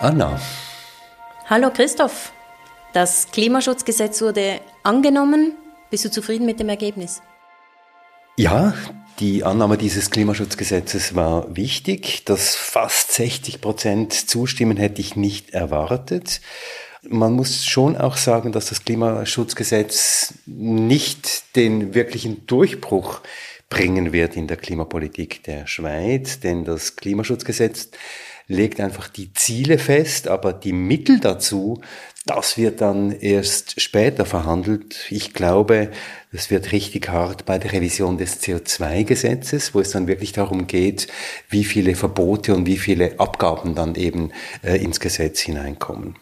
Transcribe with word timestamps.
Anna. 0.00 0.40
Hallo 1.46 1.70
Christoph. 1.70 2.32
Das 2.92 3.28
Klimaschutzgesetz 3.30 4.20
wurde 4.22 4.60
angenommen. 4.82 5.54
Bist 5.90 6.04
du 6.04 6.10
zufrieden 6.10 6.46
mit 6.46 6.58
dem 6.58 6.68
Ergebnis? 6.68 7.22
Ja, 8.36 8.74
die 9.20 9.44
Annahme 9.44 9.78
dieses 9.78 10.10
Klimaschutzgesetzes 10.10 11.14
war 11.14 11.56
wichtig. 11.56 12.24
Dass 12.24 12.56
fast 12.56 13.12
60 13.12 13.60
Prozent 13.60 14.12
zustimmen, 14.12 14.76
hätte 14.76 15.00
ich 15.00 15.14
nicht 15.14 15.50
erwartet. 15.50 16.40
Man 17.02 17.34
muss 17.34 17.64
schon 17.64 17.96
auch 17.96 18.16
sagen, 18.16 18.50
dass 18.50 18.66
das 18.66 18.84
Klimaschutzgesetz 18.84 20.34
nicht 20.46 21.54
den 21.54 21.94
wirklichen 21.94 22.46
Durchbruch 22.46 23.20
bringen 23.70 24.12
wird 24.12 24.36
in 24.36 24.48
der 24.48 24.56
Klimapolitik 24.56 25.44
der 25.44 25.66
Schweiz, 25.66 26.40
denn 26.40 26.64
das 26.64 26.96
Klimaschutzgesetz 26.96 27.90
legt 28.46 28.80
einfach 28.80 29.08
die 29.08 29.32
Ziele 29.32 29.78
fest, 29.78 30.28
aber 30.28 30.52
die 30.52 30.72
Mittel 30.72 31.20
dazu, 31.20 31.80
das 32.26 32.56
wird 32.56 32.80
dann 32.80 33.12
erst 33.12 33.80
später 33.80 34.24
verhandelt. 34.24 35.06
Ich 35.10 35.34
glaube, 35.34 35.90
es 36.32 36.50
wird 36.50 36.72
richtig 36.72 37.08
hart 37.10 37.44
bei 37.44 37.58
der 37.58 37.72
Revision 37.72 38.16
des 38.16 38.42
CO2-Gesetzes, 38.42 39.74
wo 39.74 39.80
es 39.80 39.90
dann 39.90 40.06
wirklich 40.06 40.32
darum 40.32 40.66
geht, 40.66 41.08
wie 41.50 41.64
viele 41.64 41.94
Verbote 41.94 42.54
und 42.54 42.66
wie 42.66 42.78
viele 42.78 43.18
Abgaben 43.20 43.74
dann 43.74 43.94
eben 43.94 44.32
äh, 44.62 44.82
ins 44.82 45.00
Gesetz 45.00 45.40
hineinkommen. 45.40 46.16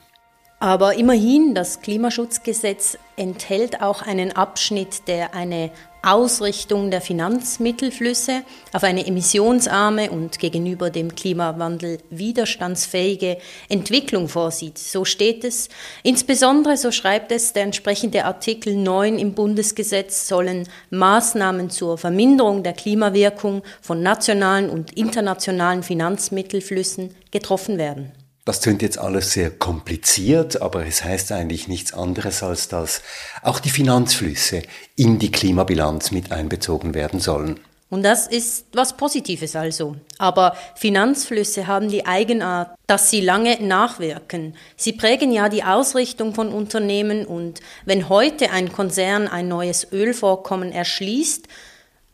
Aber 0.58 0.94
immerhin, 0.94 1.54
das 1.54 1.82
Klimaschutzgesetz 1.82 2.96
enthält 3.16 3.82
auch 3.82 4.02
einen 4.02 4.30
Abschnitt, 4.30 5.08
der 5.08 5.34
eine 5.34 5.72
Ausrichtung 6.02 6.90
der 6.90 7.00
Finanzmittelflüsse 7.00 8.42
auf 8.72 8.82
eine 8.82 9.06
emissionsarme 9.06 10.10
und 10.10 10.38
gegenüber 10.38 10.90
dem 10.90 11.14
Klimawandel 11.14 11.98
widerstandsfähige 12.10 13.38
Entwicklung 13.68 14.28
vorsieht. 14.28 14.78
So 14.78 15.04
steht 15.04 15.44
es. 15.44 15.68
Insbesondere, 16.02 16.76
so 16.76 16.90
schreibt 16.90 17.30
es, 17.32 17.52
der 17.52 17.62
entsprechende 17.62 18.24
Artikel 18.24 18.74
9 18.74 19.18
im 19.18 19.34
Bundesgesetz 19.34 20.26
sollen 20.26 20.68
Maßnahmen 20.90 21.70
zur 21.70 21.98
Verminderung 21.98 22.62
der 22.62 22.72
Klimawirkung 22.72 23.62
von 23.80 24.02
nationalen 24.02 24.70
und 24.70 24.92
internationalen 24.92 25.82
Finanzmittelflüssen 25.82 27.14
getroffen 27.30 27.78
werden. 27.78 28.12
Das 28.44 28.60
klingt 28.60 28.82
jetzt 28.82 28.98
alles 28.98 29.32
sehr 29.32 29.50
kompliziert, 29.50 30.60
aber 30.60 30.84
es 30.84 31.04
heißt 31.04 31.30
eigentlich 31.30 31.68
nichts 31.68 31.94
anderes, 31.94 32.42
als 32.42 32.66
dass 32.66 33.02
auch 33.42 33.60
die 33.60 33.70
Finanzflüsse 33.70 34.62
in 34.96 35.20
die 35.20 35.30
Klimabilanz 35.30 36.10
mit 36.10 36.32
einbezogen 36.32 36.92
werden 36.92 37.20
sollen. 37.20 37.60
Und 37.88 38.02
das 38.02 38.26
ist 38.26 38.66
was 38.72 38.96
Positives 38.96 39.54
also. 39.54 39.96
Aber 40.18 40.56
Finanzflüsse 40.74 41.66
haben 41.66 41.88
die 41.88 42.06
Eigenart, 42.06 42.74
dass 42.86 43.10
sie 43.10 43.20
lange 43.20 43.62
nachwirken. 43.62 44.56
Sie 44.76 44.94
prägen 44.94 45.30
ja 45.30 45.48
die 45.48 45.62
Ausrichtung 45.62 46.34
von 46.34 46.48
Unternehmen 46.48 47.26
und 47.26 47.60
wenn 47.84 48.08
heute 48.08 48.50
ein 48.50 48.72
Konzern 48.72 49.28
ein 49.28 49.46
neues 49.46 49.92
Ölvorkommen 49.92 50.72
erschließt, 50.72 51.46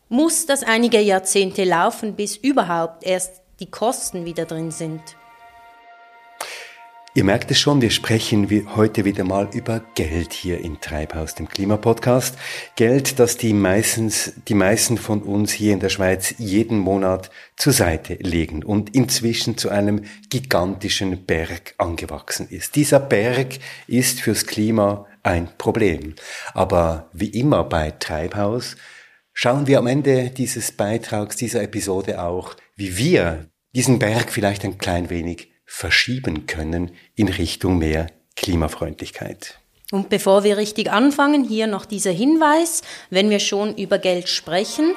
muss 0.09 0.47
das 0.47 0.63
einige 0.63 1.01
Jahrzehnte 1.01 1.65
laufen, 1.65 2.17
bis 2.17 2.37
überhaupt 2.37 3.05
erst 3.05 3.41
die 3.61 3.71
Kosten 3.71 4.25
wieder 4.25 4.47
drin 4.47 4.73
sind. 4.73 5.01
Ihr 7.15 7.25
merkt 7.25 7.51
es 7.51 7.59
schon, 7.59 7.81
wir 7.81 7.91
sprechen 7.91 8.49
heute 8.77 9.07
wieder 9.07 9.25
mal 9.25 9.49
über 9.55 9.81
Geld 9.95 10.35
hier 10.35 10.61
in 10.61 10.79
Treibhaus, 10.81 11.35
dem 11.35 11.49
Klimapodcast. 11.49 12.37
Geld, 12.77 13.19
das 13.19 13.39
die, 13.39 13.55
meistens, 13.55 14.35
die 14.47 14.55
meisten 14.55 14.99
von 14.99 15.23
uns 15.23 15.51
hier 15.51 15.73
in 15.73 15.81
der 15.81 15.89
Schweiz 15.89 16.35
jeden 16.37 16.79
Monat 16.79 17.31
zur 17.57 17.73
Seite 17.73 18.15
legen 18.21 18.63
und 18.63 18.95
inzwischen 18.95 19.57
zu 19.57 19.71
einem 19.71 20.05
gigantischen 20.29 21.25
Berg 21.25 21.75
angewachsen 21.79 22.47
ist. 22.51 22.77
Dieser 22.77 23.01
Berg 23.01 23.59
ist 23.87 24.21
fürs 24.21 24.47
Klima 24.47 25.07
ein 25.23 25.49
Problem. 25.57 26.15
Aber 26.53 27.09
wie 27.15 27.31
immer 27.31 27.65
bei 27.65 27.91
Treibhaus 27.91 28.77
schauen 29.33 29.67
wir 29.67 29.79
am 29.79 29.87
Ende 29.87 30.29
dieses 30.29 30.73
Beitrags, 30.73 31.37
dieser 31.37 31.63
Episode 31.63 32.23
auch, 32.23 32.55
wie 32.77 32.99
wir 32.99 33.49
diesen 33.75 33.99
Berg 33.99 34.31
vielleicht 34.31 34.65
ein 34.65 34.77
klein 34.77 35.09
wenig 35.09 35.58
verschieben 35.69 36.47
können 36.47 36.91
in 37.15 37.29
Richtung 37.29 37.79
mehr 37.79 38.09
Klimafreundlichkeit. 38.37 39.61
Und 39.93 40.09
bevor 40.09 40.43
wir 40.43 40.57
richtig 40.57 40.91
anfangen, 40.91 41.45
hier 41.45 41.67
noch 41.67 41.85
dieser 41.85 42.11
Hinweis, 42.11 42.83
wenn 43.11 43.31
wir 43.31 43.39
schon 43.39 43.77
über 43.77 43.99
Geld 43.99 44.29
sprechen. 44.29 44.95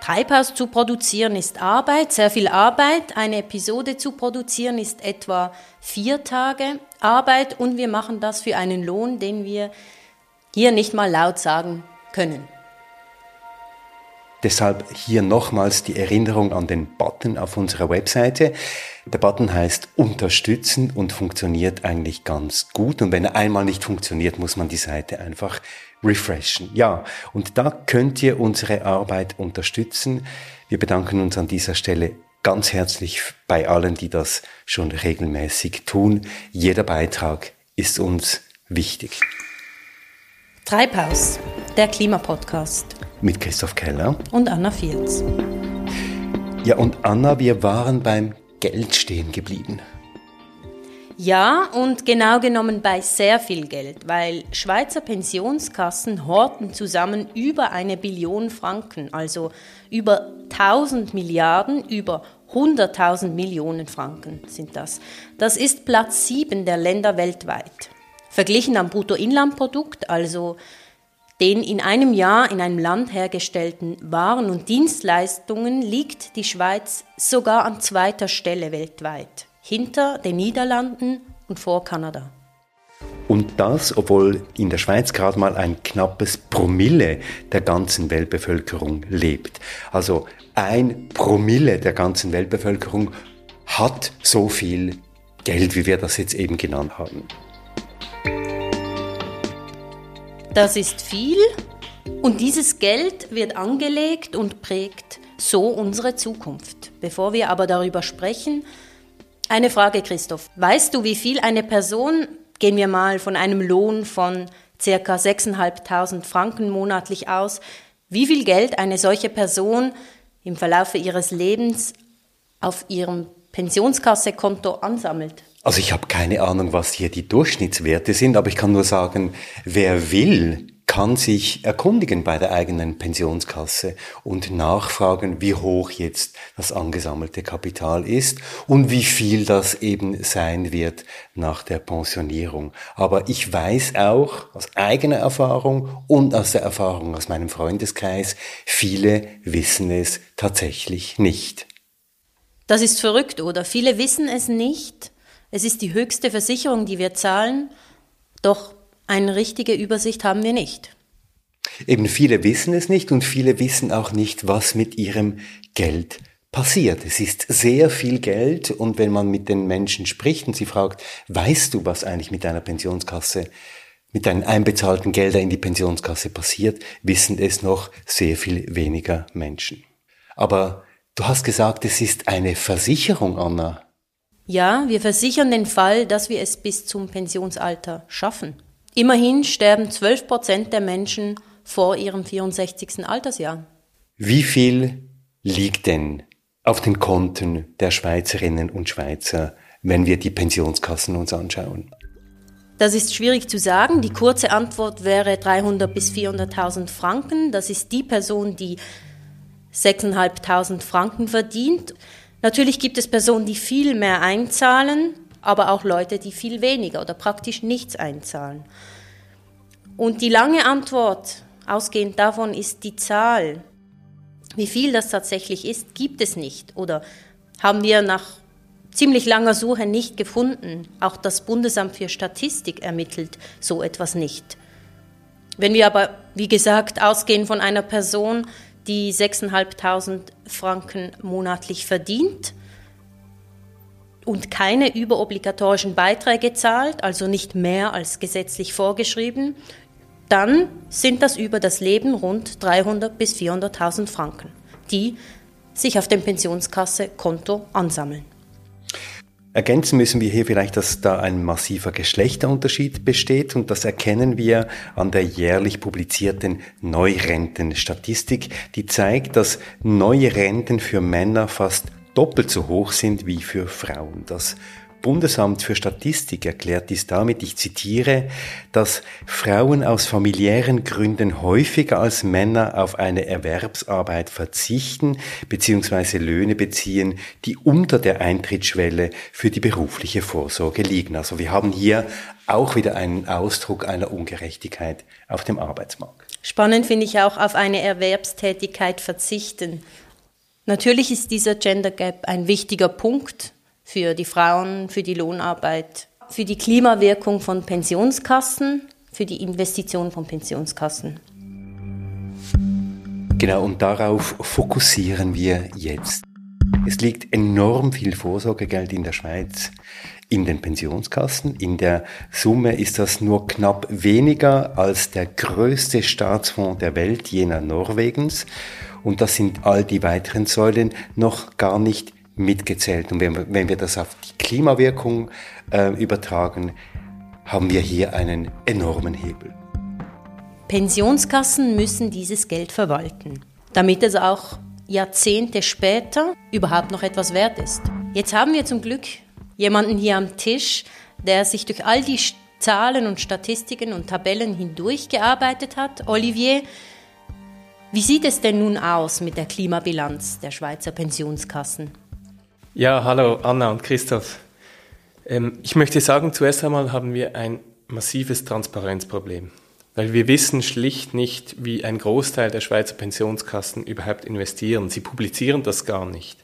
Treibhaus 0.00 0.52
zu 0.54 0.66
produzieren 0.66 1.36
ist 1.36 1.62
Arbeit, 1.62 2.12
sehr 2.12 2.30
viel 2.30 2.48
Arbeit. 2.48 3.16
Eine 3.16 3.38
Episode 3.38 3.96
zu 3.96 4.12
produzieren 4.12 4.78
ist 4.78 5.04
etwa 5.04 5.52
vier 5.80 6.24
Tage 6.24 6.80
Arbeit 6.98 7.60
und 7.60 7.76
wir 7.76 7.88
machen 7.88 8.18
das 8.18 8.42
für 8.42 8.56
einen 8.56 8.82
Lohn, 8.82 9.20
den 9.20 9.44
wir 9.44 9.70
hier 10.54 10.72
nicht 10.72 10.92
mal 10.92 11.10
laut 11.10 11.38
sagen 11.38 11.84
können. 12.12 12.48
Deshalb 14.42 14.84
hier 14.94 15.22
nochmals 15.22 15.84
die 15.84 15.96
Erinnerung 15.96 16.52
an 16.52 16.66
den 16.66 16.86
Button 16.96 17.38
auf 17.38 17.56
unserer 17.56 17.88
Webseite. 17.88 18.52
Der 19.06 19.18
Button 19.18 19.52
heißt 19.52 19.88
Unterstützen 19.96 20.90
und 20.94 21.12
funktioniert 21.12 21.84
eigentlich 21.84 22.24
ganz 22.24 22.70
gut. 22.72 23.02
Und 23.02 23.12
wenn 23.12 23.24
er 23.24 23.36
einmal 23.36 23.64
nicht 23.64 23.84
funktioniert, 23.84 24.38
muss 24.38 24.56
man 24.56 24.68
die 24.68 24.76
Seite 24.76 25.20
einfach 25.20 25.60
refreshen. 26.02 26.70
Ja, 26.74 27.04
und 27.32 27.56
da 27.58 27.70
könnt 27.70 28.22
ihr 28.22 28.40
unsere 28.40 28.84
Arbeit 28.84 29.34
unterstützen. 29.38 30.26
Wir 30.68 30.78
bedanken 30.78 31.20
uns 31.20 31.38
an 31.38 31.46
dieser 31.46 31.74
Stelle 31.74 32.16
ganz 32.42 32.72
herzlich 32.72 33.22
bei 33.46 33.68
allen, 33.68 33.94
die 33.94 34.08
das 34.08 34.42
schon 34.66 34.90
regelmäßig 34.90 35.84
tun. 35.86 36.22
Jeder 36.50 36.82
Beitrag 36.82 37.52
ist 37.76 38.00
uns 38.00 38.40
wichtig. 38.68 39.20
Treibhaus, 40.64 41.38
der 41.76 41.88
Klimapodcast. 41.88 42.96
Mit 43.24 43.40
Christoph 43.40 43.76
Keller. 43.76 44.16
Und 44.32 44.48
Anna 44.48 44.72
Fields. 44.72 45.22
Ja, 46.64 46.76
und 46.76 46.98
Anna, 47.02 47.38
wir 47.38 47.62
waren 47.62 48.02
beim 48.02 48.34
Geld 48.58 48.96
stehen 48.96 49.30
geblieben. 49.30 49.78
Ja, 51.16 51.68
und 51.72 52.04
genau 52.04 52.40
genommen 52.40 52.82
bei 52.82 53.00
sehr 53.00 53.38
viel 53.38 53.68
Geld, 53.68 54.08
weil 54.08 54.42
Schweizer 54.50 55.00
Pensionskassen 55.00 56.26
horten 56.26 56.74
zusammen 56.74 57.28
über 57.32 57.70
eine 57.70 57.96
Billion 57.96 58.50
Franken, 58.50 59.14
also 59.14 59.52
über 59.88 60.32
1000 60.50 61.14
Milliarden, 61.14 61.84
über 61.88 62.24
100.000 62.52 63.28
Millionen 63.28 63.86
Franken 63.86 64.40
sind 64.48 64.74
das. 64.74 65.00
Das 65.38 65.56
ist 65.56 65.84
Platz 65.84 66.26
7 66.26 66.64
der 66.64 66.76
Länder 66.76 67.16
weltweit. 67.16 67.90
Verglichen 68.30 68.76
am 68.76 68.88
Bruttoinlandprodukt, 68.88 70.10
also 70.10 70.56
den 71.42 71.64
in 71.64 71.80
einem 71.80 72.14
Jahr 72.14 72.52
in 72.52 72.60
einem 72.60 72.78
Land 72.78 73.12
hergestellten 73.12 73.96
Waren 74.00 74.48
und 74.48 74.68
Dienstleistungen, 74.68 75.82
liegt 75.82 76.36
die 76.36 76.44
Schweiz 76.44 77.02
sogar 77.16 77.64
an 77.64 77.80
zweiter 77.80 78.28
Stelle 78.28 78.70
weltweit, 78.70 79.46
hinter 79.60 80.18
den 80.18 80.36
Niederlanden 80.36 81.20
und 81.48 81.58
vor 81.58 81.84
Kanada. 81.84 82.30
Und 83.26 83.54
das, 83.56 83.96
obwohl 83.96 84.46
in 84.56 84.70
der 84.70 84.78
Schweiz 84.78 85.12
gerade 85.12 85.36
mal 85.36 85.56
ein 85.56 85.82
knappes 85.82 86.36
Promille 86.36 87.18
der 87.50 87.62
ganzen 87.62 88.08
Weltbevölkerung 88.08 89.04
lebt. 89.08 89.58
Also 89.90 90.26
ein 90.54 91.08
Promille 91.08 91.80
der 91.80 91.92
ganzen 91.92 92.30
Weltbevölkerung 92.30 93.10
hat 93.66 94.12
so 94.22 94.48
viel 94.48 94.98
Geld, 95.42 95.74
wie 95.74 95.86
wir 95.86 95.96
das 95.96 96.18
jetzt 96.18 96.34
eben 96.34 96.56
genannt 96.56 96.98
haben. 96.98 97.24
Das 100.54 100.76
ist 100.76 101.00
viel 101.00 101.38
und 102.20 102.42
dieses 102.42 102.78
Geld 102.78 103.34
wird 103.34 103.56
angelegt 103.56 104.36
und 104.36 104.60
prägt 104.60 105.18
so 105.38 105.68
unsere 105.68 106.14
Zukunft. 106.14 106.90
Bevor 107.00 107.32
wir 107.32 107.48
aber 107.48 107.66
darüber 107.66 108.02
sprechen, 108.02 108.62
eine 109.48 109.70
Frage, 109.70 110.02
Christoph. 110.02 110.50
Weißt 110.56 110.92
du, 110.92 111.04
wie 111.04 111.14
viel 111.14 111.40
eine 111.40 111.62
Person, 111.62 112.28
gehen 112.58 112.76
wir 112.76 112.86
mal 112.86 113.18
von 113.18 113.34
einem 113.34 113.62
Lohn 113.62 114.04
von 114.04 114.44
circa 114.78 115.14
6.500 115.14 116.22
Franken 116.22 116.68
monatlich 116.68 117.28
aus, 117.30 117.60
wie 118.10 118.26
viel 118.26 118.44
Geld 118.44 118.78
eine 118.78 118.98
solche 118.98 119.30
Person 119.30 119.92
im 120.44 120.56
Verlauf 120.56 120.94
ihres 120.94 121.30
Lebens 121.30 121.94
auf 122.60 122.84
ihrem 122.88 123.26
Pensionskassekonto 123.52 124.72
ansammelt? 124.74 125.44
Also 125.62 125.78
ich 125.78 125.92
habe 125.92 126.08
keine 126.08 126.42
Ahnung, 126.42 126.72
was 126.72 126.92
hier 126.92 127.08
die 127.08 127.28
Durchschnittswerte 127.28 128.14
sind, 128.14 128.36
aber 128.36 128.48
ich 128.48 128.56
kann 128.56 128.72
nur 128.72 128.82
sagen, 128.82 129.32
wer 129.64 130.10
will, 130.10 130.66
kann 130.86 131.16
sich 131.16 131.64
erkundigen 131.64 132.24
bei 132.24 132.36
der 132.38 132.52
eigenen 132.52 132.98
Pensionskasse 132.98 133.94
und 134.24 134.50
nachfragen, 134.50 135.40
wie 135.40 135.54
hoch 135.54 135.90
jetzt 135.90 136.34
das 136.56 136.72
angesammelte 136.72 137.44
Kapital 137.44 138.06
ist 138.06 138.40
und 138.66 138.90
wie 138.90 139.04
viel 139.04 139.44
das 139.44 139.76
eben 139.76 140.22
sein 140.22 140.72
wird 140.72 141.04
nach 141.34 141.62
der 141.62 141.78
Pensionierung. 141.78 142.72
Aber 142.96 143.28
ich 143.28 143.50
weiß 143.50 143.94
auch 143.94 144.52
aus 144.54 144.66
eigener 144.74 145.16
Erfahrung 145.16 146.02
und 146.08 146.34
aus 146.34 146.52
der 146.52 146.62
Erfahrung 146.62 147.14
aus 147.14 147.28
meinem 147.28 147.48
Freundeskreis, 147.48 148.34
viele 148.66 149.28
wissen 149.44 149.92
es 149.92 150.20
tatsächlich 150.36 151.20
nicht. 151.20 151.68
Das 152.66 152.82
ist 152.82 153.00
verrückt, 153.00 153.40
oder? 153.40 153.64
Viele 153.64 153.96
wissen 153.96 154.28
es 154.28 154.48
nicht. 154.48 155.11
Es 155.54 155.64
ist 155.64 155.82
die 155.82 155.92
höchste 155.92 156.30
Versicherung, 156.30 156.86
die 156.86 156.98
wir 156.98 157.12
zahlen, 157.12 157.68
doch 158.40 158.74
eine 159.06 159.36
richtige 159.36 159.74
Übersicht 159.74 160.24
haben 160.24 160.42
wir 160.42 160.54
nicht. 160.54 160.96
Eben 161.86 162.08
viele 162.08 162.42
wissen 162.42 162.72
es 162.72 162.88
nicht 162.88 163.12
und 163.12 163.22
viele 163.22 163.58
wissen 163.58 163.92
auch 163.92 164.12
nicht, 164.12 164.48
was 164.48 164.74
mit 164.74 164.96
ihrem 164.96 165.40
Geld 165.74 166.20
passiert. 166.52 167.04
Es 167.04 167.20
ist 167.20 167.44
sehr 167.48 167.90
viel 167.90 168.18
Geld 168.18 168.70
und 168.70 168.96
wenn 168.96 169.12
man 169.12 169.28
mit 169.28 169.50
den 169.50 169.66
Menschen 169.66 170.06
spricht 170.06 170.46
und 170.46 170.56
sie 170.56 170.64
fragt, 170.64 171.02
weißt 171.28 171.74
du, 171.74 171.84
was 171.84 172.02
eigentlich 172.02 172.30
mit 172.30 172.44
deiner 172.44 172.62
Pensionskasse, 172.62 173.50
mit 174.10 174.24
deinen 174.24 174.44
einbezahlten 174.44 175.12
Geldern 175.12 175.42
in 175.42 175.50
die 175.50 175.58
Pensionskasse 175.58 176.30
passiert, 176.30 176.82
wissen 177.02 177.38
es 177.38 177.62
noch 177.62 177.90
sehr 178.06 178.38
viel 178.38 178.74
weniger 178.74 179.26
Menschen. 179.34 179.84
Aber 180.34 180.84
du 181.14 181.24
hast 181.24 181.44
gesagt, 181.44 181.84
es 181.84 182.00
ist 182.00 182.26
eine 182.26 182.56
Versicherung, 182.56 183.38
Anna. 183.38 183.91
Ja, 184.46 184.84
wir 184.88 185.00
versichern 185.00 185.50
den 185.50 185.66
Fall, 185.66 186.06
dass 186.06 186.28
wir 186.28 186.40
es 186.40 186.56
bis 186.56 186.86
zum 186.86 187.08
Pensionsalter 187.08 188.04
schaffen. 188.08 188.54
Immerhin 188.94 189.44
sterben 189.44 189.90
12 189.90 190.26
Prozent 190.26 190.72
der 190.72 190.80
Menschen 190.80 191.36
vor 191.64 191.96
ihrem 191.96 192.24
64. 192.24 193.06
Altersjahr. 193.06 193.64
Wie 194.16 194.42
viel 194.42 195.08
liegt 195.42 195.86
denn 195.86 196.24
auf 196.64 196.80
den 196.80 196.98
Konten 196.98 197.74
der 197.80 197.90
Schweizerinnen 197.90 198.70
und 198.70 198.88
Schweizer, 198.88 199.56
wenn 199.82 200.06
wir 200.06 200.18
die 200.18 200.30
Pensionskassen 200.30 201.16
uns 201.16 201.32
anschauen? 201.32 201.90
Das 202.78 202.94
ist 202.94 203.14
schwierig 203.14 203.48
zu 203.48 203.58
sagen. 203.58 204.00
Die 204.00 204.10
kurze 204.10 204.50
Antwort 204.50 205.04
wäre 205.04 205.38
300 205.38 205.92
bis 205.94 206.10
400.000 206.10 206.88
Franken. 206.88 207.52
Das 207.52 207.70
ist 207.70 207.92
die 207.92 208.02
Person, 208.02 208.56
die 208.56 208.76
6.500 209.72 210.80
Franken 210.80 211.28
verdient. 211.28 211.94
Natürlich 212.42 212.80
gibt 212.80 212.98
es 212.98 213.08
Personen, 213.08 213.46
die 213.46 213.54
viel 213.54 213.94
mehr 213.94 214.20
einzahlen, 214.20 215.14
aber 215.40 215.70
auch 215.70 215.84
Leute, 215.84 216.18
die 216.18 216.32
viel 216.32 216.60
weniger 216.60 217.00
oder 217.00 217.14
praktisch 217.14 217.62
nichts 217.62 217.96
einzahlen. 217.96 218.64
Und 219.96 220.20
die 220.20 220.28
lange 220.28 220.64
Antwort, 220.64 221.42
ausgehend 221.66 222.18
davon, 222.18 222.54
ist 222.54 222.82
die 222.84 222.96
Zahl. 222.96 223.62
Wie 224.56 224.66
viel 224.66 224.92
das 224.92 225.10
tatsächlich 225.10 225.64
ist, 225.64 225.94
gibt 225.94 226.20
es 226.20 226.36
nicht 226.36 226.76
oder 226.76 227.02
haben 227.62 227.82
wir 227.82 228.02
nach 228.02 228.24
ziemlich 228.92 229.24
langer 229.24 229.54
Suche 229.54 229.86
nicht 229.86 230.16
gefunden. 230.16 230.88
Auch 231.00 231.16
das 231.16 231.42
Bundesamt 231.42 231.96
für 231.96 232.08
Statistik 232.08 232.82
ermittelt 232.82 233.38
so 233.60 233.82
etwas 233.82 234.14
nicht. 234.14 234.56
Wenn 235.58 235.74
wir 235.74 235.86
aber, 235.86 236.10
wie 236.34 236.48
gesagt, 236.48 237.02
ausgehen 237.02 237.46
von 237.46 237.60
einer 237.60 237.82
Person, 237.82 238.46
die 238.86 239.12
6.500 239.12 240.20
Franken 240.46 241.12
monatlich 241.22 241.86
verdient 241.86 242.54
und 244.24 244.50
keine 244.50 244.94
überobligatorischen 244.94 245.94
Beiträge 245.94 246.52
zahlt, 246.52 247.02
also 247.02 247.26
nicht 247.26 247.54
mehr 247.54 247.92
als 247.92 248.18
gesetzlich 248.18 248.72
vorgeschrieben, 248.72 249.56
dann 250.28 250.68
sind 250.88 251.22
das 251.22 251.36
über 251.36 251.60
das 251.60 251.80
Leben 251.80 252.14
rund 252.14 252.58
300.000 252.62 253.08
bis 253.10 253.34
400.000 253.34 254.06
Franken, 254.06 254.50
die 254.90 255.16
sich 255.74 255.98
auf 255.98 256.08
dem 256.08 256.22
Pensionskasse-Konto 256.22 257.66
ansammeln. 257.72 258.24
Ergänzen 259.54 259.98
müssen 259.98 260.22
wir 260.22 260.30
hier 260.30 260.46
vielleicht, 260.46 260.78
dass 260.78 261.02
da 261.02 261.20
ein 261.20 261.44
massiver 261.44 261.92
Geschlechterunterschied 261.92 263.04
besteht 263.04 263.54
und 263.54 263.70
das 263.70 263.84
erkennen 263.84 264.38
wir 264.38 264.66
an 264.96 265.10
der 265.10 265.24
jährlich 265.24 265.78
publizierten 265.78 266.60
Neurentenstatistik, 266.80 268.48
die 268.74 268.86
zeigt, 268.86 269.36
dass 269.36 269.58
neue 269.82 270.34
Renten 270.34 270.80
für 270.80 271.02
Männer 271.02 271.48
fast 271.48 271.88
doppelt 272.14 272.50
so 272.50 272.68
hoch 272.68 272.92
sind 272.92 273.26
wie 273.26 273.42
für 273.42 273.66
Frauen. 273.66 274.24
Das 274.26 274.56
Bundesamt 275.02 275.62
für 275.62 275.74
Statistik 275.74 276.46
erklärt 276.46 276.88
dies 276.88 277.06
damit, 277.06 277.42
ich 277.42 277.56
zitiere, 277.56 278.30
dass 278.70 279.02
Frauen 279.26 279.84
aus 279.84 280.06
familiären 280.06 280.84
Gründen 280.84 281.42
häufiger 281.42 281.98
als 281.98 282.22
Männer 282.22 282.78
auf 282.78 282.98
eine 282.98 283.26
Erwerbsarbeit 283.26 284.30
verzichten 284.30 285.18
bzw. 285.48 286.18
Löhne 286.18 286.54
beziehen, 286.54 287.18
die 287.44 287.56
unter 287.56 287.98
der 287.98 288.20
Eintrittsschwelle 288.20 289.10
für 289.32 289.50
die 289.50 289.60
berufliche 289.60 290.22
Vorsorge 290.22 290.82
liegen. 290.82 291.16
Also 291.16 291.38
wir 291.38 291.50
haben 291.50 291.72
hier 291.72 292.06
auch 292.46 292.76
wieder 292.76 292.94
einen 292.94 293.28
Ausdruck 293.28 293.88
einer 293.88 294.12
Ungerechtigkeit 294.12 295.04
auf 295.28 295.44
dem 295.44 295.58
Arbeitsmarkt. 295.58 296.22
Spannend 296.42 296.86
finde 296.86 297.04
ich 297.04 297.20
auch 297.20 297.36
auf 297.36 297.54
eine 297.54 297.80
Erwerbstätigkeit 297.82 299.00
verzichten. 299.00 299.82
Natürlich 300.66 301.10
ist 301.10 301.30
dieser 301.30 301.56
Gender 301.56 301.90
Gap 301.90 302.28
ein 302.28 302.46
wichtiger 302.46 302.88
Punkt, 302.88 303.52
für 303.92 304.14
die 304.14 304.24
Frauen, 304.24 304.88
für 304.88 305.02
die 305.02 305.12
Lohnarbeit, 305.12 306.08
für 306.30 306.46
die 306.46 306.56
Klimawirkung 306.56 307.40
von 307.40 307.62
Pensionskassen, 307.62 308.88
für 309.12 309.26
die 309.26 309.42
Investition 309.42 310.10
von 310.10 310.24
Pensionskassen. 310.24 311.20
Genau, 313.36 313.62
und 313.62 313.82
darauf 313.82 314.34
fokussieren 314.40 315.34
wir 315.34 315.68
jetzt. 315.76 316.24
Es 316.86 317.02
liegt 317.02 317.34
enorm 317.34 317.92
viel 317.92 318.16
Vorsorgegeld 318.16 318.94
in 318.94 319.02
der 319.02 319.12
Schweiz 319.12 319.70
in 320.30 320.46
den 320.46 320.62
Pensionskassen. 320.62 321.56
In 321.56 321.76
der 321.76 322.04
Summe 322.30 322.74
ist 322.74 322.98
das 322.98 323.20
nur 323.20 323.46
knapp 323.46 323.86
weniger 323.90 324.78
als 324.78 325.10
der 325.10 325.26
größte 325.26 326.02
Staatsfonds 326.02 326.78
der 326.78 326.96
Welt, 326.96 327.28
jener 327.28 327.60
Norwegens. 327.60 328.46
Und 329.04 329.20
das 329.20 329.36
sind 329.36 329.66
all 329.66 329.84
die 329.84 330.02
weiteren 330.02 330.46
Säulen 330.46 330.94
noch 331.14 331.58
gar 331.58 331.78
nicht 331.78 332.14
mitgezählt. 332.36 333.12
Und 333.12 333.20
wenn 333.20 333.34
wir, 333.34 333.46
wenn 333.48 333.68
wir 333.68 333.76
das 333.76 333.98
auf 333.98 334.16
die 334.24 334.44
Klimawirkung 334.44 335.30
äh, 335.70 335.90
übertragen, 335.90 336.72
haben 337.44 337.70
wir 337.70 337.80
hier 337.80 338.14
einen 338.14 338.50
enormen 338.66 339.14
Hebel. 339.14 339.54
Pensionskassen 340.68 341.76
müssen 341.76 342.10
dieses 342.10 342.48
Geld 342.48 342.72
verwalten, 342.72 343.40
damit 343.72 344.02
es 344.02 344.16
auch 344.16 344.58
Jahrzehnte 344.86 345.62
später 345.62 346.34
überhaupt 346.50 346.90
noch 346.90 347.02
etwas 347.02 347.34
wert 347.34 347.58
ist. 347.58 347.82
Jetzt 348.14 348.32
haben 348.32 348.52
wir 348.54 348.64
zum 348.64 348.80
Glück 348.80 349.02
jemanden 349.56 349.98
hier 349.98 350.16
am 350.16 350.36
Tisch, 350.36 350.84
der 351.18 351.44
sich 351.44 351.66
durch 351.66 351.84
all 351.84 352.02
die 352.02 352.18
Zahlen 352.58 353.06
und 353.06 353.20
Statistiken 353.20 353.92
und 353.92 354.08
Tabellen 354.08 354.54
hindurchgearbeitet 354.54 355.76
hat. 355.76 356.08
Olivier, 356.08 356.62
wie 357.92 358.00
sieht 358.00 358.24
es 358.24 358.40
denn 358.40 358.60
nun 358.60 358.78
aus 358.78 359.20
mit 359.20 359.36
der 359.36 359.46
Klimabilanz 359.46 360.38
der 360.40 360.50
Schweizer 360.50 360.92
Pensionskassen? 360.92 361.90
Ja, 362.74 363.04
hallo 363.04 363.34
Anna 363.42 363.70
und 363.70 363.82
Christoph. 363.82 364.38
Ähm, 365.26 365.58
ich 365.62 365.76
möchte 365.76 366.00
sagen, 366.00 366.32
zuerst 366.32 366.64
einmal 366.64 366.90
haben 366.90 367.12
wir 367.12 367.36
ein 367.36 367.60
massives 367.88 368.46
Transparenzproblem, 368.46 369.50
weil 369.94 370.14
wir 370.14 370.26
wissen 370.26 370.62
schlicht 370.62 371.12
nicht, 371.12 371.62
wie 371.62 371.84
ein 371.84 371.98
Großteil 371.98 372.50
der 372.50 372.62
Schweizer 372.62 372.94
Pensionskassen 372.94 373.84
überhaupt 373.84 374.24
investieren. 374.24 374.88
Sie 374.88 375.00
publizieren 375.00 375.62
das 375.62 375.84
gar 375.84 376.06
nicht. 376.06 376.38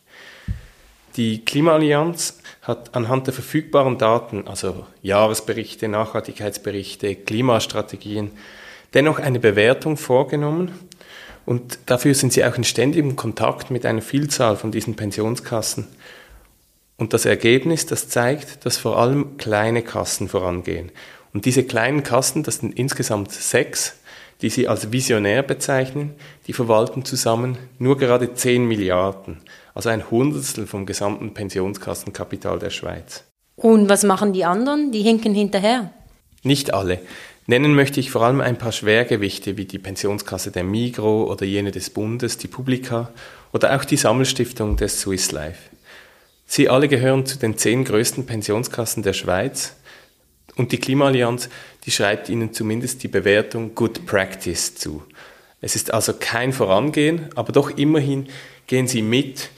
Die 1.17 1.47
Klimaallianz 1.47 2.41
hat 2.61 2.95
anhand 2.95 3.27
der 3.27 3.33
verfügbaren 3.33 3.97
Daten, 3.97 4.47
also 4.49 4.85
Jahresberichte, 5.01 5.89
Nachhaltigkeitsberichte, 5.89 7.15
Klimastrategien, 7.15 8.33
dennoch 8.93 9.19
eine 9.19 9.41
Bewertung 9.41 9.97
vorgenommen 9.97 10.73
und 11.47 11.79
dafür 11.87 12.13
sind 12.13 12.35
sie 12.35 12.45
auch 12.45 12.59
in 12.59 12.65
ständigem 12.65 13.17
Kontakt 13.17 13.71
mit 13.71 13.87
einer 13.87 14.03
Vielzahl 14.03 14.57
von 14.57 14.71
diesen 14.71 14.97
Pensionskassen. 14.97 15.89
Und 16.99 17.13
das 17.13 17.25
Ergebnis, 17.25 17.87
das 17.87 18.09
zeigt, 18.09 18.67
dass 18.67 18.77
vor 18.77 18.99
allem 18.99 19.37
kleine 19.39 19.83
Kassen 19.83 20.29
vorangehen. 20.29 20.91
Und 21.33 21.45
diese 21.45 21.63
kleinen 21.63 22.03
Kassen, 22.03 22.43
das 22.43 22.57
sind 22.57 22.77
insgesamt 22.77 23.31
sechs, 23.31 23.95
die 24.43 24.51
sie 24.51 24.67
als 24.67 24.91
visionär 24.91 25.45
bezeichnen, 25.45 26.15
die 26.49 26.53
verwalten 26.53 27.05
zusammen 27.05 27.57
nur 27.79 27.99
gerade 27.99 28.35
10 28.35 28.67
Milliarden, 28.67 29.39
also 29.75 29.89
ein 29.89 30.11
Hundertstel 30.11 30.67
vom 30.67 30.87
gesamten 30.87 31.35
Pensionskassenkapital 31.35 32.59
der 32.59 32.71
Schweiz. 32.71 33.25
Und 33.55 33.89
was 33.89 34.03
machen 34.03 34.33
die 34.33 34.45
anderen? 34.45 34.91
Die 34.91 35.03
hinken 35.03 35.35
hinterher? 35.35 35.93
Nicht 36.43 36.75
alle. 36.75 37.01
Nennen 37.47 37.75
möchte 37.75 37.99
ich 38.01 38.11
vor 38.11 38.23
allem 38.23 38.41
ein 38.41 38.59
paar 38.59 38.73
Schwergewichte 38.73 39.57
wie 39.57 39.65
die 39.65 39.79
Pensionskasse 39.79 40.51
der 40.51 40.65
Migro 40.65 41.25
oder 41.31 41.47
jene 41.47 41.71
des 41.71 41.91
Bundes, 41.91 42.39
die 42.39 42.49
Publica 42.49 43.11
oder 43.53 43.77
auch 43.77 43.85
die 43.85 43.97
Sammelstiftung 43.97 44.77
des 44.77 45.01
Swiss 45.01 45.33
Life. 45.33 45.71
Sie 46.51 46.71
alle 46.71 46.89
gehören 46.89 47.27
zu 47.27 47.39
den 47.39 47.59
zehn 47.59 47.85
größten 47.85 48.25
Pensionskassen 48.25 49.03
der 49.03 49.13
Schweiz 49.13 49.77
und 50.57 50.73
die 50.73 50.79
Klimaallianz, 50.79 51.51
die 51.85 51.91
schreibt 51.91 52.31
ihnen 52.31 52.55
zumindest 52.55 53.03
die 53.03 53.09
Bewertung 53.09 53.75
Good 53.75 54.07
Practice 54.07 54.75
zu. 54.75 55.05
Es 55.61 55.77
ist 55.77 55.93
also 55.93 56.15
kein 56.19 56.55
Vorangehen, 56.55 57.29
aber 57.35 57.53
doch 57.53 57.77
immerhin 57.77 58.29
gehen 58.67 58.89
sie 58.89 59.03
mit, 59.03 59.51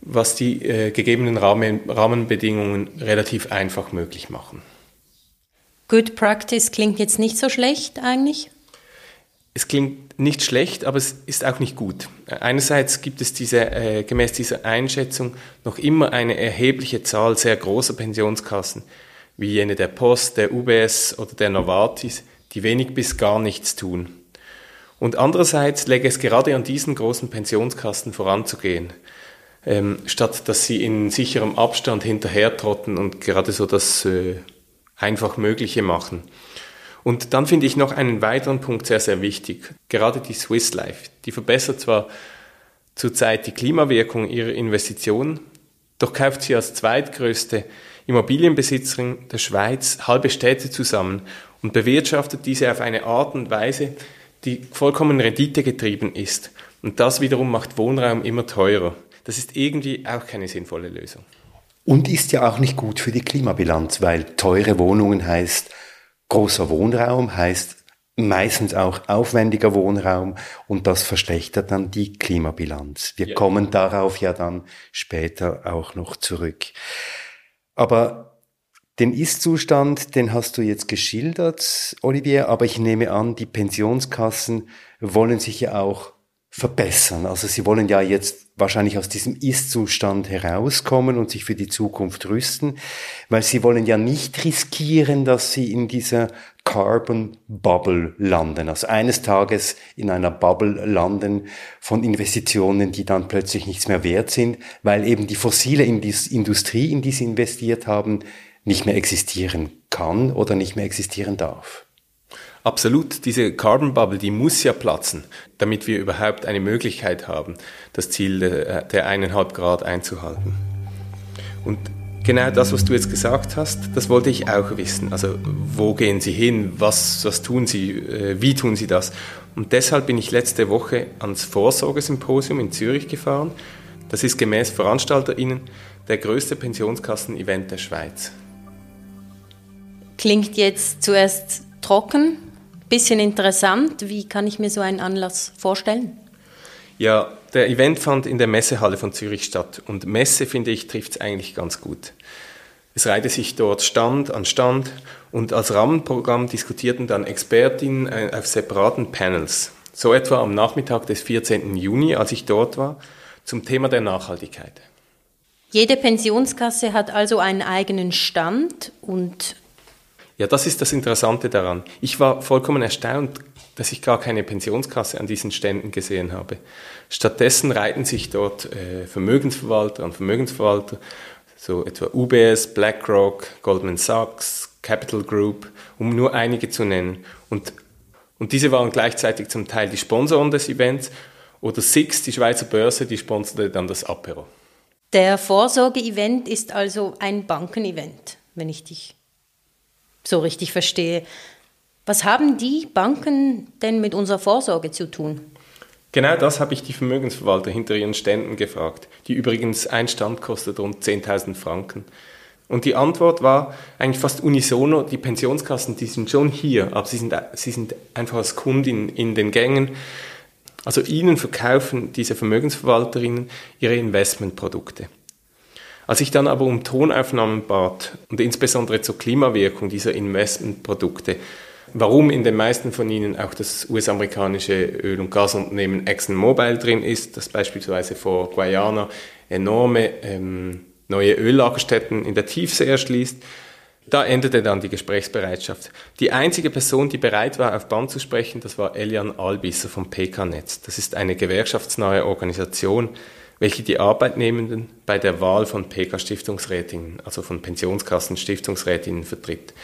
was 0.00 0.36
die 0.36 0.64
äh, 0.64 0.90
gegebenen 0.90 1.36
Rahmen, 1.36 1.80
Rahmenbedingungen 1.86 2.88
relativ 2.98 3.52
einfach 3.52 3.92
möglich 3.92 4.30
machen. 4.30 4.62
Good 5.86 6.16
Practice 6.16 6.70
klingt 6.70 6.98
jetzt 6.98 7.18
nicht 7.18 7.36
so 7.36 7.50
schlecht 7.50 7.98
eigentlich. 7.98 8.50
Es 9.58 9.66
klingt 9.66 10.20
nicht 10.20 10.44
schlecht, 10.44 10.84
aber 10.84 10.98
es 10.98 11.16
ist 11.26 11.44
auch 11.44 11.58
nicht 11.58 11.74
gut. 11.74 12.08
Einerseits 12.26 13.00
gibt 13.00 13.20
es 13.20 13.32
diese, 13.32 13.72
äh, 13.72 14.04
gemäß 14.04 14.30
dieser 14.30 14.64
Einschätzung 14.64 15.34
noch 15.64 15.78
immer 15.78 16.12
eine 16.12 16.38
erhebliche 16.38 17.02
Zahl 17.02 17.36
sehr 17.36 17.56
großer 17.56 17.94
Pensionskassen, 17.94 18.84
wie 19.36 19.48
jene 19.48 19.74
der 19.74 19.88
Post, 19.88 20.36
der 20.36 20.52
UBS 20.52 21.18
oder 21.18 21.34
der 21.34 21.50
Novartis, 21.50 22.22
die 22.52 22.62
wenig 22.62 22.94
bis 22.94 23.16
gar 23.16 23.40
nichts 23.40 23.74
tun. 23.74 24.10
Und 25.00 25.16
andererseits 25.16 25.88
läge 25.88 26.06
es 26.06 26.20
gerade 26.20 26.54
an 26.54 26.62
diesen 26.62 26.94
großen 26.94 27.28
Pensionskassen 27.28 28.12
voranzugehen, 28.12 28.92
ähm, 29.66 29.98
statt 30.06 30.46
dass 30.46 30.66
sie 30.66 30.84
in 30.84 31.10
sicherem 31.10 31.58
Abstand 31.58 32.04
hinterhertrotten 32.04 32.96
und 32.96 33.20
gerade 33.20 33.50
so 33.50 33.66
das 33.66 34.04
äh, 34.04 34.36
einfach 34.94 35.36
Mögliche 35.36 35.82
machen. 35.82 36.22
Und 37.08 37.32
dann 37.32 37.46
finde 37.46 37.64
ich 37.64 37.74
noch 37.74 37.92
einen 37.92 38.20
weiteren 38.20 38.60
Punkt 38.60 38.84
sehr, 38.84 39.00
sehr 39.00 39.22
wichtig. 39.22 39.72
Gerade 39.88 40.20
die 40.20 40.34
Swiss 40.34 40.74
Life, 40.74 41.08
die 41.24 41.32
verbessert 41.32 41.80
zwar 41.80 42.06
zurzeit 42.96 43.46
die 43.46 43.52
Klimawirkung 43.52 44.28
ihrer 44.28 44.52
Investitionen, 44.52 45.40
doch 45.98 46.12
kauft 46.12 46.42
sie 46.42 46.54
als 46.54 46.74
zweitgrößte 46.74 47.64
Immobilienbesitzerin 48.06 49.26
der 49.32 49.38
Schweiz 49.38 50.00
halbe 50.02 50.28
Städte 50.28 50.68
zusammen 50.68 51.22
und 51.62 51.72
bewirtschaftet 51.72 52.44
diese 52.44 52.70
auf 52.70 52.82
eine 52.82 53.04
Art 53.04 53.34
und 53.34 53.48
Weise, 53.48 53.94
die 54.44 54.66
vollkommen 54.70 55.18
renditegetrieben 55.18 56.14
ist. 56.14 56.50
Und 56.82 57.00
das 57.00 57.22
wiederum 57.22 57.50
macht 57.50 57.78
Wohnraum 57.78 58.22
immer 58.22 58.46
teurer. 58.46 58.94
Das 59.24 59.38
ist 59.38 59.56
irgendwie 59.56 60.04
auch 60.06 60.26
keine 60.26 60.46
sinnvolle 60.46 60.90
Lösung. 60.90 61.24
Und 61.86 62.06
ist 62.06 62.32
ja 62.32 62.46
auch 62.46 62.58
nicht 62.58 62.76
gut 62.76 63.00
für 63.00 63.12
die 63.12 63.22
Klimabilanz, 63.22 64.02
weil 64.02 64.24
teure 64.24 64.78
Wohnungen 64.78 65.26
heißt 65.26 65.70
großer 66.28 66.68
Wohnraum, 66.68 67.36
heißt 67.36 67.84
meistens 68.16 68.74
auch 68.74 69.08
aufwendiger 69.08 69.74
Wohnraum 69.74 70.34
und 70.66 70.86
das 70.86 71.02
verschlechtert 71.02 71.70
dann 71.70 71.90
die 71.90 72.12
Klimabilanz. 72.14 73.14
Wir 73.16 73.28
ja. 73.28 73.34
kommen 73.34 73.70
darauf 73.70 74.18
ja 74.18 74.32
dann 74.32 74.64
später 74.90 75.62
auch 75.66 75.94
noch 75.94 76.16
zurück. 76.16 76.66
Aber 77.76 78.40
den 78.98 79.14
Ist-Zustand, 79.14 80.16
den 80.16 80.32
hast 80.32 80.58
du 80.58 80.62
jetzt 80.62 80.88
geschildert, 80.88 81.94
Olivier, 82.02 82.48
aber 82.48 82.64
ich 82.64 82.80
nehme 82.80 83.12
an, 83.12 83.36
die 83.36 83.46
Pensionskassen 83.46 84.68
wollen 85.00 85.38
sich 85.38 85.60
ja 85.60 85.80
auch 85.80 86.12
verbessern. 86.50 87.24
Also 87.24 87.46
sie 87.46 87.64
wollen 87.64 87.86
ja 87.86 88.00
jetzt 88.00 88.47
wahrscheinlich 88.58 88.98
aus 88.98 89.08
diesem 89.08 89.36
Ist-Zustand 89.36 90.28
herauskommen 90.28 91.16
und 91.16 91.30
sich 91.30 91.44
für 91.44 91.54
die 91.54 91.68
Zukunft 91.68 92.28
rüsten, 92.28 92.78
weil 93.28 93.42
sie 93.42 93.62
wollen 93.62 93.86
ja 93.86 93.96
nicht 93.96 94.44
riskieren, 94.44 95.24
dass 95.24 95.52
sie 95.52 95.72
in 95.72 95.88
dieser 95.88 96.28
Carbon 96.64 97.38
Bubble 97.48 98.14
landen. 98.18 98.68
Also 98.68 98.88
eines 98.88 99.22
Tages 99.22 99.76
in 99.96 100.10
einer 100.10 100.30
Bubble 100.30 100.84
landen 100.84 101.48
von 101.80 102.04
Investitionen, 102.04 102.92
die 102.92 103.06
dann 103.06 103.28
plötzlich 103.28 103.66
nichts 103.66 103.88
mehr 103.88 104.04
wert 104.04 104.30
sind, 104.30 104.58
weil 104.82 105.06
eben 105.06 105.26
die 105.26 105.34
fossile 105.34 105.84
Industrie, 105.84 106.92
in 106.92 107.00
die 107.00 107.12
sie 107.12 107.24
investiert 107.24 107.86
haben, 107.86 108.20
nicht 108.64 108.84
mehr 108.84 108.96
existieren 108.96 109.70
kann 109.88 110.30
oder 110.30 110.54
nicht 110.54 110.76
mehr 110.76 110.84
existieren 110.84 111.38
darf. 111.38 111.87
Absolut, 112.64 113.24
diese 113.24 113.52
Carbon 113.52 113.94
Bubble, 113.94 114.18
die 114.18 114.30
muss 114.30 114.62
ja 114.62 114.72
platzen, 114.72 115.24
damit 115.58 115.86
wir 115.86 115.98
überhaupt 115.98 116.44
eine 116.44 116.60
Möglichkeit 116.60 117.28
haben, 117.28 117.54
das 117.92 118.10
Ziel 118.10 118.40
der 118.40 119.06
eineinhalb 119.06 119.54
Grad 119.54 119.82
einzuhalten. 119.82 120.54
Und 121.64 121.78
genau 122.24 122.50
das, 122.50 122.72
was 122.72 122.84
du 122.84 122.92
jetzt 122.92 123.10
gesagt 123.10 123.56
hast, 123.56 123.78
das 123.94 124.08
wollte 124.08 124.28
ich 124.28 124.48
auch 124.48 124.76
wissen. 124.76 125.12
Also 125.12 125.38
wo 125.44 125.94
gehen 125.94 126.20
Sie 126.20 126.32
hin? 126.32 126.72
Was, 126.76 127.24
was 127.24 127.42
tun 127.42 127.66
Sie? 127.66 127.92
Äh, 127.92 128.40
wie 128.40 128.54
tun 128.54 128.76
Sie 128.76 128.86
das? 128.86 129.12
Und 129.56 129.72
deshalb 129.72 130.06
bin 130.06 130.18
ich 130.18 130.30
letzte 130.30 130.68
Woche 130.68 131.06
ans 131.18 131.44
Vorsorgesymposium 131.44 132.60
in 132.60 132.70
Zürich 132.70 133.08
gefahren. 133.08 133.50
Das 134.08 134.24
ist 134.24 134.36
gemäß 134.36 134.70
VeranstalterInnen 134.70 135.60
der 136.08 136.18
größte 136.18 136.56
Pensionskassen-Event 136.56 137.70
der 137.70 137.78
Schweiz. 137.78 138.32
Klingt 140.16 140.56
jetzt 140.56 141.02
zuerst 141.02 141.62
trocken, 141.80 142.38
bisschen 142.88 143.20
interessant. 143.20 144.08
Wie 144.08 144.28
kann 144.28 144.46
ich 144.46 144.58
mir 144.58 144.70
so 144.70 144.80
einen 144.80 145.00
Anlass 145.00 145.52
vorstellen? 145.56 146.16
Ja, 146.98 147.32
der 147.54 147.68
Event 147.68 147.98
fand 147.98 148.26
in 148.26 148.38
der 148.38 148.46
Messehalle 148.46 148.96
von 148.96 149.12
Zürich 149.12 149.44
statt 149.44 149.82
und 149.86 150.06
Messe, 150.06 150.46
finde 150.46 150.70
ich, 150.70 150.86
trifft 150.86 151.12
es 151.12 151.20
eigentlich 151.20 151.54
ganz 151.54 151.80
gut. 151.80 152.12
Es 152.94 153.06
reihte 153.06 153.28
sich 153.28 153.54
dort 153.54 153.82
Stand 153.82 154.34
an 154.34 154.44
Stand 154.44 154.90
und 155.30 155.52
als 155.52 155.72
Rahmenprogramm 155.72 156.48
diskutierten 156.48 157.06
dann 157.06 157.24
Expertinnen 157.24 158.06
äh, 158.06 158.30
auf 158.34 158.46
separaten 158.46 159.12
Panels. 159.12 159.72
So 159.92 160.12
etwa 160.12 160.42
am 160.42 160.54
Nachmittag 160.54 161.06
des 161.06 161.22
14. 161.22 161.76
Juni, 161.76 162.16
als 162.16 162.32
ich 162.32 162.44
dort 162.44 162.76
war, 162.76 162.96
zum 163.44 163.64
Thema 163.64 163.88
der 163.88 164.00
Nachhaltigkeit. 164.00 164.72
Jede 165.70 165.96
Pensionskasse 165.96 166.92
hat 166.92 167.10
also 167.10 167.38
einen 167.38 167.62
eigenen 167.62 168.10
Stand 168.10 168.92
und 169.00 169.56
ja, 170.38 170.46
das 170.46 170.66
ist 170.66 170.80
das 170.80 170.92
Interessante 170.92 171.50
daran. 171.50 171.82
Ich 172.00 172.20
war 172.20 172.42
vollkommen 172.42 172.80
erstaunt, 172.80 173.40
dass 173.74 173.90
ich 173.90 174.02
gar 174.02 174.20
keine 174.20 174.44
Pensionskasse 174.44 175.18
an 175.18 175.26
diesen 175.26 175.50
Ständen 175.50 175.90
gesehen 175.90 176.32
habe. 176.32 176.58
Stattdessen 177.10 177.72
reiten 177.72 178.04
sich 178.04 178.30
dort 178.30 178.72
äh, 178.72 179.06
Vermögensverwalter 179.06 180.04
und 180.04 180.14
Vermögensverwalter, 180.14 180.98
so 181.56 181.84
etwa 181.84 182.10
UBS, 182.12 182.72
BlackRock, 182.72 183.48
Goldman 183.62 183.96
Sachs, 183.96 184.70
Capital 184.80 185.24
Group, 185.24 185.70
um 185.98 186.14
nur 186.14 186.32
einige 186.32 186.68
zu 186.68 186.84
nennen. 186.84 187.24
Und, 187.50 187.72
und 188.38 188.52
diese 188.52 188.70
waren 188.70 188.90
gleichzeitig 188.90 189.48
zum 189.48 189.66
Teil 189.66 189.88
die 189.88 189.96
Sponsoren 189.96 190.52
des 190.52 190.68
Events 190.68 191.10
oder 191.60 191.82
Six, 191.82 192.22
die 192.22 192.32
Schweizer 192.32 192.66
Börse, 192.66 193.06
die 193.06 193.18
sponserte 193.18 193.70
dann 193.70 193.88
das 193.88 194.04
Apero. 194.04 194.46
Der 195.12 195.36
Vorsorge-Event 195.36 196.48
ist 196.48 196.72
also 196.72 197.14
ein 197.18 197.46
Bankenevent, 197.46 198.38
wenn 198.54 198.68
ich 198.68 198.84
dich 198.84 199.17
so 200.28 200.40
richtig 200.40 200.72
verstehe. 200.72 201.22
Was 202.06 202.24
haben 202.24 202.56
die 202.58 202.86
Banken 202.92 203.68
denn 203.82 204.00
mit 204.00 204.14
unserer 204.14 204.38
Vorsorge 204.38 204.90
zu 204.90 205.10
tun? 205.10 205.40
Genau 206.12 206.36
das 206.36 206.58
habe 206.58 206.72
ich 206.72 206.82
die 206.82 206.94
Vermögensverwalter 206.94 207.70
hinter 207.70 207.94
ihren 207.94 208.14
Ständen 208.14 208.56
gefragt, 208.56 209.08
die 209.26 209.34
übrigens 209.34 209.86
ein 209.86 210.08
Stand 210.08 210.40
kostet 210.40 210.78
rund 210.78 211.04
10.000 211.04 211.54
Franken. 211.54 212.04
Und 212.66 212.84
die 212.84 212.94
Antwort 212.94 213.42
war 213.42 213.74
eigentlich 213.98 214.20
fast 214.20 214.42
unisono, 214.42 215.02
die 215.02 215.16
Pensionskassen, 215.18 215.96
die 215.96 216.06
sind 216.06 216.30
schon 216.30 216.48
hier, 216.48 216.94
aber 216.94 217.06
sie 217.06 217.16
sind, 217.16 217.34
sie 217.54 217.70
sind 217.70 217.94
einfach 218.14 218.38
als 218.38 218.56
Kundin 218.56 219.08
in 219.08 219.34
den 219.34 219.50
Gängen. 219.50 219.90
Also 220.84 221.00
ihnen 221.02 221.36
verkaufen 221.36 222.12
diese 222.12 222.34
Vermögensverwalterinnen 222.34 223.50
ihre 223.80 223.96
Investmentprodukte. 223.96 225.08
Als 226.08 226.22
ich 226.22 226.30
dann 226.30 226.46
aber 226.48 226.64
um 226.64 226.84
Tonaufnahmen 226.84 227.66
bat 227.66 228.16
und 228.30 228.40
insbesondere 228.40 229.02
zur 229.02 229.18
Klimawirkung 229.18 229.90
dieser 229.90 230.14
Investmentprodukte, 230.14 231.36
warum 231.92 232.30
in 232.30 232.44
den 232.44 232.56
meisten 232.56 232.92
von 232.92 233.10
ihnen 233.10 233.38
auch 233.38 233.52
das 233.52 233.90
US-amerikanische 233.90 234.86
Öl- 234.86 235.20
und 235.20 235.30
Gasunternehmen 235.30 236.06
ExxonMobil 236.06 236.78
drin 236.78 237.02
ist, 237.02 237.36
das 237.36 237.50
beispielsweise 237.50 238.14
vor 238.14 238.48
Guyana 238.50 239.10
enorme 239.50 240.22
ähm, 240.22 240.86
neue 241.08 241.34
Öllagerstätten 241.34 242.24
in 242.24 242.34
der 242.34 242.46
Tiefsee 242.46 242.86
erschließt, 242.86 243.42
da 244.06 244.24
endete 244.24 244.62
dann 244.62 244.80
die 244.80 244.88
Gesprächsbereitschaft. 244.88 245.90
Die 246.20 246.32
einzige 246.32 246.70
Person, 246.70 247.10
die 247.10 247.18
bereit 247.18 247.58
war, 247.58 247.76
auf 247.76 247.86
Band 247.88 248.10
zu 248.10 248.18
sprechen, 248.18 248.62
das 248.62 248.78
war 248.78 248.96
Elian 248.96 249.38
Albisser 249.38 249.90
vom 249.90 250.08
PK-Netz. 250.08 250.80
Das 250.80 250.96
ist 250.96 251.14
eine 251.14 251.36
gewerkschaftsnahe 251.36 252.24
Organisation, 252.24 253.10
welche 253.58 253.82
die 253.82 254.00
Arbeitnehmenden 254.00 254.88
bei 255.06 255.18
der 255.18 255.40
Wahl 255.40 255.66
von 255.66 255.88
PK-Stiftungsrätinnen, 255.88 257.20
also 257.24 257.42
von 257.42 257.62
Pensionskassen-Stiftungsrätinnen 257.62 259.24
vertritt. 259.24 259.74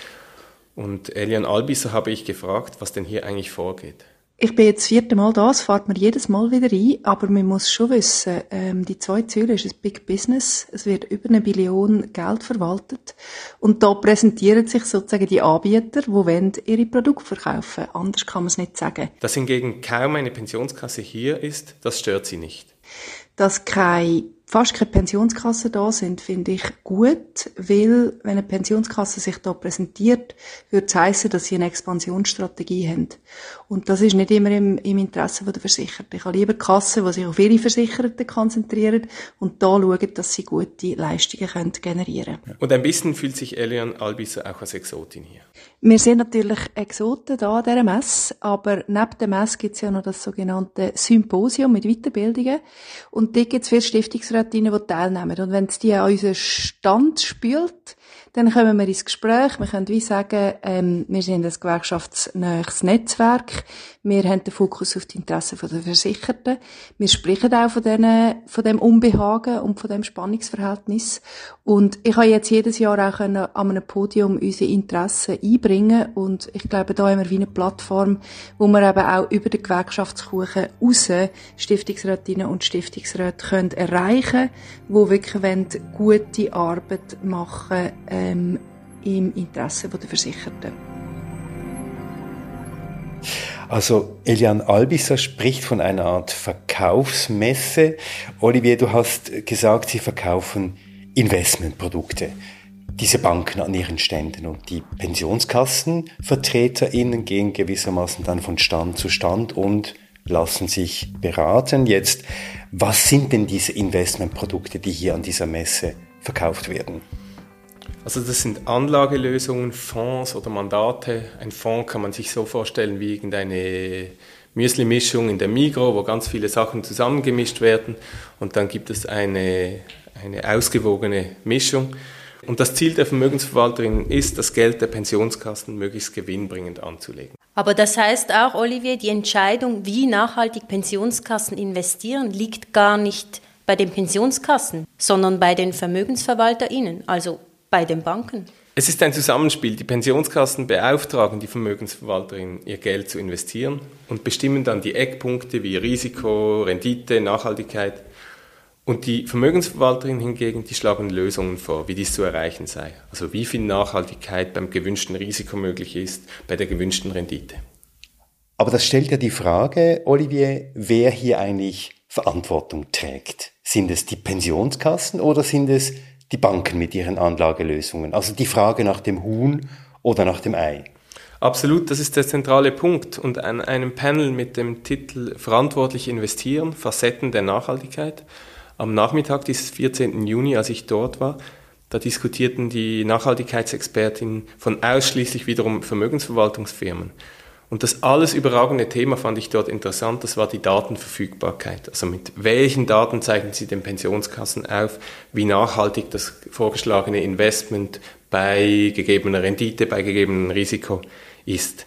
Und 0.77 1.15
Elian 1.15 1.45
Albisser 1.45 1.93
habe 1.93 2.11
ich 2.11 2.25
gefragt, 2.25 2.77
was 2.81 2.93
denn 2.93 3.05
hier 3.05 3.25
eigentlich 3.27 3.51
vorgeht. 3.51 4.05
Ich 4.37 4.57
bin 4.57 4.67
jetzt 4.67 4.81
das 4.81 4.89
vierte 4.89 5.15
Mal 5.15 5.33
da, 5.33 5.53
es 5.53 5.61
fährt 5.61 5.87
mir 5.87 5.95
jedes 5.95 6.29
Mal 6.29 6.51
wieder 6.51 6.69
ein, 6.71 6.99
aber 7.05 7.29
man 7.31 7.47
muss 7.47 7.71
schon 7.71 7.91
wissen, 7.91 8.43
ähm, 8.51 8.85
die 8.85 8.99
zwei 8.99 9.23
Zürich 9.23 9.65
ist 9.65 9.77
ein 9.77 9.81
Big 9.81 10.07
Business, 10.07 10.67
es 10.73 10.87
wird 10.87 11.05
über 11.05 11.29
eine 11.29 11.41
Billion 11.41 12.13
Geld 12.13 12.43
verwaltet 12.43 13.15
und 13.61 13.85
da 13.85 13.95
präsentieren 13.95 14.67
sich 14.67 14.87
sozusagen 14.87 15.29
die 15.29 15.41
Anbieter, 15.41 16.03
die 16.03 16.11
wollen 16.11 16.51
ihre 16.65 16.85
Produkte 16.85 17.25
verkaufen, 17.25 17.87
anders 17.93 18.27
kann 18.27 18.43
man 18.43 18.49
es 18.49 18.59
nicht 18.59 18.77
sagen. 18.77 19.11
Dass 19.21 19.35
hingegen 19.35 19.81
kaum 19.81 20.17
eine 20.17 20.33
Pensionskasse 20.33 21.01
hier 21.01 21.41
ist, 21.41 21.77
das 21.83 22.01
stört 22.01 22.27
sie 22.27 22.37
nicht 22.37 22.74
dass 23.37 23.65
keine 23.65 24.25
fast 24.47 24.75
keine 24.75 24.91
Pensionskassen 24.91 25.73
da 25.73 25.91
sind, 25.91 26.21
finde 26.21 26.53
ich 26.53 26.63
gut, 26.85 27.51
weil 27.57 28.13
wenn 28.23 28.33
eine 28.33 28.43
Pensionskasse 28.43 29.19
sich 29.19 29.39
da 29.39 29.53
präsentiert, 29.53 30.37
würde 30.71 30.87
es 30.87 30.95
heissen, 30.95 31.31
dass 31.31 31.47
sie 31.47 31.57
eine 31.57 31.67
Expansionsstrategie 31.67 32.89
haben. 32.89 33.09
Und 33.69 33.89
das 33.89 34.01
ist 34.01 34.15
nicht 34.15 34.31
immer 34.31 34.51
im, 34.51 34.79
im 34.79 34.99
Interesse 34.99 35.45
der 35.45 35.61
Versicherten. 35.61 36.17
Ich 36.17 36.25
habe 36.25 36.39
lieber 36.39 36.55
Kassen, 36.55 37.05
die 37.05 37.13
sich 37.13 37.27
auf 37.27 37.39
ihre 37.39 37.59
Versicherten 37.59 38.27
konzentrieren 38.27 39.09
und 39.41 39.61
da 39.63 39.77
schauen, 39.77 40.15
dass 40.15 40.35
sie 40.35 40.45
gute 40.45 40.95
Leistungen 40.95 41.49
können 41.49 41.73
generieren 41.73 42.39
können. 42.45 42.57
Und 42.61 42.73
ein 42.73 42.83
bisschen 42.83 43.15
fühlt 43.15 43.37
sich 43.37 43.59
Elian 43.59 43.97
Albisser 43.97 44.49
auch 44.49 44.61
als 44.61 44.75
Exotin 44.75 45.25
hier. 45.25 45.41
Wir 45.87 45.99
sind 45.99 46.17
natürlich 46.17 46.61
Exoten 46.77 47.37
da 47.37 47.59
an 47.59 47.63
dieser 47.63 47.85
Messe, 47.85 48.35
aber 48.41 48.85
neben 48.87 49.19
der 49.21 49.29
Messe 49.29 49.59
gibt 49.59 49.75
es 49.75 49.83
ja 49.83 49.91
noch 49.91 50.01
das 50.01 50.23
sogenannte 50.23 50.93
Symposium 50.95 51.73
mit 51.73 51.85
Weiterbildungen 51.85 52.61
und 53.11 53.37
dort 53.37 53.51
gibt 53.51 53.65
es 53.65 53.69
viele 53.69 53.83
Stiftungsrätinnen, 53.83 54.73
die 54.73 54.87
teilnehmen. 54.87 55.39
Und 55.39 55.53
wenn 55.53 55.67
es 55.67 55.79
die 55.79 55.93
an 55.93 56.11
unseren 56.11 56.35
Stand 56.35 57.21
spült, 57.21 57.97
dann 58.35 58.51
kommen 58.51 58.77
wir 58.77 58.89
ins 58.89 59.05
Gespräch. 59.05 59.61
Wir 59.61 59.67
können 59.69 59.87
wie 59.87 60.01
sagen, 60.01 60.55
ähm, 60.65 61.05
wir 61.07 61.23
sind 61.23 61.47
ein 61.47 61.53
gewerkschaftsnähes 61.53 62.83
Netzwerk. 62.83 63.63
Wir 64.03 64.25
haben 64.25 64.43
den 64.43 64.53
Fokus 64.53 64.97
auf 64.97 65.07
die 65.07 65.19
Interessen 65.19 65.57
der 65.57 65.83
Versicherten. 65.83 66.59
Wir 66.99 67.07
sprechen 67.07 67.55
auch 67.55 67.71
von, 67.71 67.85
denen, 67.85 68.43
von 68.47 68.65
dem 68.65 68.81
Unbehagen 68.81 69.61
und 69.61 69.79
von 69.79 69.89
dem 69.89 70.03
Spannungsverhältnis. 70.03 71.23
Und 71.63 72.01
ich 72.03 72.17
habe 72.17 72.27
jetzt 72.27 72.51
jedes 72.51 72.81
Jahr 72.81 72.99
auch 72.99 73.19
können 73.19 73.37
an 73.37 73.71
einem 73.71 73.85
Podium 73.85 74.37
unsere 74.37 74.69
Interessen 74.69 75.39
einbringen. 75.41 76.09
Und 76.15 76.51
ich 76.55 76.69
glaube, 76.69 76.93
da 76.95 77.09
haben 77.09 77.21
wir 77.21 77.31
wie 77.31 77.37
eine 77.37 77.47
Plattform, 77.47 78.19
wo 78.59 78.67
wir 78.67 78.83
eben 78.83 79.07
auch 79.07 79.31
über 79.31 79.49
den 79.49 79.63
Gewerkschaftskuchen 79.63 80.67
raus 80.83 81.09
Stiftungsrätinnen 81.57 82.49
und 82.49 82.65
Stiftungsräte 82.65 83.47
können 83.47 83.71
erreichen, 83.71 84.51
wo 84.89 85.09
wirklich 85.09 85.71
gute 85.97 86.53
Arbeit 86.53 87.23
machen 87.23 87.93
äh, 88.07 88.24
ähm, 88.25 88.59
im 89.05 89.33
Interesse 89.35 89.89
der 89.89 90.09
Versicherten. 90.09 90.73
Also 93.69 94.19
Elian 94.25 94.61
Albisser 94.61 95.17
spricht 95.17 95.65
von 95.65 95.81
einer 95.81 96.05
Art 96.05 96.31
Verkaufsmesse. 96.31 97.97
Olivier, 98.41 98.77
du 98.77 98.93
hast 98.93 99.47
gesagt, 99.47 99.91
sie 99.91 99.99
verkaufen 99.99 100.77
Investmentprodukte. 101.15 102.31
Diese 102.93 103.19
Banken 103.19 103.61
an 103.61 103.75
ihren 103.75 103.99
Ständen 103.99 104.47
und 104.47 104.71
die 104.71 104.85
Pensionskassenvertreterinnen 104.99 107.25
gehen 107.25 107.53
gewissermaßen 107.53 108.25
dann 108.25 108.41
von 108.41 108.59
Stand 108.59 108.99
zu 108.99 109.09
Stand 109.09 109.57
und 109.57 109.97
lassen 110.25 110.69
sich 110.69 111.13
beraten. 111.21 111.87
Jetzt, 111.87 112.23
was 112.71 113.09
sind 113.09 113.33
denn 113.33 113.49
diese 113.49 113.73
Investmentprodukte, 113.73 114.79
die 114.79 114.93
hier 114.93 115.15
an 115.15 115.23
dieser 115.23 115.47
Messe 115.47 115.95
verkauft 116.21 116.69
werden? 116.69 117.01
Also 118.05 118.21
das 118.21 118.43
sind 118.43 118.69
Anlagelösungen, 118.69 119.73
Fonds 119.73 120.37
oder 120.37 120.51
Mandate. 120.51 121.25
Ein 121.41 121.51
Fonds 121.51 121.91
kann 121.91 122.03
man 122.03 122.13
sich 122.13 122.31
so 122.31 122.45
vorstellen 122.45 123.01
wie 123.01 123.15
irgendeine 123.15 124.09
Müsli-Mischung 124.55 125.31
in 125.31 125.39
der 125.39 125.49
Migro, 125.49 125.95
wo 125.95 126.03
ganz 126.03 126.29
viele 126.29 126.51
Sachen 126.51 126.85
zusammengemischt 126.85 127.63
werden 127.63 127.97
und 128.41 128.57
dann 128.57 128.69
gibt 128.69 128.91
es 128.91 129.07
eine, 129.07 129.81
eine 130.23 130.49
ausgewogene 130.49 131.37
Mischung. 131.45 131.97
Und 132.47 132.61
das 132.61 132.75
Ziel 132.75 132.93
der 132.93 133.07
Vermögensverwalterin 133.07 134.11
ist, 134.11 134.37
das 134.37 134.53
Geld 134.53 134.83
der 134.83 134.87
Pensionskassen 134.87 135.79
möglichst 135.79 136.13
gewinnbringend 136.13 136.83
anzulegen. 136.83 137.35
Aber 137.55 137.73
das 137.73 137.97
heißt 137.97 138.33
auch, 138.33 138.55
Olivier, 138.55 138.99
die 138.99 139.09
Entscheidung, 139.09 139.87
wie 139.87 140.07
nachhaltig 140.07 140.69
Pensionskassen 140.69 141.57
investieren, 141.57 142.31
liegt 142.31 142.75
gar 142.75 142.99
nicht 142.99 143.41
bei 143.65 143.77
den 143.77 143.89
Pensionskassen, 143.89 144.87
sondern 144.99 145.41
bei 145.41 145.55
den 145.55 145.73
VermögensverwalterInnen, 145.73 147.05
also 147.09 147.41
bei 147.75 147.85
den 147.85 148.05
Banken? 148.05 148.45
Es 148.77 148.89
ist 148.89 149.03
ein 149.03 149.13
Zusammenspiel. 149.13 149.75
Die 149.75 149.83
Pensionskassen 149.83 150.69
beauftragen 150.69 151.41
die 151.41 151.49
Vermögensverwalterin, 151.49 152.61
ihr 152.67 152.77
Geld 152.77 153.11
zu 153.11 153.19
investieren 153.19 153.81
und 154.09 154.23
bestimmen 154.23 154.63
dann 154.63 154.81
die 154.81 154.95
Eckpunkte 154.95 155.65
wie 155.65 155.77
Risiko, 155.77 156.63
Rendite, 156.63 157.21
Nachhaltigkeit. 157.21 158.05
Und 158.85 159.07
die 159.07 159.27
Vermögensverwalterin 159.27 160.21
hingegen, 160.21 160.63
die 160.63 160.75
schlagen 160.77 161.11
Lösungen 161.11 161.59
vor, 161.59 161.89
wie 161.89 161.97
dies 161.97 162.13
zu 162.13 162.23
erreichen 162.23 162.69
sei. 162.69 162.93
Also 163.11 163.33
wie 163.33 163.45
viel 163.45 163.63
Nachhaltigkeit 163.63 164.55
beim 164.55 164.71
gewünschten 164.71 165.17
Risiko 165.17 165.57
möglich 165.57 165.97
ist, 165.97 166.23
bei 166.47 166.55
der 166.55 166.69
gewünschten 166.69 167.11
Rendite. 167.11 167.57
Aber 168.57 168.71
das 168.71 168.87
stellt 168.87 169.11
ja 169.11 169.17
die 169.17 169.31
Frage, 169.31 170.03
Olivier, 170.05 170.71
wer 170.75 171.11
hier 171.11 171.41
eigentlich 171.41 171.91
Verantwortung 172.07 172.93
trägt. 172.93 173.51
Sind 173.65 173.91
es 173.91 174.07
die 174.07 174.15
Pensionskassen 174.15 175.21
oder 175.21 175.43
sind 175.43 175.69
es 175.69 175.95
die 176.33 176.37
Banken 176.37 176.79
mit 176.79 176.95
ihren 176.95 177.19
Anlagelösungen. 177.19 178.15
Also 178.15 178.35
die 178.35 178.47
Frage 178.47 178.85
nach 178.85 179.01
dem 179.01 179.23
Huhn 179.23 179.69
oder 180.03 180.25
nach 180.25 180.41
dem 180.41 180.55
Ei. 180.55 180.85
Absolut, 181.41 181.91
das 181.91 181.99
ist 181.99 182.17
der 182.17 182.27
zentrale 182.27 182.73
Punkt. 182.73 183.19
Und 183.19 183.39
an 183.39 183.61
einem 183.61 183.95
Panel 183.95 184.31
mit 184.31 184.57
dem 184.57 184.83
Titel 184.83 185.37
Verantwortlich 185.37 186.09
investieren, 186.09 186.73
Facetten 186.73 187.33
der 187.33 187.43
Nachhaltigkeit, 187.43 188.25
am 188.79 188.95
Nachmittag 188.95 189.45
dieses 189.45 189.71
14. 189.71 190.27
Juni, 190.27 190.57
als 190.57 190.71
ich 190.71 190.87
dort 190.87 191.21
war, 191.21 191.39
da 191.91 191.99
diskutierten 191.99 192.71
die 192.71 193.05
Nachhaltigkeitsexpertinnen 193.05 194.49
von 194.59 194.83
ausschließlich 194.83 195.47
wiederum 195.47 195.83
Vermögensverwaltungsfirmen. 195.83 197.13
Und 197.71 197.83
das 197.83 198.03
alles 198.03 198.35
überragende 198.35 198.89
Thema 198.89 199.17
fand 199.17 199.39
ich 199.39 199.51
dort 199.51 199.69
interessant, 199.69 200.23
das 200.23 200.37
war 200.37 200.47
die 200.47 200.61
Datenverfügbarkeit. 200.61 201.89
Also 201.89 202.07
mit 202.07 202.33
welchen 202.37 202.87
Daten 202.87 203.23
zeigen 203.23 203.53
Sie 203.53 203.67
den 203.67 203.83
Pensionskassen 203.83 204.67
auf, 204.67 204.99
wie 205.33 205.45
nachhaltig 205.45 206.11
das 206.11 206.35
vorgeschlagene 206.51 207.23
Investment 207.23 208.01
bei 208.31 208.93
gegebener 208.95 209.43
Rendite, 209.43 209.87
bei 209.87 210.03
gegebenem 210.03 210.51
Risiko 210.51 211.01
ist. 211.47 211.87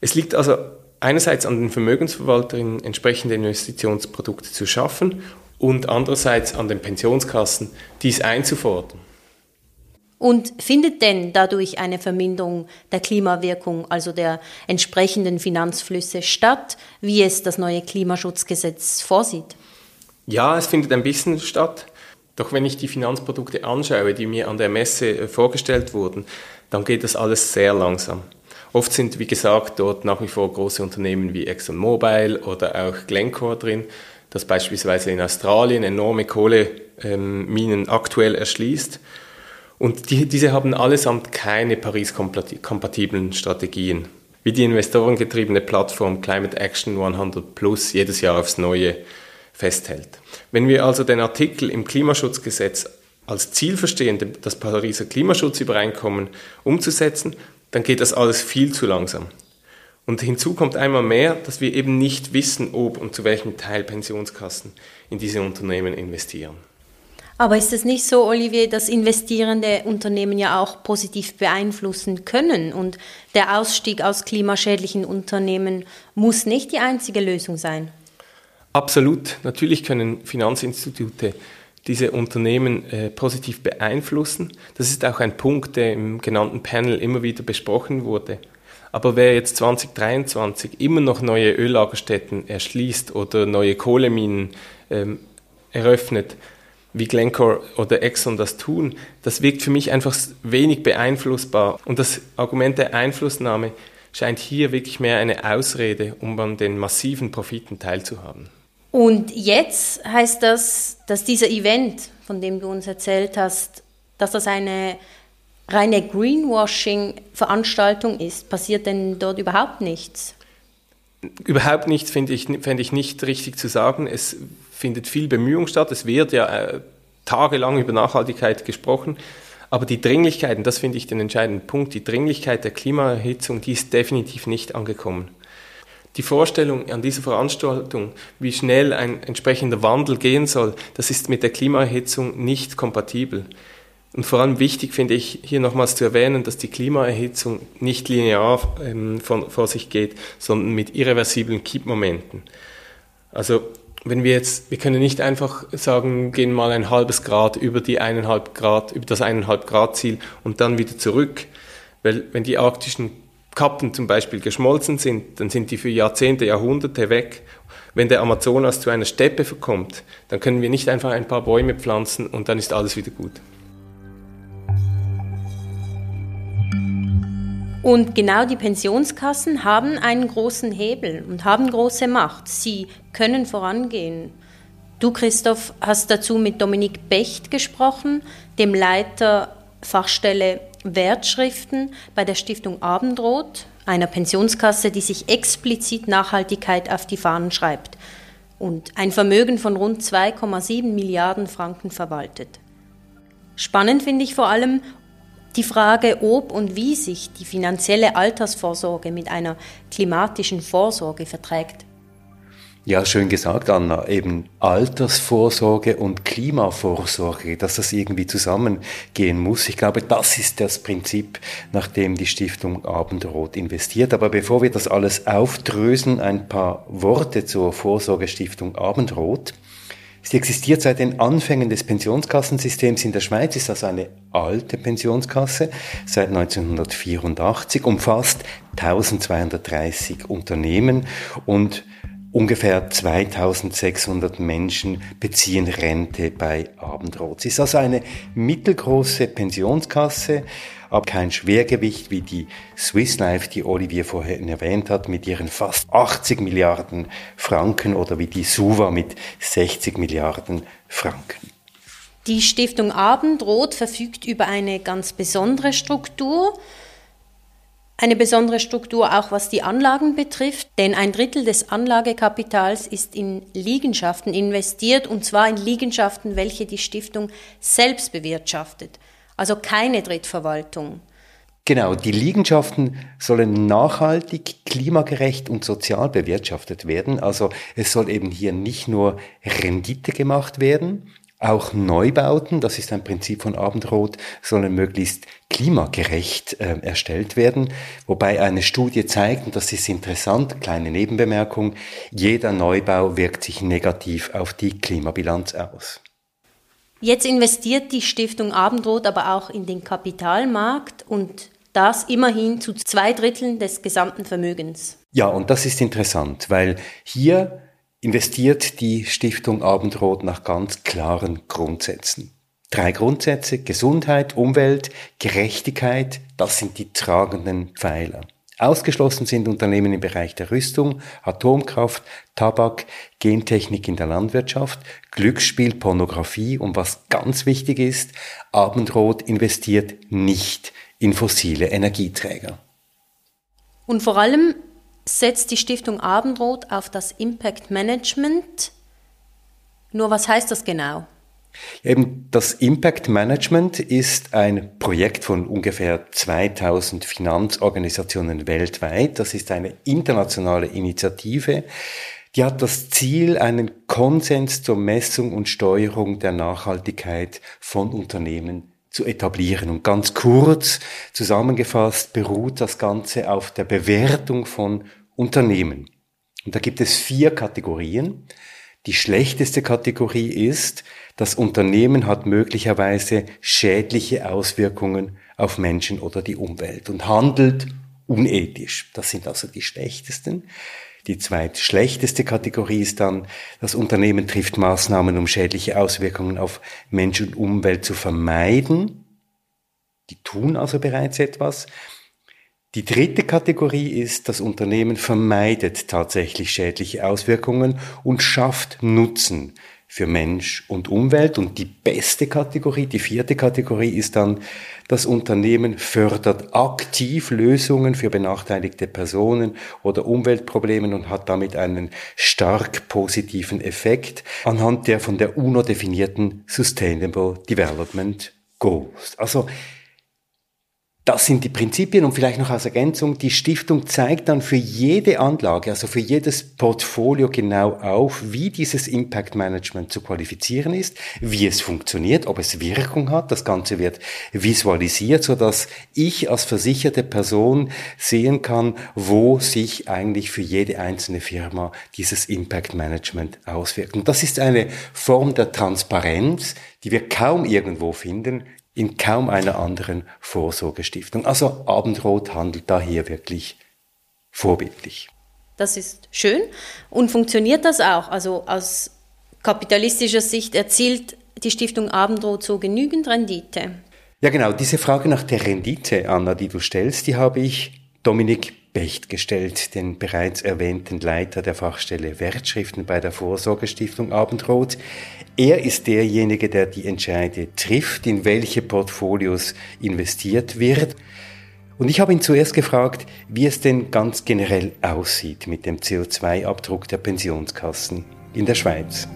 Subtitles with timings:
[0.00, 0.56] Es liegt also
[1.00, 5.22] einerseits an den Vermögensverwalterinnen, entsprechende Investitionsprodukte zu schaffen
[5.58, 7.70] und andererseits an den Pensionskassen,
[8.02, 8.98] dies einzufordern.
[10.18, 17.42] Und findet denn dadurch eine Verminderung der Klimawirkung, also der entsprechenden Finanzflüsse statt, wie es
[17.42, 19.56] das neue Klimaschutzgesetz vorsieht?
[20.26, 21.86] Ja, es findet ein bisschen statt.
[22.34, 26.26] Doch wenn ich die Finanzprodukte anschaue, die mir an der Messe äh, vorgestellt wurden,
[26.70, 28.22] dann geht das alles sehr langsam.
[28.72, 33.56] Oft sind, wie gesagt, dort nach wie vor große Unternehmen wie ExxonMobil oder auch Glencore
[33.56, 33.84] drin,
[34.30, 39.00] das beispielsweise in Australien enorme Kohleminen ähm, aktuell erschließt
[39.78, 44.08] und die, diese haben allesamt keine Paris-kompatiblen Strategien.
[44.42, 48.96] Wie die investorengetriebene Plattform Climate Action 100 Plus jedes Jahr aufs Neue
[49.52, 50.08] festhält.
[50.52, 52.88] Wenn wir also den Artikel im Klimaschutzgesetz
[53.26, 56.28] als Ziel verstehen, das Pariser Klimaschutzübereinkommen
[56.62, 57.34] umzusetzen,
[57.72, 59.26] dann geht das alles viel zu langsam.
[60.06, 63.82] Und hinzu kommt einmal mehr, dass wir eben nicht wissen, ob und zu welchem Teil
[63.82, 64.72] Pensionskassen
[65.10, 66.54] in diese Unternehmen investieren.
[67.38, 72.96] Aber ist es nicht so, Olivier, dass investierende Unternehmen ja auch positiv beeinflussen können und
[73.34, 77.90] der Ausstieg aus klimaschädlichen Unternehmen muss nicht die einzige Lösung sein?
[78.72, 79.36] Absolut.
[79.42, 81.34] Natürlich können Finanzinstitute
[81.86, 84.52] diese Unternehmen äh, positiv beeinflussen.
[84.76, 88.38] Das ist auch ein Punkt, der im genannten Panel immer wieder besprochen wurde.
[88.92, 94.50] Aber wer jetzt 2023 immer noch neue Öllagerstätten erschließt oder neue Kohleminen
[94.90, 95.20] ähm,
[95.70, 96.36] eröffnet,
[96.96, 101.78] wie Glencore oder Exxon das tun, das wirkt für mich einfach wenig beeinflussbar.
[101.84, 103.72] Und das Argument der Einflussnahme
[104.12, 108.48] scheint hier wirklich mehr eine Ausrede, um an den massiven Profiten teilzuhaben.
[108.92, 113.82] Und jetzt heißt das, dass dieser Event, von dem du uns erzählt hast,
[114.16, 114.96] dass das eine
[115.68, 118.48] reine Greenwashing-Veranstaltung ist.
[118.48, 120.32] Passiert denn dort überhaupt nichts?
[121.44, 124.06] Überhaupt nichts finde ich, fände ich nicht richtig zu sagen.
[124.06, 124.38] Es
[124.76, 125.90] findet viel Bemühung statt.
[125.90, 126.80] Es wird ja äh,
[127.24, 129.16] tagelang über Nachhaltigkeit gesprochen.
[129.70, 133.72] Aber die Dringlichkeit, und das finde ich den entscheidenden Punkt, die Dringlichkeit der Klimaerhitzung, die
[133.72, 135.28] ist definitiv nicht angekommen.
[136.16, 141.42] Die Vorstellung an dieser Veranstaltung, wie schnell ein entsprechender Wandel gehen soll, das ist mit
[141.42, 143.44] der Klimaerhitzung nicht kompatibel.
[144.14, 148.76] Und vor allem wichtig finde ich hier nochmals zu erwähnen, dass die Klimaerhitzung nicht linear
[148.82, 152.42] ähm, von, vor sich geht, sondern mit irreversiblen Kippmomenten.
[153.30, 153.60] Also
[154.08, 158.00] wenn wir jetzt, wir können nicht einfach sagen, gehen mal ein halbes Grad über die
[158.00, 161.46] eineinhalb Grad, über das eineinhalb Grad Ziel und dann wieder zurück,
[162.02, 163.10] weil wenn die arktischen
[163.56, 167.42] Kappen zum Beispiel geschmolzen sind, dann sind die für Jahrzehnte, Jahrhunderte weg.
[167.94, 171.74] Wenn der Amazonas zu einer Steppe verkommt, dann können wir nicht einfach ein paar Bäume
[171.74, 173.32] pflanzen und dann ist alles wieder gut.
[177.86, 182.48] Und genau die Pensionskassen haben einen großen Hebel und haben große Macht.
[182.48, 184.32] Sie können vorangehen.
[184.98, 188.22] Du, Christoph, hast dazu mit Dominik Becht gesprochen,
[188.58, 197.06] dem Leiter Fachstelle Wertschriften bei der Stiftung Abendrot, einer Pensionskasse, die sich explizit Nachhaltigkeit auf
[197.06, 197.96] die Fahnen schreibt
[198.58, 202.48] und ein Vermögen von rund 2,7 Milliarden Franken verwaltet.
[203.54, 204.82] Spannend finde ich vor allem,
[205.56, 209.56] die Frage, ob und wie sich die finanzielle Altersvorsorge mit einer
[209.90, 211.86] klimatischen Vorsorge verträgt.
[212.88, 214.06] Ja, schön gesagt, Anna.
[214.06, 219.68] Eben Altersvorsorge und Klimavorsorge, dass das irgendwie zusammengehen muss.
[219.68, 221.40] Ich glaube, das ist das Prinzip,
[221.72, 224.14] nach dem die Stiftung Abendrot investiert.
[224.14, 229.52] Aber bevor wir das alles aufdrösen, ein paar Worte zur Vorsorgestiftung Abendrot.
[230.28, 235.70] Sie existiert seit den Anfängen des Pensionskassensystems in der Schweiz, ist also eine alte Pensionskasse
[236.04, 238.40] seit 1984, umfasst
[238.76, 241.06] 1230 Unternehmen
[241.46, 241.84] und
[242.36, 247.40] ungefähr 2600 Menschen beziehen Rente bei Abendrot.
[247.40, 248.02] Sie ist also eine
[248.34, 250.42] mittelgroße Pensionskasse,
[250.90, 252.46] aber kein Schwergewicht wie die
[252.76, 258.26] Swiss Life, die Olivier vorhin erwähnt hat, mit ihren fast 80 Milliarden Franken oder wie
[258.26, 261.50] die Suva mit 60 Milliarden Franken.
[262.26, 266.52] Die Stiftung Abendrot verfügt über eine ganz besondere Struktur.
[267.98, 273.42] Eine besondere Struktur auch was die Anlagen betrifft, denn ein Drittel des Anlagekapitals ist in
[273.54, 277.30] Liegenschaften investiert und zwar in Liegenschaften, welche die Stiftung
[277.60, 278.98] selbst bewirtschaftet
[279.36, 281.00] also keine Drittverwaltung.
[281.64, 287.18] Genau, die Liegenschaften sollen nachhaltig, klimagerecht und sozial bewirtschaftet werden.
[287.18, 293.04] Also es soll eben hier nicht nur Rendite gemacht werden, auch Neubauten, das ist ein
[293.04, 297.72] Prinzip von Abendrot, sollen möglichst klimagerecht äh, erstellt werden.
[298.06, 301.74] Wobei eine Studie zeigt, und das ist interessant, kleine Nebenbemerkung,
[302.10, 306.00] jeder Neubau wirkt sich negativ auf die Klimabilanz aus.
[307.00, 313.12] Jetzt investiert die Stiftung Abendrot aber auch in den Kapitalmarkt und das immerhin zu zwei
[313.12, 314.96] Dritteln des gesamten Vermögens.
[315.12, 317.65] Ja, und das ist interessant, weil hier
[318.06, 322.30] investiert die Stiftung Abendrot nach ganz klaren Grundsätzen.
[322.70, 328.20] Drei Grundsätze, Gesundheit, Umwelt, Gerechtigkeit, das sind die tragenden Pfeiler.
[328.60, 332.04] Ausgeschlossen sind Unternehmen im Bereich der Rüstung, Atomkraft,
[332.36, 332.86] Tabak,
[333.18, 334.78] Gentechnik in der Landwirtschaft,
[335.10, 338.12] Glücksspiel, Pornografie und was ganz wichtig ist,
[338.52, 342.60] Abendrot investiert nicht in fossile Energieträger.
[343.84, 344.54] Und vor allem
[345.08, 348.72] setzt die Stiftung Abendrot auf das Impact Management.
[349.92, 351.06] Nur was heißt das genau?
[351.82, 359.18] Eben das Impact Management ist ein Projekt von ungefähr 2000 Finanzorganisationen weltweit.
[359.18, 361.64] Das ist eine internationale Initiative.
[362.34, 369.04] Die hat das Ziel, einen Konsens zur Messung und Steuerung der Nachhaltigkeit von Unternehmen zu
[369.04, 369.68] etablieren.
[369.68, 370.80] Und ganz kurz
[371.12, 374.84] zusammengefasst beruht das Ganze auf der Bewertung von
[375.16, 375.90] Unternehmen.
[376.46, 378.26] Und da gibt es vier Kategorien.
[378.86, 380.82] Die schlechteste Kategorie ist,
[381.16, 387.66] das Unternehmen hat möglicherweise schädliche Auswirkungen auf Menschen oder die Umwelt und handelt
[388.06, 388.92] unethisch.
[388.94, 390.44] Das sind also die schlechtesten.
[391.06, 393.28] Die zweitschlechteste Kategorie ist dann,
[393.60, 399.04] das Unternehmen trifft Maßnahmen, um schädliche Auswirkungen auf Mensch und Umwelt zu vermeiden.
[400.10, 401.66] Die tun also bereits etwas.
[402.74, 409.54] Die dritte Kategorie ist, das Unternehmen vermeidet tatsächlich schädliche Auswirkungen und schafft Nutzen
[409.88, 411.38] für Mensch und Umwelt.
[411.38, 414.40] Und die beste Kategorie, die vierte Kategorie ist dann,
[414.88, 422.88] das Unternehmen fördert aktiv Lösungen für benachteiligte Personen oder Umweltprobleme und hat damit einen stark
[422.88, 429.18] positiven Effekt anhand der von der UNO definierten Sustainable Development Goals.
[429.18, 429.46] Also
[431.06, 435.20] das sind die Prinzipien und vielleicht noch als Ergänzung, die Stiftung zeigt dann für jede
[435.20, 441.46] Anlage, also für jedes Portfolio genau auf, wie dieses Impact Management zu qualifizieren ist, wie
[441.46, 443.30] es funktioniert, ob es Wirkung hat.
[443.30, 444.00] Das Ganze wird
[444.32, 451.20] visualisiert, so dass ich als versicherte Person sehen kann, wo sich eigentlich für jede einzelne
[451.20, 453.94] Firma dieses Impact Management auswirkt.
[453.94, 458.42] Und das ist eine Form der Transparenz, die wir kaum irgendwo finden,
[458.76, 461.24] in kaum einer anderen Vorsorgestiftung.
[461.26, 463.56] Also Abendrot handelt da hier wirklich
[464.30, 465.08] vorbildlich.
[465.56, 466.42] Das ist schön
[466.90, 468.08] und funktioniert das auch?
[468.08, 468.90] Also aus
[469.42, 473.76] kapitalistischer Sicht erzielt die Stiftung Abendrot so genügend Rendite?
[474.20, 478.52] Ja genau, diese Frage nach der Rendite, Anna, die du stellst, die habe ich Dominik
[478.76, 484.76] Becht gestellt, den bereits erwähnten Leiter der Fachstelle Wertschriften bei der Vorsorgestiftung Abendrot.
[485.38, 490.94] Er ist derjenige, der die Entscheide trifft, in welche Portfolios investiert wird.
[491.78, 496.86] Und ich habe ihn zuerst gefragt, wie es denn ganz generell aussieht mit dem CO2-Abdruck
[496.86, 499.08] der Pensionskassen in der Schweiz.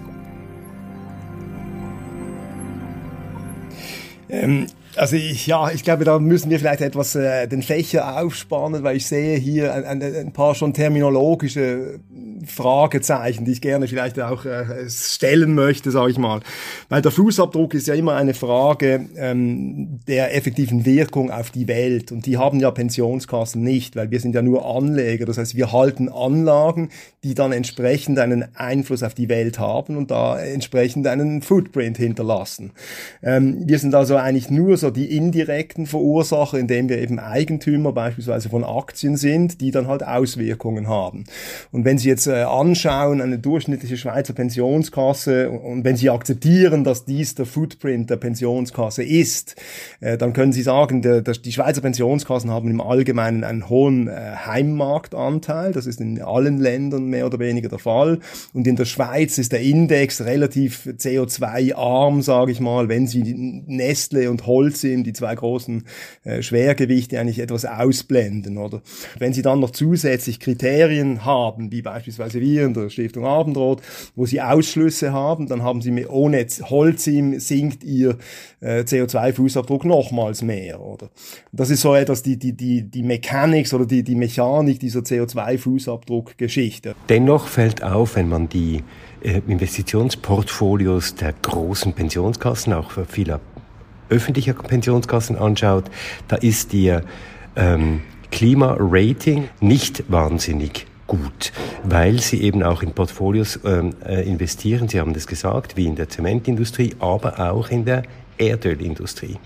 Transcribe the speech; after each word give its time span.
Also 4.97 5.17
ich, 5.17 5.47
ja, 5.47 5.71
ich 5.71 5.85
glaube, 5.85 6.05
da 6.05 6.19
müssen 6.19 6.51
wir 6.51 6.59
vielleicht 6.59 6.81
etwas 6.81 7.15
äh, 7.15 7.47
den 7.47 7.63
Fächer 7.63 8.21
aufspannen, 8.21 8.83
weil 8.83 8.97
ich 8.97 9.07
sehe 9.07 9.39
hier 9.39 9.73
ein, 9.73 9.85
ein, 9.85 10.03
ein 10.03 10.33
paar 10.33 10.55
schon 10.55 10.75
terminologische 10.75 12.01
Fragezeichen, 12.47 13.45
die 13.45 13.53
ich 13.53 13.61
gerne 13.61 13.87
vielleicht 13.87 14.19
auch 14.19 14.45
äh, 14.45 14.89
stellen 14.89 15.55
möchte, 15.55 15.91
sage 15.91 16.11
ich 16.11 16.19
mal. 16.19 16.41
Weil 16.89 17.03
der 17.03 17.13
Fußabdruck 17.13 17.75
ist 17.75 17.87
ja 17.87 17.95
immer 17.95 18.17
eine 18.17 18.35
Frage 18.35 19.07
ähm, 19.17 20.01
der 20.09 20.35
effektiven 20.35 20.85
Wirkung 20.85 21.31
auf 21.31 21.51
die 21.51 21.69
Welt 21.69 22.11
und 22.11 22.27
die 22.27 22.39
haben 22.39 22.59
ja 22.59 22.71
Pensionskassen 22.71 23.63
nicht, 23.63 23.95
weil 23.95 24.11
wir 24.11 24.21
sind 24.21 24.35
ja 24.35 24.43
nur 24.43 24.67
Anleger. 24.67 25.25
Das 25.25 25.39
heißt, 25.39 25.55
wir 25.55 25.71
halten 25.71 26.09
Anlagen, 26.09 26.91
die 27.23 27.35
dann 27.35 27.53
entsprechend 27.53 28.19
einen 28.19 28.57
Einfluss 28.57 29.03
auf 29.03 29.15
die 29.15 29.29
Welt 29.29 29.59
haben 29.59 29.97
und 29.97 30.11
da 30.11 30.41
entsprechend 30.41 31.07
einen 31.07 31.43
Footprint 31.43 31.97
hinterlassen. 31.97 32.73
Ähm, 33.23 33.63
wir 33.67 33.79
sind 33.79 33.95
also 33.95 34.17
eigentlich 34.17 34.51
nur 34.51 34.80
so 34.81 34.91
die 34.91 35.17
indirekten 35.17 35.87
Verursacher, 35.87 36.59
indem 36.59 36.89
wir 36.89 36.99
eben 36.99 37.19
Eigentümer 37.19 37.93
beispielsweise 37.93 38.49
von 38.49 38.65
Aktien 38.65 39.17
sind, 39.17 39.61
die 39.61 39.71
dann 39.71 39.87
halt 39.87 40.03
Auswirkungen 40.07 40.89
haben. 40.89 41.25
Und 41.71 41.85
wenn 41.85 41.99
Sie 41.99 42.09
jetzt 42.09 42.27
äh, 42.27 42.43
anschauen, 42.43 43.21
eine 43.21 43.39
durchschnittliche 43.39 43.97
Schweizer 43.97 44.33
Pensionskasse, 44.33 45.51
und 45.51 45.85
wenn 45.85 45.97
Sie 45.97 46.11
akzeptieren, 46.11 46.85
dass 46.85 47.05
dies 47.05 47.35
der 47.35 47.47
Footprint 47.47 48.11
der 48.11 48.17
Pensionskasse 48.17 49.03
ist, 49.03 49.57
äh, 50.01 50.17
dann 50.17 50.33
können 50.33 50.53
Sie 50.53 50.63
sagen, 50.63 51.03
die 51.03 51.53
Schweizer 51.53 51.81
Pensionskassen 51.81 52.51
haben 52.51 52.71
im 52.71 52.81
Allgemeinen 52.81 53.45
einen 53.45 53.69
hohen 53.69 54.09
äh, 54.09 54.13
Heimmarktanteil. 54.47 55.73
Das 55.73 55.87
ist 55.87 56.01
in 56.01 56.21
allen 56.23 56.59
Ländern 56.59 57.07
mehr 57.07 57.27
oder 57.27 57.39
weniger 57.39 57.69
der 57.69 57.79
Fall. 57.79 58.19
Und 58.53 58.67
in 58.67 58.77
der 58.77 58.85
Schweiz 58.85 59.39
ist 59.39 59.53
der 59.53 59.61
Index 59.61 60.23
relativ 60.23 60.87
CO2-arm, 60.87 62.23
sage 62.23 62.53
ich 62.53 62.61
mal, 62.61 62.89
wenn 62.89 63.07
Sie 63.07 63.23
Nestle 63.67 64.31
und 64.31 64.47
Holz 64.47 64.70
Holcim, 64.71 65.05
die 65.05 65.13
zwei 65.13 65.35
großen 65.35 65.85
äh, 66.25 66.43
Schwergewichte 66.43 67.19
eigentlich 67.19 67.41
etwas 67.41 67.65
ausblenden, 67.65 68.59
oder? 68.59 68.83
Wenn 69.19 69.33
Sie 69.33 69.43
dann 69.43 69.61
noch 69.61 69.71
zusätzlich 69.71 70.41
Kriterien 70.41 71.25
haben, 71.25 71.73
wie 71.73 71.83
beispielsweise 71.83 72.41
wir 72.41 72.67
in 72.67 72.75
der 72.75 72.89
Stiftung 72.91 73.25
Abendrot, 73.25 73.83
wo 74.15 74.27
Sie 74.27 74.41
Ausschlüsse 74.41 75.13
haben, 75.13 75.49
dann 75.49 75.63
haben 75.63 75.83
Sie 75.83 75.91
mit, 75.91 76.09
ohne 76.09 76.47
Holcim 76.63 77.41
sinkt 77.41 77.85
Ihr 77.85 78.17
äh, 78.61 78.81
CO2-Fußabdruck 78.81 79.87
nochmals 79.87 80.43
mehr, 80.43 80.81
oder? 80.81 81.11
Das 81.53 81.71
ist 81.71 81.81
so 81.81 81.95
etwas 81.95 82.23
die, 82.23 82.39
die, 82.39 82.53
die, 82.53 82.83
die 82.83 83.03
Mechanics 83.03 83.75
oder 83.75 83.87
die, 83.87 84.03
die 84.03 84.15
Mechanik 84.15 84.81
dieser 84.81 85.01
CO2-Fußabdruck-Geschichte. 85.01 86.95
Dennoch 87.09 87.49
fällt 87.49 87.83
auf, 87.83 88.17
wenn 88.17 88.29
man 88.29 88.49
die 88.49 88.83
äh, 89.23 89.41
Investitionsportfolios 89.47 91.17
der 91.17 91.33
großen 91.33 91.93
Pensionskassen, 91.93 92.73
auch 92.73 92.91
für 92.93 93.05
viele 93.05 93.41
öffentlicher 94.11 94.55
Pensionskassen 94.55 95.37
anschaut, 95.37 95.85
da 96.29 96.37
ist 96.37 96.75
ihr 96.75 97.03
ähm, 97.57 98.03
Klimarating 98.31 99.49
nicht 99.61 100.05
wahnsinnig 100.11 100.87
gut, 101.07 101.53
weil 101.83 102.21
sie 102.21 102.41
eben 102.43 102.63
auch 102.63 102.83
in 102.83 102.93
Portfolios 102.93 103.59
ähm, 103.65 103.95
äh, 104.07 104.29
investieren, 104.29 104.89
Sie 104.89 105.01
haben 105.01 105.13
das 105.13 105.27
gesagt, 105.27 105.77
wie 105.77 105.87
in 105.87 105.97
der 105.97 106.09
Zementindustrie, 106.09 106.95
aber 107.01 107.51
auch 107.51 107.71
in 107.71 107.85
der 107.85 108.05
Erdölindustrie. 108.39 109.37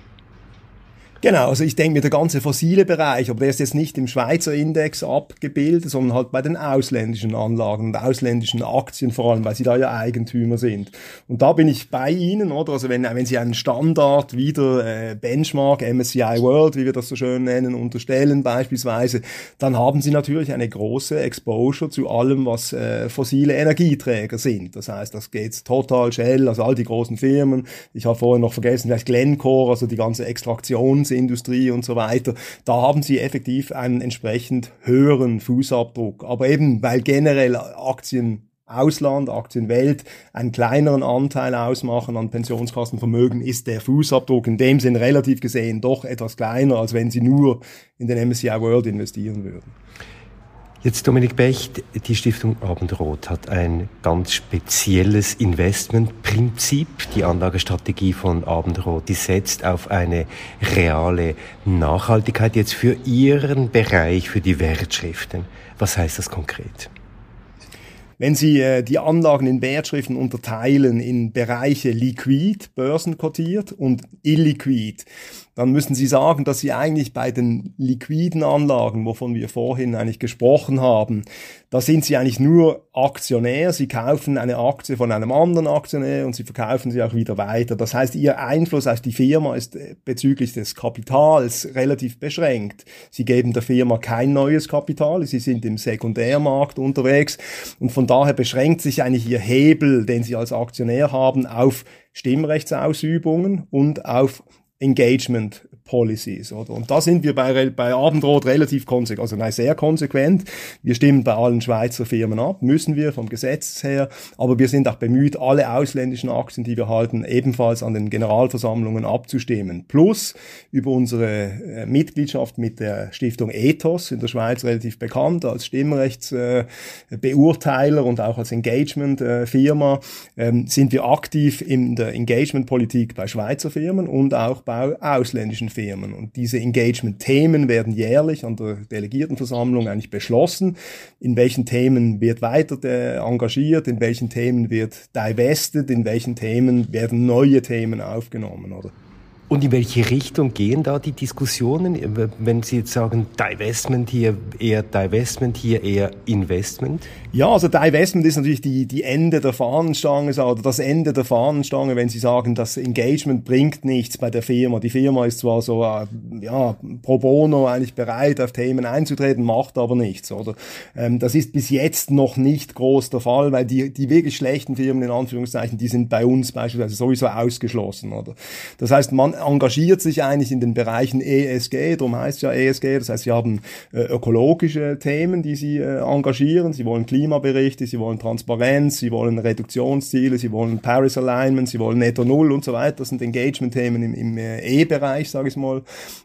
Genau, 1.25 1.49
also 1.49 1.65
ich 1.65 1.75
denke 1.75 1.95
mir, 1.95 2.01
der 2.03 2.11
ganze 2.11 2.43
fossile 2.43 2.85
Bereich, 2.85 3.31
aber 3.31 3.41
der 3.41 3.49
ist 3.49 3.59
jetzt 3.59 3.75
nicht 3.75 3.97
im 3.97 4.09
Schweizer 4.09 4.53
Index 4.53 5.03
abgebildet, 5.03 5.89
sondern 5.89 6.15
halt 6.15 6.33
bei 6.33 6.43
den 6.43 6.55
ausländischen 6.55 7.35
Anlagen 7.35 7.87
und 7.87 7.97
ausländischen 7.97 8.63
Aktien 8.63 9.11
vor 9.11 9.33
allem, 9.33 9.43
weil 9.43 9.55
sie 9.55 9.63
da 9.63 9.75
ja 9.79 9.91
Eigentümer 9.91 10.59
sind. 10.59 10.93
Und 11.27 11.41
da 11.41 11.55
bin 11.55 11.67
ich 11.67 11.89
bei 11.89 12.11
Ihnen, 12.11 12.53
oder? 12.53 12.75
Also 12.75 12.91
wenn, 12.91 13.05
wenn 13.05 13.25
Sie 13.25 13.39
einen 13.39 13.55
Standard 13.55 14.37
wieder 14.37 14.85
äh, 14.85 15.15
Benchmark, 15.15 15.81
MSCI 15.81 16.43
World, 16.43 16.77
wie 16.77 16.85
wir 16.85 16.93
das 16.93 17.09
so 17.09 17.17
schön 17.17 17.45
nennen, 17.45 17.75
unterstellen 17.75 18.43
beispielsweise, 18.43 19.23
dann 19.59 19.79
haben 19.79 20.03
Sie 20.03 20.11
natürlich 20.11 20.53
eine 20.53 20.69
große 20.69 21.19
Exposure 21.19 21.91
zu 21.91 22.07
allem, 22.07 22.45
was 22.45 22.75
äh, 22.75 23.09
fossile 23.09 23.55
Energieträger 23.55 24.37
sind. 24.37 24.77
Das 24.77 24.91
heißt, 24.91 25.15
das 25.15 25.31
geht 25.31 25.65
Total, 25.65 26.13
Shell, 26.13 26.49
also 26.49 26.65
all 26.65 26.75
die 26.75 26.85
großen 26.85 27.17
Firmen. 27.17 27.67
Ich 27.95 28.05
habe 28.05 28.19
vorhin 28.19 28.43
noch 28.43 28.53
vergessen, 28.53 28.89
vielleicht 28.89 29.07
Glencore, 29.07 29.71
also 29.71 29.87
die 29.87 29.97
ganze 29.97 30.27
Extraktions 30.27 31.14
Industrie 31.15 31.71
und 31.71 31.85
so 31.85 31.97
weiter, 31.97 32.35
da 32.65 32.75
haben 32.75 33.03
sie 33.03 33.19
effektiv 33.19 33.73
einen 33.73 34.01
entsprechend 34.01 34.73
höheren 34.83 35.41
Fußabdruck. 35.41 36.25
Aber 36.25 36.49
eben, 36.49 36.83
weil 36.83 37.03
generell 37.03 37.57
Aktien 37.57 38.51
Ausland, 38.67 39.29
Aktienwelt 39.29 40.05
einen 40.33 40.51
kleineren 40.51 41.03
Anteil 41.03 41.55
ausmachen 41.55 42.17
an 42.17 42.31
Pensionskassenvermögen, 42.31 43.43
ist 43.43 43.67
der 43.67 43.81
Fußabdruck 43.81 44.47
in 44.47 44.57
dem 44.57 44.81
Sinn 44.81 44.97
relativ 44.97 45.41
gesehen 45.41 45.83
doch 45.83 46.05
etwas 46.05 46.37
kleiner, 46.37 46.77
als 46.77 46.95
wenn 46.95 47.11
Sie 47.11 47.21
nur 47.21 47.61
in 47.99 48.07
den 48.07 48.29
MSCI 48.29 48.61
World 48.61 48.87
investieren 48.87 49.45
würden. 49.45 49.71
Jetzt 50.85 51.09
Dominik 51.09 51.35
Becht, 51.35 51.83
die 52.07 52.15
Stiftung 52.15 52.59
Abendrot 52.61 53.31
hat 53.31 53.49
ein 53.49 53.89
ganz 54.03 54.35
spezielles 54.35 55.33
Investmentprinzip. 55.33 56.87
Die 57.15 57.25
Anlagestrategie 57.25 58.13
von 58.13 58.45
Abendrot, 58.45 59.09
die 59.09 59.15
setzt 59.15 59.65
auf 59.65 59.91
eine 59.91 60.27
reale 60.77 61.37
Nachhaltigkeit 61.65 62.55
jetzt 62.55 62.75
für 62.75 62.99
Ihren 63.07 63.71
Bereich, 63.71 64.29
für 64.29 64.43
die 64.43 64.61
Wertschriften. 64.61 65.47
Was 65.79 65.97
heißt 65.97 66.19
das 66.19 66.29
konkret? 66.29 66.91
Wenn 68.19 68.35
Sie 68.35 68.61
äh, 68.61 68.83
die 68.83 68.99
Anlagen 68.99 69.47
in 69.47 69.63
Wertschriften 69.63 70.17
unterteilen 70.17 71.01
in 71.01 71.33
Bereiche 71.33 71.93
liquid, 71.93 72.69
börsenkotiert 72.75 73.73
und 73.73 74.03
illiquid, 74.23 75.07
dann 75.55 75.71
müssen 75.71 75.95
Sie 75.95 76.07
sagen, 76.07 76.45
dass 76.45 76.59
Sie 76.59 76.73
eigentlich 76.73 77.13
bei 77.13 77.31
den 77.31 77.75
liquiden 77.79 78.43
Anlagen, 78.43 79.05
wovon 79.07 79.35
wir 79.35 79.49
vorhin 79.49 79.95
eigentlich 79.95 80.19
gesprochen 80.19 80.81
haben, 80.81 81.25
da 81.71 81.81
sind 81.81 82.05
Sie 82.05 82.17
eigentlich 82.17 82.39
nur 82.39 82.87
Aktionär. 82.93 83.73
Sie 83.73 83.89
kaufen 83.89 84.39
eine 84.39 84.59
Aktie 84.59 84.97
von 84.97 85.11
einem 85.11 85.33
anderen 85.33 85.67
Aktionär 85.67 86.27
und 86.27 86.35
Sie 86.35 86.45
verkaufen 86.45 86.93
sie 86.93 87.03
auch 87.03 87.15
wieder 87.15 87.37
weiter. 87.37 87.77
Das 87.77 87.95
heißt, 87.95 88.15
Ihr 88.15 88.39
Einfluss 88.39 88.87
auf 88.87 89.01
die 89.01 89.13
Firma 89.13 89.57
ist 89.57 89.75
äh, 89.75 89.97
bezüglich 90.05 90.53
des 90.53 90.75
Kapitals 90.75 91.69
relativ 91.75 92.19
beschränkt. 92.19 92.85
Sie 93.11 93.25
geben 93.25 93.53
der 93.53 93.63
Firma 93.63 93.99
kein 93.99 94.33
neues 94.33 94.69
Kapital. 94.69 95.27
Sie 95.27 95.41
sind 95.41 95.65
im 95.65 95.79
Sekundärmarkt 95.79 96.79
unterwegs 96.79 97.39
und 97.81 97.91
von 97.91 98.07
daher 98.07 98.35
beschränkt 98.35 98.81
sich 98.81 99.03
eigentlich 99.03 99.29
Ihr 99.29 99.41
Hebel, 99.41 100.07
den 100.07 100.23
Sie 100.23 100.37
als 100.37 100.53
Aktionär 100.53 101.13
haben, 101.13 101.47
auf 101.47 101.85
Stimmrechtsausübungen 102.13 103.67
und 103.71 104.05
auf 104.05 104.45
Engagement 104.85 105.63
Policies. 105.85 106.51
Oder? 106.51 106.71
Und 106.71 106.91
da 106.91 107.03
sind 107.03 107.23
wir 107.25 107.35
bei, 107.35 107.69
bei 107.69 107.93
Abendrot 107.93 108.47
relativ 108.47 108.87
konsequent, 108.87 109.21
also 109.21 109.37
nein, 109.37 109.53
sehr 109.53 109.75
konsequent. 109.75 110.45
Wir 110.83 110.95
stimmen 110.95 111.25
bei 111.25 111.35
allen 111.35 111.61
Schweizer 111.61 112.07
Firmen 112.07 112.39
ab, 112.39 112.63
müssen 112.63 112.97
wir 112.97 113.13
vom 113.13 113.29
Gesetz 113.29 113.83
her, 113.83 114.09
aber 114.39 114.59
wir 114.59 114.69
sind 114.69 114.89
auch 114.89 114.95
bemüht, 114.95 115.39
alle 115.39 115.71
ausländischen 115.71 116.31
Aktien, 116.31 116.65
die 116.65 116.79
wir 116.79 116.89
halten, 116.89 117.27
ebenfalls 117.27 117.83
an 117.83 117.93
den 117.93 118.09
Generalversammlungen 118.09 119.05
abzustimmen. 119.05 119.85
Plus 119.87 120.33
über 120.73 120.91
unsere 120.91 121.51
äh, 121.51 121.85
Mitgliedschaft 121.85 122.57
mit 122.57 122.81
der 122.81 123.13
Stiftung 123.13 123.51
Ethos 123.51 124.11
in 124.11 124.21
der 124.21 124.29
Schweiz 124.29 124.65
relativ 124.65 124.99
bekannt 124.99 125.45
als 125.45 125.67
Stimmrechtsbeurteiler 125.67 128.01
äh, 128.01 128.09
und 128.09 128.23
auch 128.23 128.39
als 128.39 128.53
Engagement-Firma 128.53 130.01
äh, 130.37 130.49
ähm, 130.49 130.67
sind 130.67 130.93
wir 130.93 131.05
aktiv 131.05 131.61
in 131.61 131.95
der 131.95 132.15
Engagement-Politik 132.15 133.15
bei 133.15 133.27
Schweizer 133.27 133.71
Firmen 133.71 134.09
und 134.09 134.33
auch 134.33 134.63
bei 134.63 134.99
ausländischen 135.03 135.74
Firmen. 135.75 136.15
Und 136.15 136.37
diese 136.37 136.59
Engagement-Themen 136.59 137.69
werden 137.69 137.93
jährlich 137.93 138.45
an 138.45 138.57
der 138.57 138.77
Delegiertenversammlung 138.91 139.89
eigentlich 139.89 140.11
beschlossen. 140.11 140.77
In 141.21 141.37
welchen 141.37 141.67
Themen 141.67 142.21
wird 142.21 142.41
weiter 142.41 142.79
engagiert, 143.27 143.89
in 143.89 144.01
welchen 144.01 144.31
Themen 144.31 144.71
wird 144.71 144.95
divested, 145.15 145.91
in 145.91 146.05
welchen 146.05 146.37
Themen 146.37 146.93
werden 146.93 147.27
neue 147.27 147.61
Themen 147.61 148.01
aufgenommen, 148.01 148.73
oder? 148.73 148.91
Und 149.55 149.63
in 149.63 149.71
welche 149.71 150.11
Richtung 150.11 150.53
gehen 150.53 150.83
da 150.83 150.99
die 150.99 151.13
Diskussionen? 151.13 151.97
Wenn 152.41 152.65
Sie 152.65 152.79
jetzt 152.79 152.91
sagen, 152.91 153.29
Divestment 153.39 154.11
hier 154.11 154.37
eher 154.59 154.83
Divestment, 154.83 155.57
hier 155.57 155.85
eher 155.85 156.11
Investment? 156.27 157.07
Ja, 157.31 157.51
also 157.51 157.69
Divestment 157.69 158.27
ist 158.27 158.35
natürlich 158.35 158.63
die, 158.63 158.87
die 158.87 159.05
Ende 159.05 159.41
der 159.41 159.53
Fahnenstange 159.53 160.33
oder 160.33 160.61
das 160.61 160.81
Ende 160.81 161.13
der 161.13 161.25
Fahnenstange, 161.25 161.95
wenn 161.95 162.09
Sie 162.09 162.19
sagen, 162.19 162.57
das 162.57 162.77
Engagement 162.77 163.45
bringt 163.45 163.85
nichts 163.85 164.19
bei 164.19 164.29
der 164.29 164.43
Firma. 164.43 164.81
Die 164.81 164.91
Firma 164.91 165.25
ist 165.25 165.39
zwar 165.39 165.63
so, 165.63 165.85
äh, 165.85 166.07
ja, 166.41 166.77
pro 167.03 167.19
bono 167.19 167.69
eigentlich 167.69 167.95
bereit, 167.95 168.41
auf 168.41 168.51
Themen 168.51 168.85
einzutreten, 168.85 169.45
macht 169.45 169.79
aber 169.79 169.95
nichts, 169.95 170.33
oder? 170.33 170.55
Ähm, 170.97 171.21
das 171.21 171.37
ist 171.37 171.53
bis 171.53 171.71
jetzt 171.71 172.11
noch 172.11 172.37
nicht 172.37 172.75
groß 172.75 173.11
der 173.11 173.21
Fall, 173.21 173.53
weil 173.53 173.65
die, 173.65 173.93
die 173.93 174.11
wirklich 174.11 174.37
schlechten 174.37 174.75
Firmen, 174.75 175.05
in 175.05 175.13
Anführungszeichen, 175.13 175.79
die 175.79 175.89
sind 175.89 176.09
bei 176.09 176.27
uns 176.27 176.51
beispielsweise 176.51 176.97
sowieso 176.97 177.29
ausgeschlossen, 177.29 178.13
oder? 178.13 178.35
Das 178.79 178.91
heißt, 178.91 179.13
man 179.13 179.44
engagiert 179.47 180.01
sich 180.01 180.23
eigentlich 180.23 180.53
in 180.53 180.61
den 180.61 180.75
Bereichen 180.75 181.21
ESG, 181.21 181.97
darum 181.97 182.17
heißt 182.17 182.39
es 182.39 182.43
ja 182.43 182.53
ESG, 182.53 182.99
das 182.99 183.09
heißt, 183.09 183.25
sie 183.25 183.33
haben 183.33 183.61
äh, 183.93 184.03
ökologische 184.03 184.99
Themen, 184.99 185.43
die 185.43 185.57
sie 185.57 185.79
äh, 185.79 185.99
engagieren, 185.99 186.73
sie 186.73 186.85
wollen 186.85 187.07
Klimaberichte, 187.07 187.87
sie 187.87 187.99
wollen 187.99 188.19
Transparenz, 188.19 188.99
sie 188.99 189.11
wollen 189.11 189.39
Reduktionsziele, 189.39 190.39
sie 190.39 190.53
wollen 190.53 190.79
Paris 190.79 191.19
Alignment, 191.19 191.69
sie 191.69 191.79
wollen 191.79 191.99
Netto 191.99 192.25
Null 192.25 192.53
und 192.53 192.65
so 192.65 192.73
weiter, 192.73 192.97
das 192.99 193.09
sind 193.09 193.23
Engagement-Themen 193.23 194.03
im, 194.03 194.15
im 194.15 194.39
äh, 194.39 194.61
E-Bereich, 194.61 195.31
sage 195.31 195.49
ich 195.49 195.57
mal, 195.57 195.83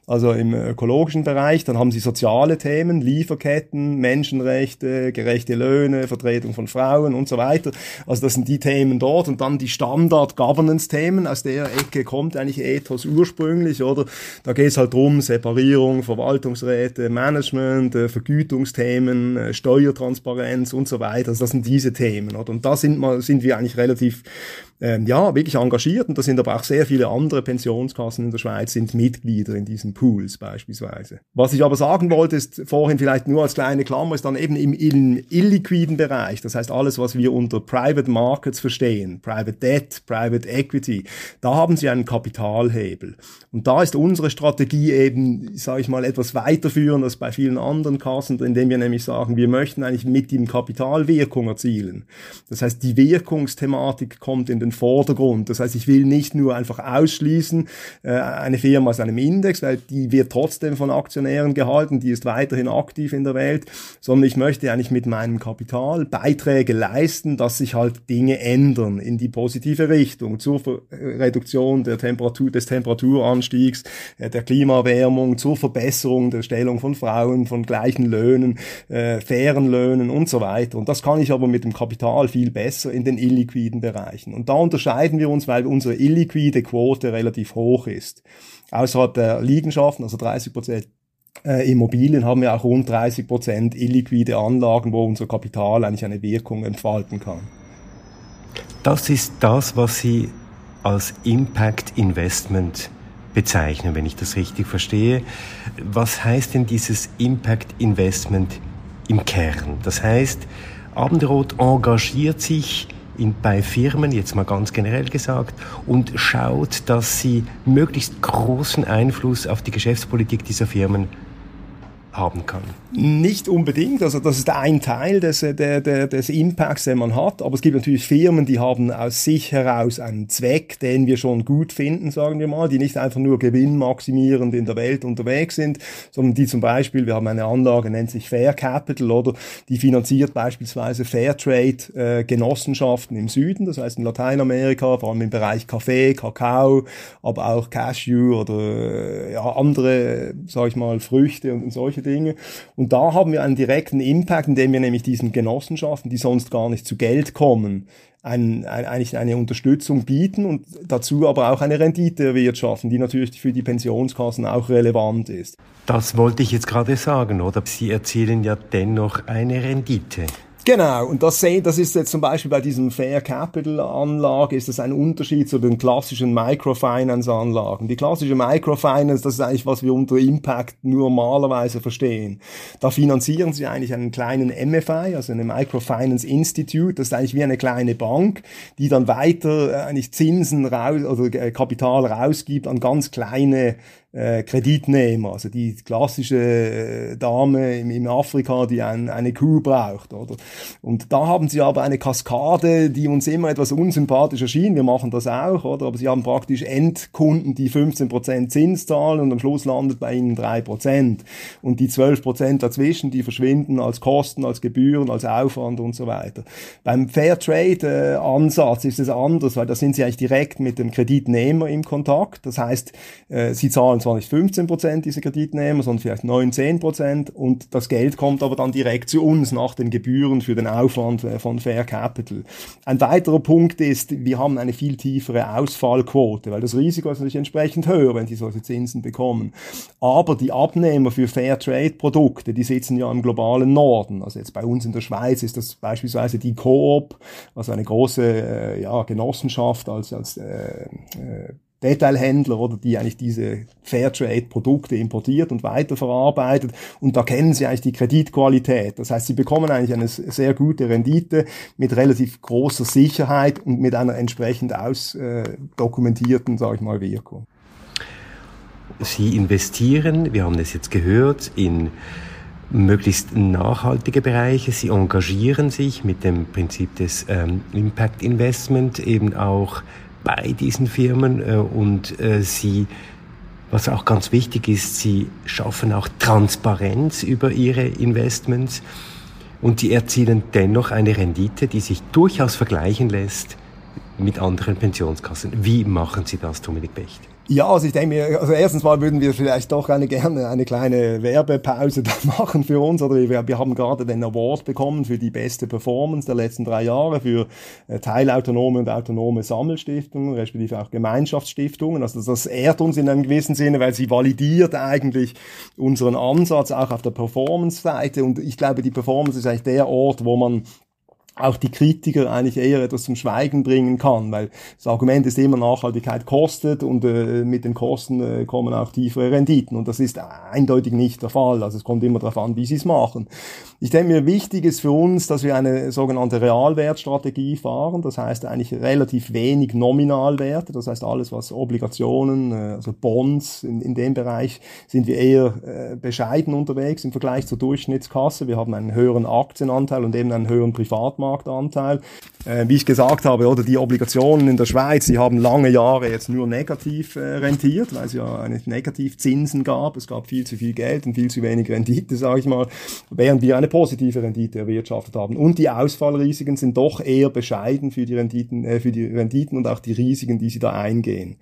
also 0.08 0.32
im 0.32 0.53
ökologischen 0.53 1.23
Bereich, 1.23 1.63
dann 1.63 1.77
haben 1.77 1.91
sie 1.91 1.99
soziale 1.99 2.58
Themen, 2.58 3.01
Lieferketten, 3.01 3.97
Menschenrechte, 3.97 5.12
gerechte 5.12 5.55
Löhne, 5.55 6.08
Vertretung 6.08 6.53
von 6.53 6.67
Frauen 6.67 7.13
und 7.13 7.27
so 7.27 7.38
weiter, 7.38 7.71
also 8.05 8.21
das 8.21 8.34
sind 8.34 8.47
die 8.47 8.60
Themen 8.60 8.99
dort. 8.99 9.27
Und 9.27 9.41
dann 9.41 9.58
die 9.58 9.67
Standard-Governance-Themen, 9.67 11.27
aus 11.27 11.43
der 11.43 11.65
Ecke 11.65 12.03
kommt 12.03 12.36
eigentlich 12.38 12.60
Ethos 12.60 13.05
ursprünglich, 13.10 13.84
oder? 13.84 14.06
Da 14.43 14.54
geht 14.54 14.67
es 14.67 14.78
halt 14.78 14.93
drum, 14.93 15.22
Separierung, 15.22 16.04
Verwaltungsräte, 16.04 17.10
Management, 17.10 17.95
äh, 17.95 18.10
Vergütungsthemen, 18.10 19.38
äh, 19.38 19.54
Steuertransparenz 19.54 20.74
und 20.74 20.88
so 20.88 21.00
weiter. 21.00 21.30
Also 21.30 21.43
das 21.43 21.52
sind 21.52 21.65
diese 21.65 21.93
Themen, 21.93 22.36
oder? 22.36 22.52
Und 22.52 22.65
da 22.65 22.76
sind, 22.76 23.00
wir, 23.00 23.22
sind 23.22 23.43
wir 23.43 23.58
eigentlich 23.58 23.78
relativ 23.78 24.24
ähm, 24.82 25.06
ja, 25.06 25.36
wirklich 25.36 25.56
engagiert 25.56 26.08
und 26.08 26.17
da 26.17 26.22
sind 26.22 26.39
aber 26.39 26.56
auch 26.56 26.63
sehr 26.63 26.86
viele 26.86 27.08
andere 27.08 27.41
Pensionskassen 27.41 28.26
in 28.26 28.32
der 28.32 28.38
Schweiz 28.38 28.74
sind 28.74 28.93
Mitglieder 28.93 29.56
in 29.56 29.65
diesen 29.65 29.93
Pools 29.93 30.38
beispielsweise. 30.38 31.19
Was 31.34 31.54
ich 31.54 31.63
aber 31.63 31.76
sagen 31.76 32.10
wollte, 32.10 32.36
ist 32.38 32.62
vorhin 32.65 32.98
vielleicht 32.98 33.28
nur 33.28 33.43
als 33.43 33.56
kleine 33.56 33.84
Klammer, 33.84 34.15
ist 34.15 34.26
dann 34.26 34.36
eben 34.36 34.56
im, 34.56 34.74
im 34.74 35.24
illiquiden 35.30 35.98
Bereich, 35.98 36.41
das 36.41 36.56
heißt 36.56 36.72
alles, 36.72 36.98
was 36.98 37.17
wir 37.17 37.34
unter 37.34 37.60
Private 37.60 38.10
Markets 38.10 38.60
verstehen, 38.60 39.19
Private 39.22 39.54
Debt, 39.54 40.04
Private 40.06 40.48
Equity, 40.48 41.04
da 41.41 41.56
haben 41.56 41.76
sie 41.76 41.89
einen 41.89 42.06
Kapitalhebel. 42.06 42.88
Und 43.52 43.67
da 43.67 43.82
ist 43.84 43.95
unsere 43.95 44.30
Strategie 44.30 44.91
eben, 44.91 45.56
sage 45.56 45.82
ich 45.82 45.88
mal, 45.88 46.04
etwas 46.04 46.36
weiterführend 46.36 47.04
als 47.04 47.15
bei 47.15 47.32
vielen 47.32 47.58
anderen 47.58 47.99
Kassen, 47.99 48.39
indem 48.39 48.69
wir 48.69 48.78
nämlich 48.78 49.04
sagen, 49.04 49.36
wir 49.36 49.47
möchten 49.47 49.84
eigentlich 49.84 50.06
mit 50.06 50.32
dem 50.32 50.47
Kapital 50.47 51.08
Wirkung 51.08 51.47
erzielen. 51.47 52.06
Das 52.49 52.62
heißt, 52.62 52.84
die 52.84 52.97
Wirkungsthematik 52.97 54.19
kommt 54.19 54.49
in 54.49 54.60
den 54.60 54.71
Vordergrund. 54.71 55.49
Das 55.49 55.60
heißt, 55.60 55.75
ich 55.75 55.88
will 55.88 56.06
nicht 56.06 56.36
nur 56.36 56.56
einfach 56.56 56.80
ausschließen 56.80 57.67
äh, 58.04 58.12
eine 58.12 58.58
Firma 58.58 58.89
aus 58.89 58.99
einem 58.99 59.17
Index, 59.17 59.62
weil 59.62 59.78
die 59.78 60.12
wird 60.12 60.32
trotzdem 60.32 60.75
von 60.75 60.91
Aktionären 60.91 61.54
gehalten, 61.54 61.99
die 61.99 62.12
ist 62.12 62.25
weiterhin 62.25 62.67
aktiv 62.67 63.13
in 63.13 63.23
der 63.23 63.36
Welt, 63.36 63.65
sondern 64.02 64.28
ich 64.28 64.38
möchte 64.38 64.71
eigentlich 64.71 64.91
mit 64.91 65.06
meinem 65.06 65.39
Kapital 65.39 66.06
Beiträge 66.06 66.73
leisten, 66.73 67.38
dass 67.38 67.58
sich 67.58 67.73
halt 67.73 68.10
Dinge 68.10 68.39
ändern 68.39 68.99
in 68.99 69.17
die 69.17 69.30
positive 69.30 69.89
Richtung 69.89 70.39
zur 70.39 70.60
Ver 70.60 70.80
Reduktion 70.91 71.84
der 71.84 71.97
Temperatur, 71.97 72.52
des 72.52 72.65
Temperaturanstiegs, 72.80 73.84
äh, 74.18 74.30
der 74.30 74.44
Klimaerwärmung, 74.44 75.38
zur 75.38 75.58
Verbesserung 75.58 76.32
der 76.32 76.42
Stellung 76.42 76.80
von 76.80 76.96
Frauen, 76.96 77.46
von 77.46 77.63
gleichen 77.63 78.06
Löhnen, 78.06 78.60
äh, 78.88 79.20
fairen 79.22 79.68
Löhnen 79.68 80.10
und 80.10 80.30
so 80.30 80.42
weiter. 80.42 80.78
Und 80.78 80.89
das 80.89 81.04
kann 81.04 81.22
ich 81.22 81.32
aber 81.32 81.48
mit 81.48 81.63
dem 81.63 81.74
Kapital 81.74 82.28
viel 82.28 82.52
besser 82.52 82.92
in 82.92 83.04
den 83.04 83.18
illiquiden 83.18 83.82
Bereichen. 83.82 84.34
Und 84.34 84.50
da 84.50 84.54
unterscheiden 84.54 85.20
wir 85.20 85.30
uns, 85.30 85.48
weil 85.48 85.65
unsere 85.65 85.96
illiquide 85.96 86.63
Quote 86.63 87.13
relativ 87.13 87.56
hoch 87.56 87.88
ist. 87.88 88.24
Außerhalb 88.72 89.13
der 89.13 89.42
Liegenschaften, 89.42 90.04
also 90.04 90.18
30 90.18 90.54
Prozent 90.54 90.88
äh, 91.46 91.70
Immobilien, 91.70 92.26
haben 92.26 92.42
wir 92.42 92.54
auch 92.54 92.63
rund 92.63 92.89
30 92.89 93.28
Prozent 93.28 93.76
illiquide 93.76 94.38
Anlagen, 94.38 94.92
wo 94.92 95.06
unser 95.06 95.28
Kapital 95.28 95.84
eigentlich 95.84 96.06
eine 96.06 96.22
Wirkung 96.22 96.63
entfalten 96.63 97.20
kann. 97.20 97.39
Das 98.84 99.10
ist 99.10 99.34
das, 99.39 99.76
was 99.76 100.00
Sie 100.00 100.30
als 100.84 101.13
Impact 101.24 101.94
Investment 101.98 102.89
bezeichnen, 103.34 103.96
wenn 103.96 104.06
ich 104.06 104.15
das 104.15 104.36
richtig 104.36 104.68
verstehe. 104.68 105.22
Was 105.84 106.24
heißt 106.24 106.54
denn 106.54 106.65
dieses 106.65 107.10
Impact 107.18 107.76
Investment 107.80 108.60
im 109.08 109.24
Kern? 109.26 109.78
Das 109.84 110.04
heißt, 110.04 110.48
Abendrot 110.96 111.56
engagiert 111.60 112.42
sich 112.42 112.88
in, 113.18 113.36
bei 113.42 113.62
Firmen, 113.62 114.12
jetzt 114.12 114.36
mal 114.36 114.46
ganz 114.46 114.74
generell 114.74 115.06
gesagt, 115.06 115.54
und 115.86 116.13
schaut, 116.15 116.84
dass 116.88 117.20
sie 117.20 117.44
möglichst 117.65 118.22
großen 118.22 118.86
Einfluss 118.86 119.46
auf 119.46 119.62
die 119.62 119.72
Geschäftspolitik 119.72 120.44
dieser 120.44 120.65
Firmen 120.65 121.08
haben 122.19 122.45
kann. 122.45 122.62
Nicht 122.91 123.47
unbedingt, 123.47 124.01
also 124.01 124.19
das 124.19 124.39
ist 124.39 124.49
ein 124.49 124.82
Teil 124.82 125.19
des, 125.19 125.39
der, 125.41 125.82
der, 125.82 126.08
des 126.08 126.29
Impacts, 126.29 126.86
den 126.86 126.97
man 126.97 127.15
hat, 127.15 127.41
aber 127.41 127.53
es 127.53 127.62
gibt 127.62 127.75
natürlich 127.75 128.05
Firmen, 128.05 128.45
die 128.45 128.60
haben 128.60 128.91
aus 128.91 129.23
sich 129.23 129.51
heraus 129.51 129.99
einen 129.99 130.27
Zweck, 130.27 130.79
den 130.79 131.05
wir 131.05 131.17
schon 131.17 131.45
gut 131.45 131.71
finden, 131.71 132.12
sagen 132.12 132.39
wir 132.39 132.47
mal, 132.47 132.67
die 132.67 132.79
nicht 132.79 132.97
einfach 132.97 133.19
nur 133.19 133.39
gewinnmaximierend 133.39 134.53
in 134.53 134.65
der 134.65 134.75
Welt 134.75 135.05
unterwegs 135.05 135.55
sind, 135.55 135.77
sondern 136.12 136.34
die 136.34 136.47
zum 136.47 136.62
Beispiel, 136.62 137.05
wir 137.05 137.15
haben 137.15 137.27
eine 137.27 137.45
Anlage, 137.45 137.89
nennt 137.89 138.12
sich 138.12 138.27
Fair 138.27 138.53
Capital, 138.53 139.12
oder 139.12 139.34
die 139.69 139.77
finanziert 139.77 140.34
beispielsweise 140.34 141.05
Fairtrade 141.05 141.77
äh, 141.95 143.19
im 143.19 143.27
Süden, 143.27 143.65
das 143.65 143.77
heißt 143.77 143.97
in 143.97 144.03
Lateinamerika, 144.03 144.97
vor 144.97 145.10
allem 145.10 145.21
im 145.21 145.29
Bereich 145.29 145.67
Kaffee, 145.67 146.13
Kakao, 146.13 146.86
aber 147.21 147.47
auch 147.53 147.69
Cashew 147.69 148.39
oder 148.41 148.60
äh, 148.60 149.34
ja, 149.34 149.43
andere, 149.55 150.34
sag 150.47 150.69
ich 150.69 150.75
mal, 150.75 150.99
Früchte 150.99 151.53
und, 151.53 151.63
und 151.63 151.71
solche 151.71 152.01
Dinge. 152.01 152.09
Und 152.76 152.93
da 152.93 153.13
haben 153.13 153.32
wir 153.32 153.43
einen 153.43 153.56
direkten 153.56 154.00
Impact, 154.00 154.48
indem 154.48 154.74
wir 154.74 154.80
nämlich 154.80 155.04
diesen 155.04 155.32
Genossenschaften, 155.32 156.10
die 156.10 156.17
sonst 156.17 156.52
gar 156.52 156.69
nicht 156.69 156.86
zu 156.86 156.95
Geld 156.95 157.34
kommen, 157.34 157.88
ein, 158.22 158.65
ein, 158.65 158.86
eigentlich 158.86 159.17
eine 159.17 159.38
Unterstützung 159.38 160.04
bieten 160.04 160.45
und 160.45 160.65
dazu 160.88 161.28
aber 161.28 161.52
auch 161.52 161.62
eine 161.62 161.80
Rendite 161.80 162.26
erwirtschaften, 162.26 162.89
die 162.89 163.00
natürlich 163.00 163.39
für 163.39 163.54
die 163.54 163.62
Pensionskassen 163.62 164.45
auch 164.45 164.69
relevant 164.69 165.30
ist. 165.30 165.56
Das 165.86 166.17
wollte 166.17 166.43
ich 166.43 166.52
jetzt 166.52 166.67
gerade 166.67 166.98
sagen, 166.98 167.41
oder? 167.41 167.63
Sie 167.65 167.89
erzielen 167.89 168.43
ja 168.43 168.56
dennoch 168.56 169.28
eine 169.28 169.63
Rendite. 169.63 170.26
Genau, 170.69 171.08
und 171.08 171.23
das, 171.23 171.43
das 171.63 171.79
ist 171.79 171.95
jetzt 171.95 172.12
zum 172.12 172.21
Beispiel 172.21 172.51
bei 172.51 172.62
diesem 172.62 172.91
Fair 172.91 173.21
Capital 173.21 173.79
Anlage, 173.79 174.55
ist 174.55 174.67
das 174.67 174.79
ein 174.79 174.93
Unterschied 174.93 175.49
zu 175.49 175.58
den 175.58 175.79
klassischen 175.79 176.32
Microfinance 176.32 177.27
Anlagen. 177.34 177.88
Die 177.88 177.95
klassische 177.95 178.36
Microfinance, 178.36 179.23
das 179.23 179.34
ist 179.34 179.39
eigentlich, 179.39 179.65
was 179.65 179.82
wir 179.82 179.91
unter 179.95 180.17
Impact 180.17 180.75
normalerweise 180.84 181.82
verstehen. 181.82 182.39
Da 182.82 182.91
finanzieren 182.91 183.51
sie 183.51 183.65
eigentlich 183.65 183.95
einen 183.95 184.12
kleinen 184.12 184.49
MFI, 184.49 185.15
also 185.15 185.34
eine 185.34 185.43
Microfinance 185.43 186.27
Institute, 186.27 186.94
das 186.94 187.08
ist 187.08 187.13
eigentlich 187.13 187.33
wie 187.33 187.44
eine 187.44 187.58
kleine 187.58 187.96
Bank, 187.96 188.44
die 188.77 188.89
dann 188.89 189.08
weiter 189.08 189.71
äh, 189.71 189.75
eigentlich 189.87 190.13
Zinsen 190.13 190.67
raus, 190.67 191.04
oder 191.04 191.33
äh, 191.33 191.50
Kapital 191.50 192.06
rausgibt 192.06 192.67
an 192.67 192.79
ganz 192.79 193.10
kleine 193.10 193.77
äh, 194.12 194.41
Kreditnehmer, 194.41 195.33
also 195.33 195.49
die 195.49 195.75
klassische 195.75 196.37
äh, 196.37 197.17
Dame 197.17 197.79
im, 197.79 197.91
im 197.91 198.07
Afrika, 198.07 198.65
die 198.65 198.81
ein, 198.81 199.07
eine 199.07 199.33
Kuh 199.33 199.62
braucht, 199.62 200.13
oder? 200.13 200.35
Und 200.81 201.12
da 201.13 201.27
haben 201.27 201.47
sie 201.47 201.62
aber 201.62 201.83
eine 201.83 201.99
Kaskade, 201.99 202.89
die 202.89 203.07
uns 203.07 203.27
immer 203.27 203.49
etwas 203.49 203.71
unsympathisch 203.71 204.41
erschien. 204.41 204.73
Wir 204.73 204.83
machen 204.83 205.12
das 205.12 205.27
auch, 205.27 205.63
oder? 205.63 205.85
Aber 205.85 205.97
sie 205.97 206.07
haben 206.07 206.23
praktisch 206.23 206.63
Endkunden, 206.63 207.53
die 207.53 207.69
15% 207.69 208.49
Zins 208.49 208.87
zahlen 208.87 209.19
und 209.19 209.31
am 209.31 209.39
Schluss 209.39 209.65
landet 209.65 209.99
bei 209.99 210.15
ihnen 210.15 210.35
3%. 210.35 211.19
Und 211.62 211.79
die 211.79 211.87
12% 211.87 212.57
dazwischen, 212.57 213.12
die 213.12 213.21
verschwinden 213.21 213.79
als 213.79 214.01
Kosten, 214.01 214.43
als 214.43 214.62
Gebühren, 214.62 215.12
als 215.12 215.23
Aufwand 215.23 215.79
und 215.79 215.95
so 215.95 216.07
weiter. 216.07 216.45
Beim 216.83 217.10
Fairtrade-Ansatz 217.10 218.85
ist 218.85 218.99
es 218.99 219.10
anders, 219.10 219.55
weil 219.55 219.67
da 219.67 219.75
sind 219.75 219.95
sie 219.95 220.03
eigentlich 220.03 220.17
direkt 220.17 220.60
mit 220.60 220.79
dem 220.79 220.89
Kreditnehmer 220.89 221.69
im 221.69 221.83
Kontakt. 221.83 222.47
Das 222.47 222.57
heißt, 222.57 222.91
äh, 223.29 223.53
sie 223.53 223.69
zahlen 223.69 223.98
zwar 224.00 224.15
nicht 224.15 224.31
15% 224.31 225.02
diese 225.02 225.21
Kreditnehmer, 225.21 225.83
sondern 225.83 226.02
vielleicht 226.02 226.23
9, 226.23 226.52
10% 226.52 227.31
und 227.31 227.73
das 227.73 227.89
Geld 227.89 228.17
kommt 228.17 228.43
aber 228.43 228.56
dann 228.56 228.71
direkt 228.71 229.10
zu 229.10 229.23
uns 229.23 229.52
nach 229.52 229.75
den 229.75 229.89
Gebühren 229.89 230.41
für 230.41 230.56
den 230.56 230.67
Aufwand 230.67 231.23
äh, 231.23 231.39
von 231.39 231.60
Fair 231.60 231.83
Capital. 231.83 232.43
Ein 232.85 233.02
weiterer 233.02 233.39
Punkt 233.39 233.81
ist, 233.81 234.25
wir 234.25 234.37
haben 234.37 234.58
eine 234.58 234.73
viel 234.73 234.97
tiefere 234.97 235.56
Ausfallquote, 235.58 236.52
weil 236.52 236.62
das 236.62 236.75
Risiko 236.75 237.10
ist 237.10 237.19
natürlich 237.19 237.35
entsprechend 237.35 237.87
höher, 237.87 238.15
wenn 238.15 238.25
die 238.25 238.35
solche 238.35 238.62
Zinsen 238.62 239.02
bekommen. 239.02 239.54
Aber 240.00 240.35
die 240.35 240.52
Abnehmer 240.52 241.12
für 241.12 241.27
Fair 241.27 241.60
Trade 241.60 241.91
Produkte, 241.91 242.54
die 242.54 242.63
sitzen 242.63 242.97
ja 242.97 243.12
im 243.12 243.21
globalen 243.21 243.73
Norden. 243.73 244.23
Also 244.23 244.39
jetzt 244.39 244.54
bei 244.54 244.63
uns 244.63 244.85
in 244.85 244.91
der 244.91 245.02
Schweiz 245.02 245.43
ist 245.43 245.58
das 245.58 245.75
beispielsweise 245.75 246.39
die 246.39 246.56
Coop, 246.56 247.17
also 247.56 247.71
eine 247.71 247.83
große 247.83 248.23
äh, 248.23 248.81
ja, 248.81 249.04
Genossenschaft 249.04 249.89
als, 249.89 250.13
als 250.13 250.37
äh, 250.37 250.85
äh, 251.17 251.54
Detailhändler 251.84 252.60
oder 252.60 252.77
die 252.77 252.98
eigentlich 252.98 253.17
diese 253.17 253.65
Fairtrade-Produkte 253.84 254.96
importiert 254.96 255.52
und 255.52 255.63
weiterverarbeitet 255.63 256.71
und 257.00 257.15
da 257.15 257.23
kennen 257.23 257.54
sie 257.54 257.65
eigentlich 257.65 257.82
die 257.82 257.92
Kreditqualität. 257.92 259.00
Das 259.00 259.12
heißt, 259.12 259.27
sie 259.27 259.34
bekommen 259.34 259.71
eigentlich 259.71 259.94
eine 259.94 260.08
sehr 260.08 260.54
gute 260.54 260.90
Rendite 260.90 261.46
mit 261.77 261.96
relativ 261.96 262.42
großer 262.42 262.86
Sicherheit 262.86 263.60
und 263.60 263.80
mit 263.80 263.96
einer 263.96 264.15
entsprechend 264.15 264.75
ausdokumentierten, 264.75 266.58
sage 266.58 266.75
ich 266.75 266.82
mal, 266.82 267.02
Wirkung. 267.02 267.46
Sie 269.00 269.36
investieren, 269.38 270.34
wir 270.34 270.44
haben 270.44 270.60
es 270.60 270.73
jetzt 270.73 270.92
gehört, 270.92 271.52
in 271.56 271.90
möglichst 272.69 273.36
nachhaltige 273.36 274.21
Bereiche. 274.21 274.71
Sie 274.71 274.90
engagieren 274.90 275.69
sich 275.69 276.04
mit 276.04 276.23
dem 276.23 276.46
Prinzip 276.46 276.96
des 276.96 277.25
ähm, 277.30 277.62
Impact 277.73 278.21
Investment 278.21 279.00
eben 279.00 279.34
auch 279.34 279.82
bei 280.24 280.54
diesen 280.60 280.88
Firmen 280.88 281.42
äh, 281.42 281.56
und 281.56 282.20
äh, 282.20 282.42
sie, 282.42 282.88
was 283.72 283.90
auch 283.90 284.06
ganz 284.06 284.32
wichtig 284.32 284.67
ist, 284.67 285.00
sie 285.00 285.28
schaffen 285.46 285.94
auch 285.94 286.08
Transparenz 286.20 287.24
über 287.24 287.52
ihre 287.52 287.84
Investments 287.84 288.82
und 289.62 289.80
sie 289.80 289.94
erzielen 289.94 290.44
dennoch 290.54 290.92
eine 290.92 291.15
Rendite, 291.17 291.67
die 291.67 291.80
sich 291.80 292.02
durchaus 292.12 292.56
vergleichen 292.56 293.10
lässt 293.10 293.58
mit 294.17 294.40
anderen 294.40 294.76
Pensionskassen. 294.76 295.52
Wie 295.63 295.86
machen 295.86 296.26
Sie 296.26 296.38
das, 296.38 296.62
Dominik 296.62 296.94
Becht? 296.94 297.22
Ja, 297.52 297.67
also 297.67 297.87
ich 297.87 297.93
denke 297.93 298.10
mir, 298.10 298.39
also 298.39 298.54
erstens 298.54 298.83
mal 298.83 299.02
würden 299.02 299.21
wir 299.21 299.33
vielleicht 299.33 299.71
doch 299.71 299.89
eine, 299.89 300.08
gerne 300.08 300.47
eine 300.47 300.65
kleine 300.65 301.23
Werbepause 301.23 302.04
da 302.04 302.12
machen 302.25 302.63
für 302.63 302.79
uns. 302.79 303.02
Oder 303.02 303.15
wir, 303.27 303.47
wir 303.47 303.58
haben 303.58 303.73
gerade 303.73 304.06
den 304.06 304.23
Award 304.23 304.65
bekommen 304.65 305.04
für 305.04 305.17
die 305.17 305.31
beste 305.31 305.65
Performance 305.65 306.27
der 306.27 306.35
letzten 306.35 306.63
drei 306.63 306.83
Jahre 306.83 307.21
für 307.21 307.47
äh, 307.87 307.97
teilautonome 307.97 308.77
und 308.77 308.89
autonome 308.89 309.41
Sammelstiftungen, 309.41 310.35
respektive 310.35 310.79
auch 310.79 310.91
Gemeinschaftsstiftungen. 310.91 312.04
Also 312.04 312.21
das 312.21 312.45
ehrt 312.45 312.81
uns 312.81 312.97
in 312.97 313.10
einem 313.10 313.23
gewissen 313.23 313.56
Sinne, 313.56 313.79
weil 313.79 313.95
sie 313.95 314.12
validiert 314.12 314.75
eigentlich 314.75 315.33
unseren 315.75 316.15
Ansatz 316.15 316.69
auch 316.69 316.91
auf 316.91 317.02
der 317.02 317.10
Performance-Seite. 317.10 318.23
Und 318.23 318.37
ich 318.37 318.58
glaube, 318.58 318.83
die 318.83 318.91
Performance 318.91 319.39
ist 319.39 319.47
eigentlich 319.47 319.63
der 319.63 319.87
Ort, 319.87 320.23
wo 320.23 320.37
man 320.37 320.65
auch 321.40 321.58
die 321.58 321.71
Kritiker 321.71 322.31
eigentlich 322.31 322.58
eher 322.58 322.81
etwas 322.83 323.04
zum 323.04 323.15
Schweigen 323.15 323.63
bringen 323.63 323.98
kann, 323.98 324.31
weil 324.31 324.50
das 324.77 324.87
Argument 324.87 325.25
ist 325.25 325.37
immer, 325.37 325.58
Nachhaltigkeit 325.58 326.25
kostet 326.25 326.83
und 326.83 327.04
äh, 327.06 327.44
mit 327.44 327.65
den 327.65 327.73
Kosten 327.73 328.21
äh, 328.21 328.46
kommen 328.46 328.73
auch 328.73 328.92
tiefere 328.92 329.31
Renditen 329.31 329.77
und 329.77 329.87
das 329.87 330.00
ist 330.00 330.19
eindeutig 330.19 330.94
nicht 330.94 331.21
der 331.21 331.29
Fall. 331.29 331.63
Also 331.63 331.77
es 331.77 331.83
kommt 331.83 332.04
immer 332.04 332.19
darauf 332.19 332.37
an, 332.37 332.56
wie 332.56 332.65
sie 332.65 332.75
es 332.75 332.85
machen. 332.85 333.27
Ich 333.82 333.92
denke 333.92 334.12
mir, 334.12 334.25
wichtig 334.25 334.65
ist 334.65 334.82
für 334.82 334.92
uns, 334.92 335.27
dass 335.27 335.44
wir 335.44 335.56
eine 335.56 335.94
sogenannte 335.94 336.42
Realwertstrategie 336.42 337.56
fahren, 337.56 338.02
das 338.02 338.17
heißt 338.17 338.46
eigentlich 338.46 338.73
relativ 338.73 339.32
wenig 339.32 339.73
Nominalwerte, 339.73 340.73
das 340.73 340.88
heißt 340.88 341.02
alles, 341.02 341.32
was 341.32 341.54
Obligationen, 341.54 342.52
äh, 342.52 342.73
also 342.75 342.92
Bonds, 342.92 343.63
in, 343.63 343.80
in 343.80 343.96
dem 343.96 344.13
Bereich 344.13 344.60
sind 344.88 345.08
wir 345.08 345.17
eher 345.17 345.54
äh, 345.63 345.96
bescheiden 345.96 346.54
unterwegs 346.54 347.06
im 347.06 347.13
Vergleich 347.13 347.48
zur 347.48 347.58
Durchschnittskasse. 347.58 348.50
Wir 348.50 348.58
haben 348.58 348.73
einen 348.73 348.94
höheren 348.94 349.25
Aktienanteil 349.25 350.04
und 350.04 350.13
eben 350.13 350.34
einen 350.34 350.50
höheren 350.50 350.73
Privatmarkt 350.73 351.48
Marktanteil. 351.48 352.02
Äh, 352.46 352.67
wie 352.67 352.75
ich 352.75 352.86
gesagt 352.86 353.25
habe, 353.25 353.48
oder 353.48 353.63
die 353.63 353.77
Obligationen 353.77 354.48
in 354.48 354.58
der 354.58 354.65
Schweiz, 354.65 355.06
die 355.06 355.17
haben 355.17 355.38
lange 355.38 355.69
Jahre 355.69 356.10
jetzt 356.10 356.30
nur 356.30 356.48
negativ 356.48 357.15
äh, 357.15 357.19
rentiert, 357.19 357.94
weil 357.94 358.06
es 358.06 358.13
ja 358.13 358.40
eine 358.40 358.62
Negativzinsen 358.65 359.63
gab. 359.63 359.98
Es 359.98 360.08
gab 360.08 360.27
viel 360.27 360.46
zu 360.46 360.58
viel 360.58 360.73
Geld 360.73 361.06
und 361.06 361.15
viel 361.15 361.30
zu 361.30 361.42
wenig 361.42 361.69
Rendite, 361.69 362.15
sage 362.15 362.40
ich 362.40 362.46
mal, 362.46 362.67
während 363.10 363.42
wir 363.42 363.58
eine 363.58 363.69
positive 363.70 364.22
Rendite 364.22 364.60
erwirtschaftet 364.60 365.15
haben. 365.15 365.38
Und 365.38 365.58
die 365.58 365.70
Ausfallrisiken 365.70 366.58
sind 366.58 366.76
doch 366.76 367.00
eher 367.00 367.30
bescheiden 367.30 367.92
für 367.92 368.06
die 368.06 368.15
Renditen, 368.15 368.65
äh, 368.65 368.80
für 368.80 368.92
die 368.92 369.06
Renditen 369.06 369.58
und 369.58 369.67
auch 369.67 369.80
die 369.80 369.94
Risiken, 369.94 370.40
die 370.40 370.50
sie 370.50 370.60
da 370.60 370.72
eingehen. 370.72 371.38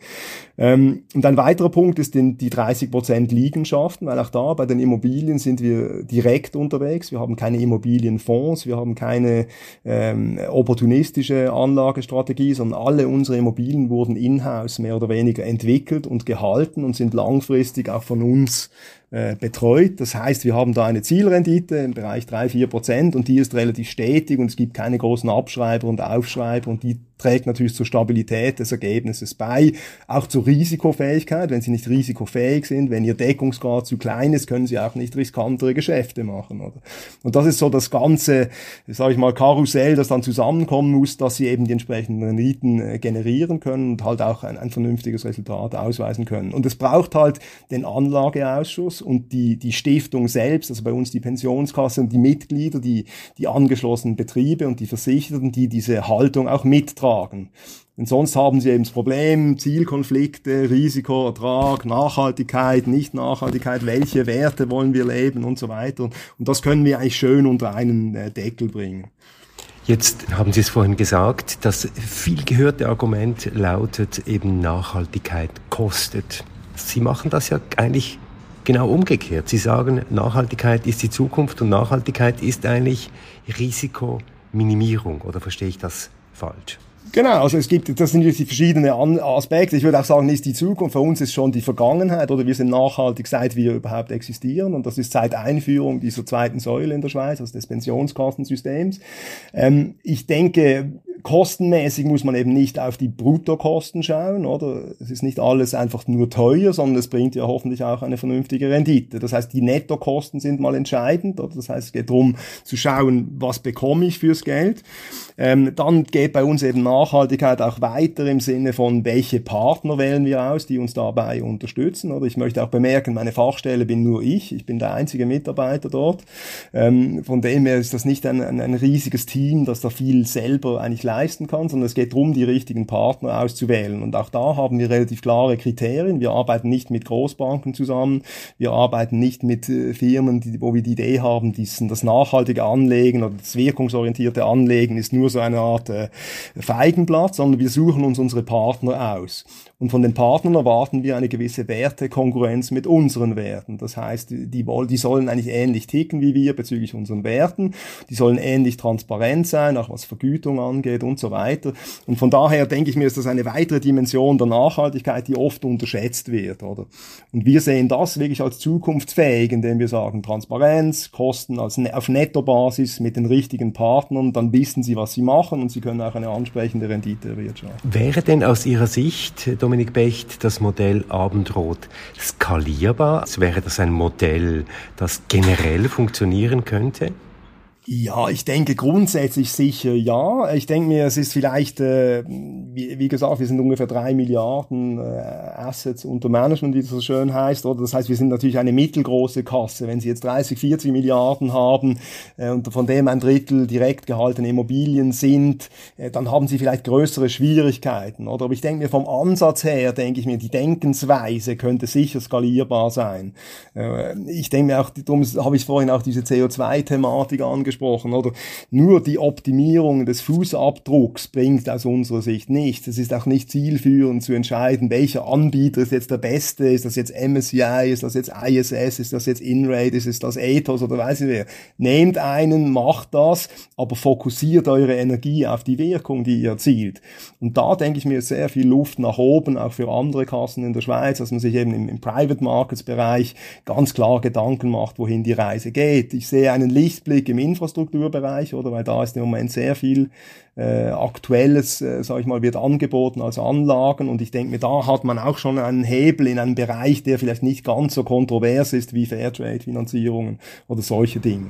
Ähm, 0.57 1.03
und 1.13 1.25
ein 1.25 1.37
weiterer 1.37 1.69
Punkt 1.69 1.99
ist 1.99 2.15
den, 2.15 2.37
die 2.37 2.49
30% 2.49 3.33
Liegenschaften, 3.33 4.07
weil 4.07 4.19
auch 4.19 4.29
da 4.29 4.53
bei 4.53 4.65
den 4.65 4.79
Immobilien 4.79 5.39
sind 5.39 5.61
wir 5.61 6.03
direkt 6.03 6.55
unterwegs. 6.55 7.11
Wir 7.11 7.19
haben 7.19 7.35
keine 7.35 7.57
Immobilienfonds, 7.57 8.65
wir 8.65 8.77
haben 8.77 8.95
keine 8.95 9.47
ähm, 9.85 10.39
opportunistische 10.49 11.51
Anlagestrategie, 11.51 12.53
sondern 12.53 12.79
alle 12.79 13.07
unsere 13.07 13.37
Immobilien 13.37 13.89
wurden 13.89 14.15
in-house 14.15 14.79
mehr 14.79 14.95
oder 14.95 15.09
weniger 15.09 15.45
entwickelt 15.45 16.07
und 16.07 16.25
gehalten 16.25 16.83
und 16.83 16.95
sind 16.95 17.13
langfristig 17.13 17.89
auch 17.89 18.03
von 18.03 18.21
uns 18.21 18.69
betreut. 19.09 20.01
Das 20.01 20.15
heißt, 20.15 20.43
wir 20.43 20.53
haben 20.53 20.73
da 20.73 20.85
eine 20.85 21.01
Zielrendite 21.01 21.77
im 21.77 21.93
Bereich 21.93 22.25
3-4 22.25 22.67
Prozent 22.67 23.15
und 23.15 23.29
die 23.29 23.37
ist 23.37 23.55
relativ 23.55 23.89
stetig 23.89 24.37
und 24.37 24.47
es 24.47 24.57
gibt 24.57 24.73
keine 24.73 24.97
großen 24.97 25.29
Abschreiber 25.29 25.87
und 25.87 26.01
Aufschreiber 26.01 26.69
und 26.69 26.83
die 26.83 26.99
trägt 27.17 27.47
natürlich 27.47 27.73
zur 27.73 27.85
Stabilität 27.85 28.59
des 28.59 28.71
Ergebnisses 28.71 29.33
bei, 29.33 29.73
auch 30.07 30.27
zur 30.27 30.45
Risikofähigkeit. 30.45 31.49
Wenn 31.49 31.61
Sie 31.61 31.71
nicht 31.71 31.87
risikofähig 31.89 32.65
sind, 32.65 32.89
wenn 32.89 33.03
Ihr 33.03 33.15
Deckungsgrad 33.15 33.87
zu 33.87 33.97
klein 33.97 34.33
ist, 34.33 34.47
können 34.47 34.67
Sie 34.67 34.79
auch 34.79 34.95
nicht 34.95 35.15
riskantere 35.15 35.73
Geschäfte 35.73 36.23
machen. 36.23 36.61
Oder? 36.61 36.81
Und 37.23 37.35
das 37.35 37.45
ist 37.45 37.57
so 37.57 37.69
das 37.69 37.89
ganze, 37.89 38.49
sage 38.87 39.13
ich 39.13 39.17
mal, 39.17 39.33
Karussell, 39.33 39.95
das 39.95 40.07
dann 40.07 40.21
zusammenkommen 40.21 40.91
muss, 40.91 41.17
dass 41.17 41.37
Sie 41.37 41.47
eben 41.47 41.65
die 41.65 41.71
entsprechenden 41.71 42.23
Renditen 42.23 42.79
äh, 42.79 42.99
generieren 42.99 43.59
können 43.59 43.91
und 43.91 44.03
halt 44.03 44.21
auch 44.21 44.43
ein, 44.43 44.57
ein 44.57 44.69
vernünftiges 44.69 45.25
Resultat 45.25 45.75
ausweisen 45.75 46.25
können. 46.25 46.53
Und 46.53 46.65
es 46.65 46.75
braucht 46.75 47.15
halt 47.15 47.39
den 47.71 47.85
Anlageausschuss 47.85 49.01
und 49.01 49.31
die, 49.31 49.57
die 49.57 49.73
Stiftung 49.73 50.27
selbst, 50.27 50.69
also 50.69 50.83
bei 50.83 50.91
uns 50.91 51.11
die 51.11 51.19
Pensionskasse 51.19 52.01
und 52.01 52.11
die 52.11 52.17
Mitglieder, 52.17 52.79
die, 52.79 53.05
die 53.37 53.47
angeschlossenen 53.47 54.15
Betriebe 54.15 54.67
und 54.67 54.79
die 54.79 54.87
Versicherten, 54.87 55.51
die 55.51 55.67
diese 55.67 56.07
Haltung 56.07 56.47
auch 56.47 56.63
mittragen. 56.63 57.06
Denn 57.97 58.05
sonst 58.05 58.35
haben 58.35 58.61
sie 58.61 58.69
eben 58.69 58.83
das 58.83 58.93
Problem, 58.93 59.57
Zielkonflikte, 59.57 60.69
Risiko, 60.69 61.27
Ertrag, 61.27 61.83
Nachhaltigkeit, 61.83 62.85
Nicht-Nachhaltigkeit, 62.85 63.87
welche 63.87 64.27
Werte 64.27 64.69
wollen 64.69 64.93
wir 64.93 65.05
leben 65.05 65.43
und 65.43 65.57
so 65.57 65.67
weiter. 65.67 66.03
Und 66.03 66.47
das 66.47 66.61
können 66.61 66.85
wir 66.85 66.99
eigentlich 66.99 67.17
schön 67.17 67.47
unter 67.47 67.73
einen 67.73 68.13
äh, 68.13 68.29
Deckel 68.29 68.67
bringen. 68.69 69.07
Jetzt 69.87 70.31
haben 70.37 70.53
Sie 70.53 70.59
es 70.59 70.69
vorhin 70.69 70.95
gesagt, 70.95 71.59
das 71.65 71.87
viel 71.95 72.43
gehörte 72.43 72.89
Argument 72.89 73.49
lautet 73.55 74.27
eben 74.27 74.59
Nachhaltigkeit 74.59 75.49
kostet. 75.69 76.43
Sie 76.75 76.99
machen 76.99 77.31
das 77.31 77.49
ja 77.49 77.61
eigentlich 77.77 78.19
genau 78.63 78.89
umgekehrt. 78.89 79.47
Sie 79.47 79.57
sagen, 79.57 80.01
Nachhaltigkeit 80.09 80.85
ist 80.85 81.01
die 81.01 81.09
Zukunft 81.09 81.61
und 81.61 81.69
Nachhaltigkeit 81.69 82.43
ist 82.43 82.65
eigentlich 82.65 83.09
Risikominimierung. 83.57 85.21
Oder 85.21 85.39
verstehe 85.39 85.69
ich 85.69 85.77
das 85.77 86.09
falsch? 86.33 86.77
Genau, 87.11 87.41
also 87.43 87.57
es 87.57 87.67
gibt, 87.67 87.87
das 87.99 88.11
sind 88.11 88.19
natürlich 88.19 88.37
die 88.37 88.45
verschiedenen 88.45 89.19
Aspekte. 89.19 89.75
Ich 89.75 89.83
würde 89.83 89.99
auch 89.99 90.05
sagen, 90.05 90.29
ist 90.29 90.45
die 90.45 90.53
Zukunft, 90.53 90.93
für 90.93 90.99
uns 90.99 91.21
ist 91.21 91.33
schon 91.33 91.51
die 91.51 91.61
Vergangenheit 91.61 92.31
oder 92.31 92.45
wir 92.45 92.55
sind 92.55 92.69
nachhaltig, 92.69 93.27
seit 93.27 93.55
wir 93.55 93.73
überhaupt 93.73 94.11
existieren 94.11 94.73
und 94.73 94.85
das 94.85 94.97
ist 94.97 95.11
seit 95.11 95.33
Einführung 95.33 95.99
dieser 95.99 96.25
zweiten 96.25 96.59
Säule 96.59 96.93
in 96.93 97.01
der 97.01 97.09
Schweiz, 97.09 97.39
also 97.39 97.53
des 97.53 97.67
Pensionskostensystems. 97.67 98.99
Ähm, 99.53 99.95
ich 100.03 100.27
denke, 100.27 100.91
kostenmäßig 101.23 102.05
muss 102.05 102.23
man 102.23 102.35
eben 102.35 102.53
nicht 102.53 102.79
auf 102.79 102.97
die 102.97 103.07
Bruttokosten 103.07 104.03
schauen, 104.03 104.45
oder? 104.45 104.95
Es 104.99 105.11
ist 105.11 105.23
nicht 105.23 105.39
alles 105.39 105.73
einfach 105.73 106.07
nur 106.07 106.29
teuer, 106.29 106.73
sondern 106.73 106.97
es 106.97 107.09
bringt 107.09 107.35
ja 107.35 107.45
hoffentlich 107.47 107.83
auch 107.83 108.01
eine 108.01 108.17
vernünftige 108.17 108.69
Rendite. 108.69 109.19
Das 109.19 109.33
heißt, 109.33 109.51
die 109.51 109.61
Nettokosten 109.61 110.39
sind 110.39 110.59
mal 110.59 110.75
entscheidend, 110.75 111.39
oder? 111.39 111.55
Das 111.55 111.69
heißt, 111.69 111.87
es 111.87 111.91
geht 111.91 112.09
darum 112.09 112.35
zu 112.63 112.77
schauen, 112.77 113.35
was 113.39 113.59
bekomme 113.59 114.05
ich 114.05 114.19
fürs 114.19 114.43
Geld. 114.43 114.83
Ähm, 115.37 115.73
dann 115.75 116.03
geht 116.03 116.33
bei 116.33 116.43
uns 116.43 116.63
eben 116.63 116.81
Nachhaltigkeit 116.97 117.61
auch 117.61 117.81
weiter 117.81 118.25
im 118.25 118.39
Sinne 118.39 118.73
von, 118.73 119.05
welche 119.05 119.39
Partner 119.39 119.97
wählen 119.97 120.25
wir 120.25 120.41
aus, 120.51 120.65
die 120.65 120.79
uns 120.79 120.93
dabei 120.93 121.43
unterstützen, 121.43 122.11
oder? 122.11 122.25
Ich 122.25 122.37
möchte 122.37 122.63
auch 122.63 122.69
bemerken, 122.69 123.13
meine 123.13 123.31
Fachstelle 123.31 123.85
bin 123.85 124.03
nur 124.03 124.23
ich, 124.23 124.53
ich 124.53 124.65
bin 124.65 124.79
der 124.79 124.93
einzige 124.93 125.25
Mitarbeiter 125.25 125.89
dort. 125.89 126.23
Ähm, 126.73 127.23
von 127.23 127.41
dem 127.41 127.65
her 127.65 127.77
ist 127.77 127.93
das 127.93 128.05
nicht 128.05 128.25
ein, 128.25 128.41
ein, 128.41 128.59
ein 128.59 128.73
riesiges 128.73 129.25
Team, 129.25 129.65
das 129.65 129.81
da 129.81 129.89
viel 129.89 130.25
selber 130.25 130.81
eigentlich 130.81 131.03
leisten 131.03 131.47
kann, 131.47 131.69
sondern 131.69 131.85
es 131.85 131.93
geht 131.93 132.13
darum, 132.13 132.33
die 132.33 132.43
richtigen 132.43 132.87
Partner 132.87 133.39
auszuwählen. 133.41 134.01
Und 134.01 134.15
auch 134.15 134.29
da 134.29 134.55
haben 134.55 134.79
wir 134.79 134.89
relativ 134.89 135.21
klare 135.21 135.57
Kriterien. 135.57 136.19
Wir 136.19 136.31
arbeiten 136.31 136.69
nicht 136.69 136.89
mit 136.89 137.05
Großbanken 137.05 137.73
zusammen. 137.73 138.23
Wir 138.57 138.71
arbeiten 138.71 139.19
nicht 139.19 139.43
mit 139.43 139.69
äh, 139.69 139.93
Firmen, 139.93 140.39
die, 140.39 140.59
wo 140.59 140.73
wir 140.73 140.81
die 140.81 140.93
Idee 140.93 141.19
haben, 141.19 141.53
diesen, 141.53 141.87
das 141.87 142.03
nachhaltige 142.03 142.63
Anlegen 142.63 143.23
oder 143.23 143.35
das 143.37 143.55
wirkungsorientierte 143.55 144.43
Anlegen 144.45 144.97
ist 144.97 145.13
nur 145.13 145.29
so 145.29 145.39
eine 145.39 145.59
Art 145.59 145.89
äh, 145.89 146.09
Feigenblatt, 146.87 147.35
sondern 147.35 147.59
wir 147.59 147.69
suchen 147.69 148.05
uns 148.05 148.17
unsere 148.17 148.43
Partner 148.43 149.17
aus. 149.17 149.43
Und 149.79 149.91
von 149.91 150.01
den 150.01 150.15
Partnern 150.15 150.55
erwarten 150.55 151.03
wir 151.03 151.17
eine 151.17 151.29
gewisse 151.29 151.67
Wertekonkurrenz 151.67 152.71
mit 152.71 152.87
unseren 152.87 153.35
Werten. 153.35 153.77
Das 153.77 153.95
heißt, 153.95 154.31
die, 154.31 154.65
die 154.65 154.97
sollen 154.97 155.29
eigentlich 155.29 155.53
ähnlich 155.53 155.85
ticken 155.85 156.19
wie 156.19 156.33
wir 156.33 156.55
bezüglich 156.55 156.95
unseren 156.95 157.23
Werten. 157.23 157.75
Die 158.09 158.15
sollen 158.15 158.39
ähnlich 158.39 158.77
transparent 158.77 159.45
sein, 159.45 159.77
auch 159.77 159.91
was 159.91 160.03
Vergütung 160.03 160.59
angeht 160.59 161.03
und 161.03 161.19
so 161.19 161.29
weiter. 161.29 161.73
Und 162.07 162.17
von 162.17 162.31
daher 162.31 162.65
denke 162.65 162.89
ich 162.89 162.95
mir, 162.95 163.05
ist 163.05 163.17
das 163.17 163.27
eine 163.27 163.45
weitere 163.45 163.79
Dimension 163.79 164.39
der 164.39 164.47
Nachhaltigkeit, 164.47 165.27
die 165.27 165.35
oft 165.35 165.63
unterschätzt 165.63 166.31
wird, 166.31 166.63
oder? 166.63 166.87
Und 167.31 167.45
wir 167.45 167.61
sehen 167.61 167.87
das 167.87 168.17
wirklich 168.17 168.41
als 168.41 168.57
zukunftsfähig, 168.57 169.51
indem 169.51 169.77
wir 169.77 169.89
sagen, 169.89 170.23
Transparenz, 170.23 171.11
Kosten 171.11 171.59
als, 171.59 171.77
ne, 171.77 171.95
auf 171.95 172.09
Nettobasis 172.09 172.99
mit 172.99 173.15
den 173.15 173.27
richtigen 173.27 173.73
Partnern, 173.73 174.33
dann 174.33 174.51
wissen 174.53 174.81
sie, 174.81 174.95
was 174.95 175.13
sie 175.13 175.21
machen 175.21 175.61
und 175.61 175.71
sie 175.71 175.81
können 175.81 176.01
auch 176.01 176.15
eine 176.15 176.29
ansprechende 176.29 176.89
Rendite 176.89 177.29
erwirtschaften. 177.29 177.93
Wäre 177.93 178.23
denn 178.23 178.43
aus 178.43 178.65
Ihrer 178.65 178.87
Sicht, 178.87 179.49
Dominik 179.67 179.91
Becht, 179.91 180.45
das 180.45 180.61
Modell 180.61 181.03
Abendrot 181.09 181.89
skalierbar? 182.17 183.25
Wäre 183.35 183.59
das 183.59 183.81
ein 183.81 183.91
Modell, 183.91 184.63
das 184.95 185.23
generell 185.27 185.89
funktionieren 185.89 186.63
könnte? 186.63 187.11
Ja, 187.89 188.27
ich 188.27 188.43
denke 188.43 188.75
grundsätzlich 188.75 189.49
sicher 189.53 189.93
ja. 189.93 190.53
Ich 190.53 190.65
denke 190.65 190.89
mir, 190.89 191.05
es 191.05 191.15
ist 191.15 191.31
vielleicht, 191.31 191.79
äh, 191.79 192.25
wie, 192.27 192.99
wie, 192.99 193.07
gesagt, 193.07 193.39
wir 193.39 193.47
sind 193.47 193.61
ungefähr 193.61 193.87
drei 193.87 194.13
Milliarden 194.13 194.99
äh, 194.99 195.03
Assets 195.55 196.03
unter 196.03 196.27
Management, 196.27 196.75
wie 196.75 196.81
das 196.81 196.89
so 196.89 196.99
schön 196.99 197.33
heißt. 197.33 197.65
Oder 197.65 197.79
das 197.79 197.93
heißt, 197.93 198.09
wir 198.09 198.17
sind 198.17 198.27
natürlich 198.27 198.57
eine 198.57 198.73
mittelgroße 198.73 199.45
Kasse. 199.45 199.87
Wenn 199.87 200.01
Sie 200.01 200.09
jetzt 200.09 200.25
30, 200.25 200.59
40 200.59 200.91
Milliarden 200.91 201.53
haben 201.53 201.97
äh, 202.35 202.49
und 202.49 202.73
von 202.73 202.87
dem 202.87 203.07
ein 203.07 203.21
Drittel 203.21 203.67
direkt 203.67 204.05
gehaltene 204.05 204.49
Immobilien 204.49 205.13
sind, 205.13 205.69
äh, 205.95 206.11
dann 206.11 206.29
haben 206.29 206.49
Sie 206.49 206.57
vielleicht 206.57 206.83
größere 206.83 207.29
Schwierigkeiten. 207.29 208.27
Oder 208.27 208.43
aber 208.43 208.53
ich 208.53 208.59
denke 208.59 208.83
mir 208.83 208.89
vom 208.89 209.07
Ansatz 209.07 209.63
her, 209.63 209.93
denke 209.93 210.19
ich 210.19 210.25
mir, 210.25 210.37
die 210.37 210.49
Denkensweise 210.49 211.55
könnte 211.55 211.87
sicher 211.87 212.19
skalierbar 212.19 212.91
sein. 212.91 213.33
Äh, 213.77 214.19
ich 214.29 214.49
denke 214.49 214.73
mir 214.73 214.81
auch, 214.81 214.89
darum 214.89 215.23
habe 215.23 215.55
ich 215.55 215.63
vorhin 215.63 215.89
auch 215.89 216.01
diese 216.01 216.19
CO2-Thematik 216.19 217.41
angesprochen 217.41 217.76
angesprochen, 217.77 218.13
oder? 218.13 218.31
Nur 218.71 219.01
die 219.01 219.19
Optimierung 219.19 220.05
des 220.05 220.21
Fußabdrucks 220.21 221.27
bringt 221.27 221.69
aus 221.69 221.85
unserer 221.85 222.21
Sicht 222.21 222.49
nichts. 222.49 222.87
Es 222.87 222.97
ist 222.97 223.13
auch 223.13 223.25
nicht 223.25 223.49
zielführend 223.51 224.23
zu 224.23 224.33
entscheiden, 224.33 224.89
welcher 224.89 225.27
Anbieter 225.27 225.81
ist 225.81 225.91
jetzt 225.91 226.11
der 226.11 226.17
beste, 226.17 226.67
ist 226.67 226.85
das 226.85 226.95
jetzt 226.95 227.13
MSCI, 227.13 227.91
ist 227.91 228.03
das 228.03 228.13
jetzt 228.13 228.31
ISS, 228.47 228.99
ist 228.99 229.13
das 229.13 229.25
jetzt 229.25 229.41
InRate, 229.41 229.95
ist 229.95 230.23
das 230.23 230.37
Ethos 230.37 230.81
oder 230.81 230.97
weiß 230.97 231.21
ich 231.21 231.27
wer. 231.27 231.45
Nehmt 231.77 232.17
einen, 232.17 232.71
macht 232.71 233.13
das, 233.13 233.49
aber 233.75 233.95
fokussiert 233.95 234.67
eure 234.67 234.95
Energie 234.95 235.45
auf 235.47 235.63
die 235.63 235.77
Wirkung, 235.77 236.23
die 236.23 236.41
ihr 236.41 236.51
erzielt. 236.51 237.01
Und 237.39 237.57
da 237.57 237.75
denke 237.75 237.99
ich 237.99 238.05
mir 238.05 238.21
sehr 238.21 238.49
viel 238.49 238.67
Luft 238.67 238.99
nach 238.99 239.17
oben, 239.17 239.57
auch 239.57 239.73
für 239.73 239.89
andere 239.89 240.25
Kassen 240.25 240.63
in 240.63 240.73
der 240.73 240.81
Schweiz, 240.81 241.19
dass 241.19 241.31
man 241.31 241.39
sich 241.39 241.55
eben 241.55 241.73
im, 241.73 241.89
im 241.89 242.01
Private 242.01 242.43
Markets 242.43 242.83
Bereich 242.83 243.35
ganz 243.65 243.93
klar 243.93 244.21
Gedanken 244.21 244.69
macht, 244.69 244.97
wohin 244.97 245.23
die 245.23 245.33
Reise 245.33 245.71
geht. 245.71 246.13
Ich 246.13 246.27
sehe 246.27 246.51
einen 246.51 246.69
Lichtblick 246.69 247.29
im 247.29 247.37
Infrastruktur 247.37 247.66
Infrastrukturbereich, 247.67 248.53
oder? 248.53 248.71
Weil 248.71 248.83
da 248.83 249.03
ist 249.03 249.15
im 249.15 249.23
Moment 249.23 249.51
sehr 249.51 249.75
viel 249.75 250.09
äh, 250.55 250.89
Aktuelles, 250.89 251.81
äh, 251.81 252.03
sage 252.03 252.21
ich 252.21 252.27
mal, 252.27 252.41
wird 252.41 252.55
angeboten 252.55 253.21
als 253.21 253.37
Anlagen. 253.37 254.09
Und 254.09 254.21
ich 254.21 254.31
denke 254.31 254.51
mir, 254.51 254.59
da 254.59 254.87
hat 254.87 255.03
man 255.03 255.19
auch 255.19 255.37
schon 255.37 255.59
einen 255.59 255.83
Hebel 255.83 256.27
in 256.27 256.39
einem 256.39 256.55
Bereich, 256.55 257.03
der 257.03 257.19
vielleicht 257.19 257.43
nicht 257.43 257.65
ganz 257.65 257.93
so 257.93 258.03
kontrovers 258.03 258.73
ist 258.73 258.93
wie 258.93 259.05
Fairtrade-Finanzierungen 259.05 260.39
oder 260.67 260.81
solche 260.81 261.19
Dinge. 261.19 261.49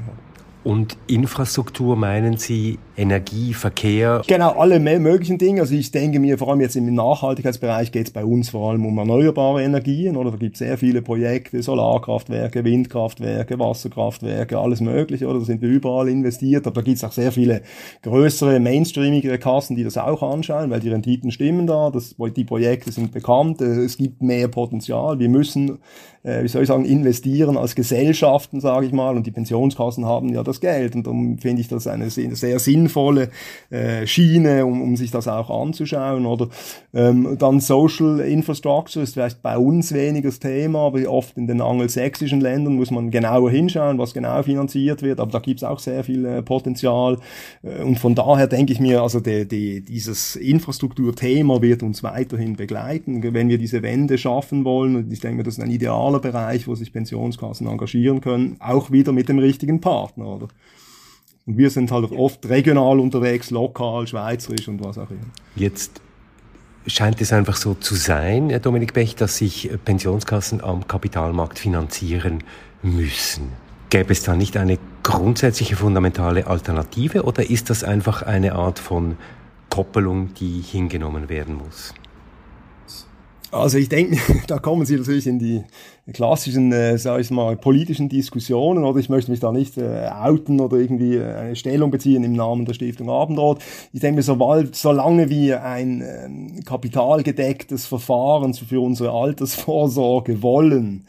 Und 0.68 0.98
Infrastruktur 1.08 1.96
meinen 1.96 2.36
Sie 2.36 2.78
Energie, 2.98 3.54
Verkehr? 3.54 4.22
Genau, 4.28 4.60
alle 4.60 4.80
möglichen 4.82 5.38
Dinge. 5.38 5.62
Also 5.62 5.76
ich 5.76 5.92
denke 5.92 6.20
mir, 6.20 6.38
vor 6.38 6.50
allem 6.50 6.60
jetzt 6.60 6.76
im 6.76 6.94
Nachhaltigkeitsbereich 6.94 7.94
geht 7.94 8.08
es 8.08 8.12
bei 8.12 8.26
uns 8.26 8.50
vor 8.50 8.72
allem 8.72 8.86
um 8.86 8.98
erneuerbare 8.98 9.64
Energien. 9.64 10.18
Oder 10.18 10.32
da 10.32 10.38
gibt 10.38 10.56
es 10.56 10.60
sehr 10.60 10.78
viele 10.78 11.02
Projekte, 11.02 11.64
Solarkraftwerke, 11.64 12.66
Windkraftwerke, 12.66 13.58
Wasserkraftwerke, 13.58 14.58
alles 14.58 14.82
Mögliche. 14.82 15.28
Oder 15.28 15.40
da 15.40 15.46
sind 15.46 15.62
wir 15.62 15.70
überall 15.70 16.10
investiert. 16.10 16.68
Aber 16.68 16.74
da 16.74 16.82
gibt 16.82 16.98
es 16.98 17.04
auch 17.06 17.14
sehr 17.14 17.32
viele 17.32 17.62
größere, 18.02 18.60
mainstreamigere 18.60 19.38
Kassen, 19.38 19.78
die 19.78 19.86
das 19.86 19.98
auch 19.98 20.22
anschauen, 20.22 20.70
weil 20.70 20.82
die 20.82 20.90
Renditen 20.90 21.32
stimmen 21.32 21.68
da. 21.68 21.92
Das, 21.92 22.16
die 22.36 22.44
Projekte 22.44 22.92
sind 22.92 23.14
bekannt. 23.14 23.62
Es 23.62 23.96
gibt 23.96 24.22
mehr 24.22 24.50
Potenzial. 24.50 25.18
Wir 25.20 25.30
müssen, 25.30 25.78
äh, 26.24 26.44
wie 26.44 26.48
soll 26.50 26.64
ich 26.64 26.68
sagen, 26.68 26.84
investieren 26.84 27.56
als 27.56 27.76
Gesellschaften, 27.76 28.60
sage 28.60 28.88
ich 28.88 28.92
mal. 28.92 29.16
Und 29.16 29.28
die 29.28 29.32
Pensionskassen 29.32 30.06
haben 30.06 30.30
ja 30.30 30.44
das 30.44 30.57
das 30.58 30.62
Geld. 30.62 30.96
Und 30.96 31.06
darum 31.06 31.38
finde 31.38 31.62
ich 31.62 31.68
das 31.68 31.88
eine 31.88 32.10
sehr, 32.10 32.60
sinnvolle 32.60 33.30
äh, 33.70 34.06
Schiene, 34.08 34.66
um, 34.66 34.82
um 34.82 34.96
sich 34.96 35.12
das 35.12 35.28
auch 35.28 35.50
anzuschauen. 35.50 36.26
Oder 36.26 36.50
ähm, 36.94 37.38
dann 37.40 37.60
Social 37.60 38.20
Infrastructure 38.20 39.04
ist 39.04 39.14
vielleicht 39.14 39.42
bei 39.42 39.58
uns 39.58 39.94
weniger 39.94 40.30
das 40.30 40.40
Thema, 40.40 40.88
aber 40.88 41.08
oft 41.10 41.38
in 41.38 41.48
den 41.48 41.62
angelsächsischen 41.62 42.42
Ländern 42.42 42.76
muss 42.76 42.92
man 42.92 43.12
genauer 43.12 43.52
hinschauen, 43.52 43.98
was 43.98 44.14
genau 44.14 44.42
finanziert 44.44 45.02
wird. 45.02 45.20
Aber 45.20 45.32
da 45.32 45.40
gibt 45.40 45.60
es 45.60 45.64
auch 45.64 45.80
sehr 45.80 46.04
viel 46.04 46.26
äh, 46.26 46.42
Potenzial. 46.42 47.20
Äh, 47.64 47.84
und 47.84 48.00
von 48.00 48.16
daher 48.16 48.48
denke 48.48 48.74
ich 48.74 48.80
mir, 48.80 49.02
also 49.02 49.20
die, 49.20 49.48
die, 49.48 49.82
dieses 49.82 50.36
Infrastrukturthema 50.36 51.62
wird 51.62 51.84
uns 51.84 52.04
weiterhin 52.04 52.56
begleiten, 52.56 53.22
wenn 53.34 53.50
wir 53.50 53.58
diese 53.58 53.84
Wende 53.84 54.18
schaffen 54.18 54.66
wollen. 54.66 54.96
Und 54.96 55.14
ich 55.14 55.20
denke 55.20 55.38
mir, 55.38 55.44
das 55.44 55.58
ist 55.58 55.64
ein 55.64 55.72
idealer 55.72 56.20
Bereich, 56.20 56.68
wo 56.68 56.76
sich 56.76 56.92
Pensionskassen 56.92 57.68
engagieren 57.68 58.22
können, 58.22 58.58
auch 58.60 58.92
wieder 58.92 59.12
mit 59.12 59.30
dem 59.30 59.40
richtigen 59.40 59.82
Partner. 59.82 60.37
Oder? 60.38 60.48
Und 61.46 61.58
wir 61.58 61.70
sind 61.70 61.92
halt 61.92 62.12
oft 62.12 62.48
regional 62.48 63.00
unterwegs, 63.00 63.52
lokal, 63.52 64.06
schweizerisch 64.08 64.68
und 64.68 64.84
was 64.84 64.98
auch 64.98 65.10
immer. 65.10 65.22
Jetzt 65.56 66.02
scheint 66.88 67.22
es 67.22 67.34
einfach 67.34 67.56
so 67.56 67.74
zu 67.74 67.96
sein, 67.96 68.50
Herr 68.50 68.60
Dominik 68.60 68.94
Bech, 68.94 69.16
dass 69.16 69.38
sich 69.38 69.70
Pensionskassen 69.86 70.62
am 70.62 70.88
Kapitalmarkt 70.88 71.60
finanzieren 71.60 72.44
müssen. 72.82 73.50
Gäbe 73.90 74.12
es 74.12 74.24
da 74.24 74.36
nicht 74.36 74.58
eine 74.58 74.78
grundsätzliche 75.04 75.78
fundamentale 75.78 76.48
Alternative 76.48 77.24
oder 77.24 77.50
ist 77.50 77.70
das 77.70 77.84
einfach 77.84 78.24
eine 78.24 78.54
Art 78.54 78.80
von 78.80 79.18
Koppelung, 79.70 80.34
die 80.34 80.62
hingenommen 80.62 81.30
werden 81.30 81.56
muss? 81.56 81.94
Also 83.52 83.78
ich 83.78 83.88
denke, 83.88 84.18
da 84.48 84.60
kommen 84.60 84.86
Sie 84.86 84.98
natürlich 84.98 85.28
in 85.28 85.40
die 85.40 85.64
klassischen, 86.12 86.72
äh, 86.72 86.98
sag 86.98 87.22
ich 87.22 87.32
mal, 87.32 87.56
politischen 87.56 88.10
Diskussionen 88.10 88.84
oder 88.84 89.00
ich 89.00 89.10
möchte 89.10 89.32
mich 89.32 89.40
da 89.40 89.52
nicht 89.52 89.78
äh, 89.78 90.10
outen 90.10 90.60
oder 90.60 90.78
irgendwie 90.78 91.16
äh, 91.16 91.34
eine 91.34 91.56
Stellung 91.56 91.92
beziehen 91.92 92.24
im 92.24 92.34
Namen 92.34 92.66
der 92.66 92.74
Stiftung 92.74 93.10
Abendrot. 93.10 93.60
Ich 93.94 94.02
denke 94.02 94.22
sobald, 94.22 94.76
solange 94.76 95.30
wir 95.30 95.64
ein 95.64 96.02
ähm, 96.02 96.64
kapitalgedecktes 96.66 97.86
Verfahren 97.86 98.54
für 98.54 98.82
unsere 98.82 99.12
Altersvorsorge 99.12 100.42
wollen, 100.42 101.06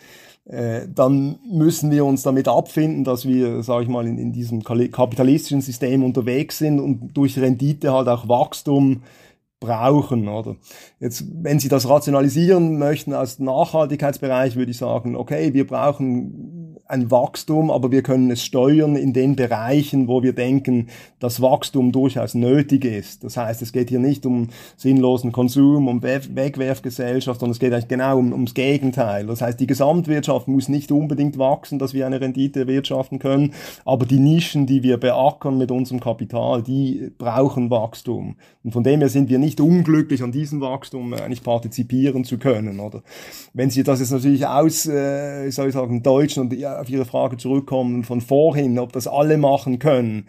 äh, 0.49 0.87
dann 0.95 1.39
müssen 1.51 1.91
wir 1.91 2.05
uns 2.05 2.23
damit 2.23 2.49
abfinden, 2.49 3.05
dass 3.05 3.27
wir, 3.27 3.63
sage 3.63 3.83
ich 3.83 3.89
mal, 3.89 4.07
in, 4.07 4.17
in 4.17 4.33
diesem 4.33 4.63
kapitalistischen 4.63 5.61
System 5.61 6.05
unterwegs 6.05 6.59
sind 6.59 6.81
und 6.81 7.17
durch 7.17 7.39
Rendite 7.39 7.93
halt 7.93 8.09
auch 8.09 8.29
Wachstum 8.29 9.03
brauchen, 9.61 10.29
oder? 10.29 10.57
Jetzt, 11.01 11.25
wenn 11.43 11.59
Sie 11.59 11.69
das 11.69 11.89
rationalisieren 11.89 12.79
möchten 12.79 13.13
aus 13.13 13.39
Nachhaltigkeitsbereich, 13.39 14.57
würde 14.57 14.71
ich 14.71 14.79
sagen, 14.79 15.17
okay, 15.17 15.53
wir 15.53 15.67
brauchen 15.67 16.48
ein 16.89 17.11
Wachstum, 17.11 17.71
aber 17.71 17.93
wir 17.93 18.03
können 18.03 18.31
es 18.31 18.43
steuern 18.43 18.97
in 18.97 19.13
den 19.13 19.37
Bereichen, 19.37 20.09
wo 20.09 20.23
wir 20.23 20.33
denken, 20.33 20.89
dass 21.21 21.43
Wachstum 21.43 21.93
durchaus 21.93 22.35
nötig 22.35 22.87
ist. 22.87 23.25
Das 23.25 23.37
heißt, 23.37 23.61
es 23.61 23.73
geht 23.73 23.91
hier 23.91 23.99
nicht 23.99 24.25
um 24.25 24.49
sinnlosen 24.77 25.31
Konsum, 25.31 25.87
um 25.87 26.03
Wegwerfgesellschaft, 26.03 27.41
sondern 27.41 27.53
es 27.53 27.59
geht 27.59 27.75
eigentlich 27.75 27.89
genau 27.89 28.19
um, 28.19 28.33
ums 28.33 28.55
Gegenteil. 28.55 29.27
Das 29.27 29.43
heißt, 29.43 29.61
die 29.61 29.67
Gesamtwirtschaft 29.67 30.49
muss 30.49 30.71
nicht 30.71 30.91
unbedingt 30.91 31.37
wachsen, 31.37 31.79
dass 31.79 31.93
wir 31.93 32.07
eine 32.07 32.23
Rendite 32.23 32.67
wirtschaften 32.67 33.19
können, 33.19 33.53
aber 33.85 34.07
die 34.07 34.19
Nischen, 34.19 34.67
die 34.67 34.83
wir 34.83 34.97
beackern 34.97 35.59
mit 35.59 35.71
unserem 35.71 36.01
Kapital, 36.01 36.63
die 36.63 37.11
brauchen 37.19 37.71
Wachstum. 37.71 38.37
Und 38.65 38.73
von 38.73 38.83
dem 38.83 39.01
her 39.01 39.11
sind 39.11 39.29
wir 39.29 39.39
nicht 39.39 39.61
unglücklich, 39.61 40.23
an 40.23 40.33
diesem 40.33 40.63
Wachstum 40.63 41.13
eigentlich 41.13 41.43
partizipieren 41.43 42.25
zu 42.25 42.39
können. 42.39 42.81
Oder 42.81 43.03
wenn 43.53 43.71
Sie 43.71 43.83
das 43.83 44.01
jetzt 44.01 44.11
natürlich 44.11 44.47
aus, 44.47 44.87
äh, 44.87 45.51
soll 45.51 45.69
ich 45.69 45.75
sagen, 45.75 46.03
Deutschen 46.03 46.43
und 46.43 46.53
auf 46.81 46.91
Ihre 46.91 47.05
Frage 47.05 47.37
zurückkommen 47.37 48.05
von 48.05 48.21
vorhin, 48.21 48.79
ob 48.79 48.93
das 48.93 49.07
alle 49.07 49.39
machen 49.39 49.79
können, 49.79 50.27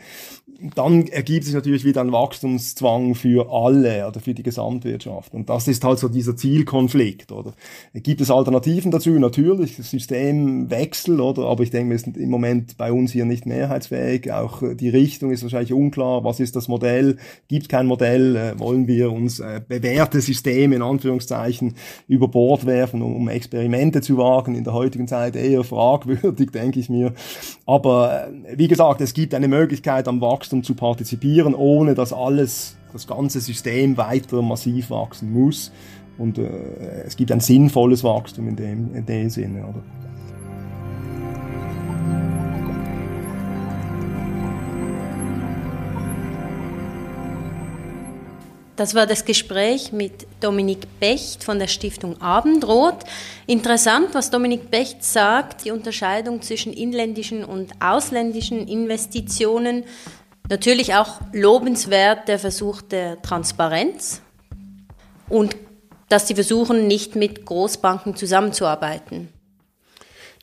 dann 0.75 1.07
ergibt 1.07 1.45
sich 1.45 1.53
natürlich 1.53 1.85
wieder 1.85 2.01
ein 2.01 2.11
Wachstumszwang 2.11 3.15
für 3.15 3.51
alle 3.51 4.07
oder 4.07 4.19
für 4.19 4.33
die 4.33 4.43
Gesamtwirtschaft. 4.43 5.33
Und 5.33 5.49
das 5.49 5.67
ist 5.67 5.83
halt 5.83 5.99
so 5.99 6.09
dieser 6.09 6.35
Zielkonflikt, 6.35 7.31
oder? 7.31 7.53
Gibt 7.93 8.21
es 8.21 8.29
Alternativen 8.29 8.91
dazu? 8.91 9.11
Natürlich, 9.11 9.77
Systemwechsel, 9.77 11.21
oder? 11.21 11.43
Aber 11.43 11.63
ich 11.63 11.71
denke, 11.71 11.91
wir 11.91 11.99
sind 11.99 12.17
im 12.17 12.29
Moment 12.29 12.77
bei 12.77 12.91
uns 12.91 13.11
hier 13.11 13.25
nicht 13.25 13.45
mehrheitsfähig. 13.45 14.31
Auch 14.31 14.61
die 14.73 14.89
Richtung 14.89 15.31
ist 15.31 15.43
wahrscheinlich 15.43 15.73
unklar. 15.73 16.23
Was 16.23 16.39
ist 16.39 16.55
das 16.55 16.67
Modell? 16.67 17.17
Gibt 17.47 17.69
kein 17.69 17.85
Modell? 17.85 18.35
Äh, 18.35 18.59
wollen 18.59 18.87
wir 18.87 19.11
uns 19.11 19.39
äh, 19.39 19.61
bewährte 19.65 20.19
Systeme 20.19 20.75
in 20.75 20.81
Anführungszeichen 20.81 21.75
über 22.07 22.27
Bord 22.27 22.65
werfen, 22.65 23.01
um 23.01 23.29
Experimente 23.29 24.01
zu 24.01 24.17
wagen? 24.17 24.55
In 24.55 24.65
der 24.65 24.73
heutigen 24.73 25.07
Zeit 25.07 25.35
eher 25.35 25.63
fragwürdig, 25.63 26.38
denke 26.47 26.79
ich 26.79 26.89
mir. 26.89 27.13
Aber 27.65 28.27
äh, 28.27 28.57
wie 28.57 28.67
gesagt, 28.67 29.01
es 29.01 29.13
gibt 29.13 29.33
eine 29.33 29.47
Möglichkeit 29.47 30.07
am 30.07 30.21
Wachstum 30.21 30.63
zu 30.63 30.73
partizipieren, 30.75 31.55
ohne 31.55 31.95
dass 31.95 32.13
alles, 32.13 32.75
das 32.91 33.05
ganze 33.05 33.39
System 33.39 33.97
weiter 33.97 34.41
massiv 34.41 34.89
wachsen 34.89 35.31
muss. 35.31 35.71
Und 36.17 36.37
äh, 36.37 36.49
es 37.05 37.15
gibt 37.15 37.31
ein 37.31 37.39
sinnvolles 37.39 38.03
Wachstum 38.03 38.47
in 38.47 38.55
dem, 38.55 38.95
in 38.95 39.05
dem 39.05 39.29
Sinne. 39.29 39.65
Oder? 39.67 39.83
Das 48.79 48.95
war 48.95 49.05
das 49.05 49.25
Gespräch 49.25 49.91
mit 49.91 50.25
Dominik 50.39 50.87
Becht 51.01 51.43
von 51.43 51.59
der 51.59 51.67
Stiftung 51.67 52.21
Abendrot. 52.21 52.95
Interessant, 53.45 54.13
was 54.13 54.31
Dominik 54.31 54.71
Becht 54.71 55.03
sagt, 55.03 55.65
die 55.65 55.71
Unterscheidung 55.71 56.41
zwischen 56.41 56.71
inländischen 56.71 57.43
und 57.43 57.73
ausländischen 57.81 58.67
Investitionen 58.67 59.83
Natürlich 60.49 60.95
auch 60.95 61.21
lobenswert 61.31 62.27
der 62.27 62.39
Versuch 62.39 62.81
der 62.81 63.21
Transparenz 63.21 64.21
und 65.29 65.55
dass 66.09 66.27
sie 66.27 66.33
versuchen, 66.33 66.87
nicht 66.87 67.15
mit 67.15 67.45
Großbanken 67.45 68.15
zusammenzuarbeiten. 68.15 69.29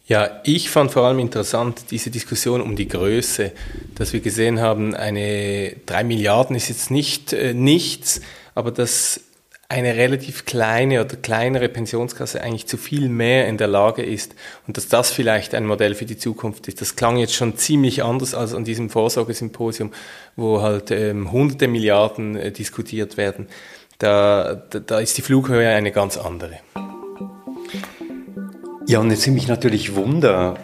Ja, 0.09 0.41
ich 0.45 0.71
fand 0.71 0.93
vor 0.93 1.03
allem 1.03 1.19
interessant 1.19 1.87
diese 1.91 2.11
Diskussion 2.11 2.61
um 2.61 2.77
die 2.77 2.87
Größe, 2.87 3.51
dass 3.97 4.13
wir 4.13 4.21
gesehen 4.21 4.61
haben, 4.61 4.95
eine 4.95 5.75
drei 5.85 6.05
Milliarden 6.05 6.55
ist 6.55 6.69
jetzt 6.69 6.93
nicht 6.93 7.33
äh, 7.33 7.55
nichts, 7.55 8.21
aber 8.55 8.71
dass 8.71 9.21
eine 9.69 9.97
relativ 9.97 10.45
kleine 10.45 11.01
oder 11.01 11.17
kleinere 11.17 11.69
Pensionskasse 11.69 12.41
eigentlich 12.41 12.69
zu 12.69 12.77
viel 12.77 13.09
mehr 13.09 13.49
in 13.49 13.59
der 13.59 13.67
Lage 13.67 14.05
ist 14.05 14.37
und 14.69 14.77
dass 14.77 14.87
das 14.87 15.11
vielleicht 15.11 15.57
ein 15.57 15.67
Modell 15.67 15.97
für 15.97 16.05
die 16.05 16.17
Zukunft 16.17 16.69
ist. 16.69 16.81
Das 16.81 16.95
klang 16.95 17.17
jetzt 17.17 17.35
schon 17.35 17.57
ziemlich 17.57 18.05
anders 18.05 18.33
als 18.33 18.55
an 18.55 18.65
diesem 18.65 18.91
Vorsorgesymposium, 18.91 19.93
wo 20.37 20.63
halt 20.63 20.93
ähm, 20.93 21.33
hunderte 21.33 21.67
Milliarden 21.67 22.37
äh, 22.37 22.53
diskutiert 22.53 23.17
werden. 23.17 23.49
Da, 23.99 24.55
da, 24.71 24.79
da 24.79 25.01
ist 25.01 25.19
die 25.19 25.23
Flughöhe 25.23 25.69
eine 25.71 25.91
ganz 25.91 26.17
andere. 26.17 26.61
Ja, 28.89 29.01
und 29.01 29.11
jetzt 29.11 29.26
mich 29.26 29.49
natürlich 29.49 29.97
Wunder, 29.97 30.59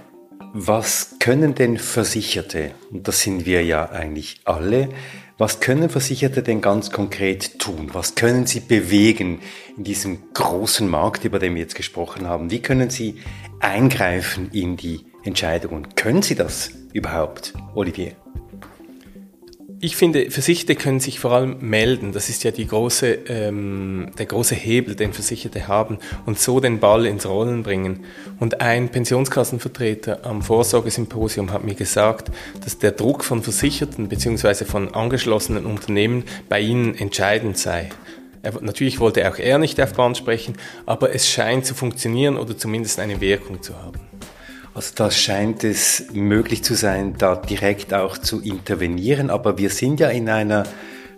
was 0.53 1.17
können 1.19 1.57
denn 1.57 1.77
Versicherte, 1.77 2.71
und 2.93 3.09
das 3.09 3.21
sind 3.21 3.47
wir 3.47 3.65
ja 3.65 3.91
eigentlich 3.91 4.43
alle, 4.45 4.91
was 5.39 5.59
können 5.59 5.89
Versicherte 5.89 6.45
denn 6.45 6.61
ganz 6.61 6.93
konkret 6.93 7.59
tun? 7.59 7.91
Was 7.95 8.15
können 8.15 8.47
sie 8.47 8.61
bewegen 8.61 9.41
in 9.77 9.83
diesem 9.83 10.33
großen 10.35 10.89
Markt, 10.89 11.25
über 11.25 11.41
den 11.41 11.57
wir 11.57 11.63
jetzt 11.63 11.75
gesprochen 11.75 12.29
haben? 12.29 12.53
Wie 12.53 12.63
können 12.63 12.91
sie 12.91 13.17
eingreifen 13.59 14.51
in 14.53 14.77
die 14.77 15.01
Entscheidungen? 15.25 15.89
Können 15.97 16.23
sie 16.23 16.37
das 16.37 16.71
überhaupt, 16.93 17.55
Olivier? 17.75 18.22
Ich 19.85 19.97
finde, 19.97 20.31
Versicherte 20.31 20.77
können 20.77 21.01
sich 21.01 21.19
vor 21.19 21.33
allem 21.33 21.57
melden. 21.59 22.13
Das 22.13 22.29
ist 22.29 22.45
ja 22.45 22.53
die 22.53 22.69
große, 22.69 23.19
ähm, 23.27 24.13
der 24.17 24.27
große 24.27 24.55
Hebel, 24.55 24.95
den 24.95 25.13
Versicherte 25.13 25.67
haben 25.67 25.99
und 26.25 26.39
so 26.39 26.61
den 26.61 26.79
Ball 26.79 27.05
ins 27.05 27.27
Rollen 27.27 27.65
bringen. 27.65 28.05
Und 28.39 28.61
ein 28.61 28.91
Pensionskassenvertreter 28.91 30.25
am 30.25 30.43
Vorsorgesymposium 30.43 31.51
hat 31.51 31.65
mir 31.65 31.75
gesagt, 31.75 32.31
dass 32.63 32.79
der 32.79 32.93
Druck 32.93 33.25
von 33.25 33.43
Versicherten 33.43 34.09
bzw. 34.09 34.67
von 34.67 34.95
angeschlossenen 34.95 35.67
Unternehmen 35.67 36.23
bei 36.49 36.61
ihnen 36.61 36.95
entscheidend 36.95 37.59
sei. 37.59 37.89
Er, 38.43 38.53
natürlich 38.63 39.01
wollte 39.01 39.29
auch 39.29 39.39
er 39.39 39.59
nicht 39.59 39.81
auf 39.81 39.95
Band 39.95 40.17
sprechen, 40.17 40.55
aber 40.87 41.13
es 41.13 41.29
scheint 41.29 41.67
zu 41.67 41.75
funktionieren 41.75 42.37
oder 42.37 42.57
zumindest 42.57 43.01
eine 43.01 43.21
Wirkung 43.21 43.61
zu 43.63 43.77
haben. 43.77 44.12
Also 44.75 44.93
da 44.95 45.11
scheint 45.11 45.65
es 45.65 46.07
möglich 46.13 46.65
zu 46.65 46.75
sein, 46.75 47.15
da 47.19 47.37
direkt 47.37 47.93
auch 47.93 48.17
zu 48.17 48.41
intervenieren. 48.41 49.29
Aber 49.29 49.59
wir 49.59 49.69
sind 49.69 50.01
ja 50.01 50.09
in 50.09 50.31
einer 50.31 50.65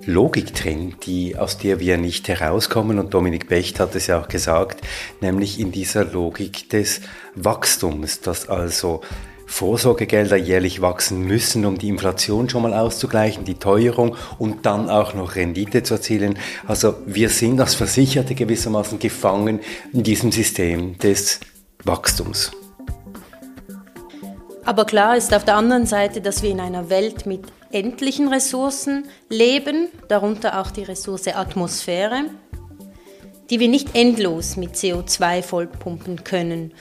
Logik 0.06 0.54
drin, 0.54 0.96
die, 1.04 1.36
aus 1.36 1.58
der 1.58 1.78
wir 1.78 1.96
nicht 1.96 2.28
herauskommen. 2.28 2.98
Und 2.98 3.14
Dominik 3.14 3.48
Becht 3.48 3.78
hat 3.78 3.94
es 3.94 4.08
ja 4.08 4.20
auch 4.20 4.28
gesagt, 4.28 4.84
nämlich 5.20 5.60
in 5.60 5.70
dieser 5.70 6.04
Logik 6.04 6.68
des 6.70 7.00
Wachstums, 7.36 8.20
dass 8.20 8.48
also 8.48 9.02
Vorsorgegelder 9.46 10.36
jährlich 10.36 10.80
wachsen 10.80 11.22
müssen, 11.22 11.64
um 11.64 11.78
die 11.78 11.88
Inflation 11.88 12.48
schon 12.48 12.62
mal 12.62 12.74
auszugleichen, 12.74 13.44
die 13.44 13.54
Teuerung 13.54 14.16
und 14.38 14.66
dann 14.66 14.90
auch 14.90 15.14
noch 15.14 15.36
Rendite 15.36 15.82
zu 15.82 15.94
erzielen. 15.94 16.38
Also 16.66 16.96
wir 17.06 17.28
sind 17.28 17.60
als 17.60 17.74
Versicherte 17.74 18.34
gewissermaßen 18.34 18.98
gefangen 18.98 19.60
in 19.92 20.02
diesem 20.02 20.32
System 20.32 20.98
des 20.98 21.40
Wachstums. 21.84 22.52
Aber 24.64 24.86
klar 24.86 25.16
ist 25.16 25.34
auf 25.34 25.44
der 25.44 25.56
anderen 25.56 25.86
Seite, 25.86 26.20
dass 26.20 26.42
wir 26.42 26.50
in 26.50 26.60
einer 26.60 26.88
Welt 26.88 27.26
mit 27.26 27.42
endlichen 27.70 28.28
Ressourcen 28.28 29.06
leben, 29.28 29.88
darunter 30.08 30.60
auch 30.60 30.70
die 30.70 30.84
Ressource 30.84 31.28
Atmosphäre, 31.28 32.24
die 33.50 33.60
wir 33.60 33.68
nicht 33.68 33.94
endlos 33.94 34.56
mit 34.56 34.74
CO2 34.74 35.42
vollpumpen 35.42 36.24
können, 36.24 36.72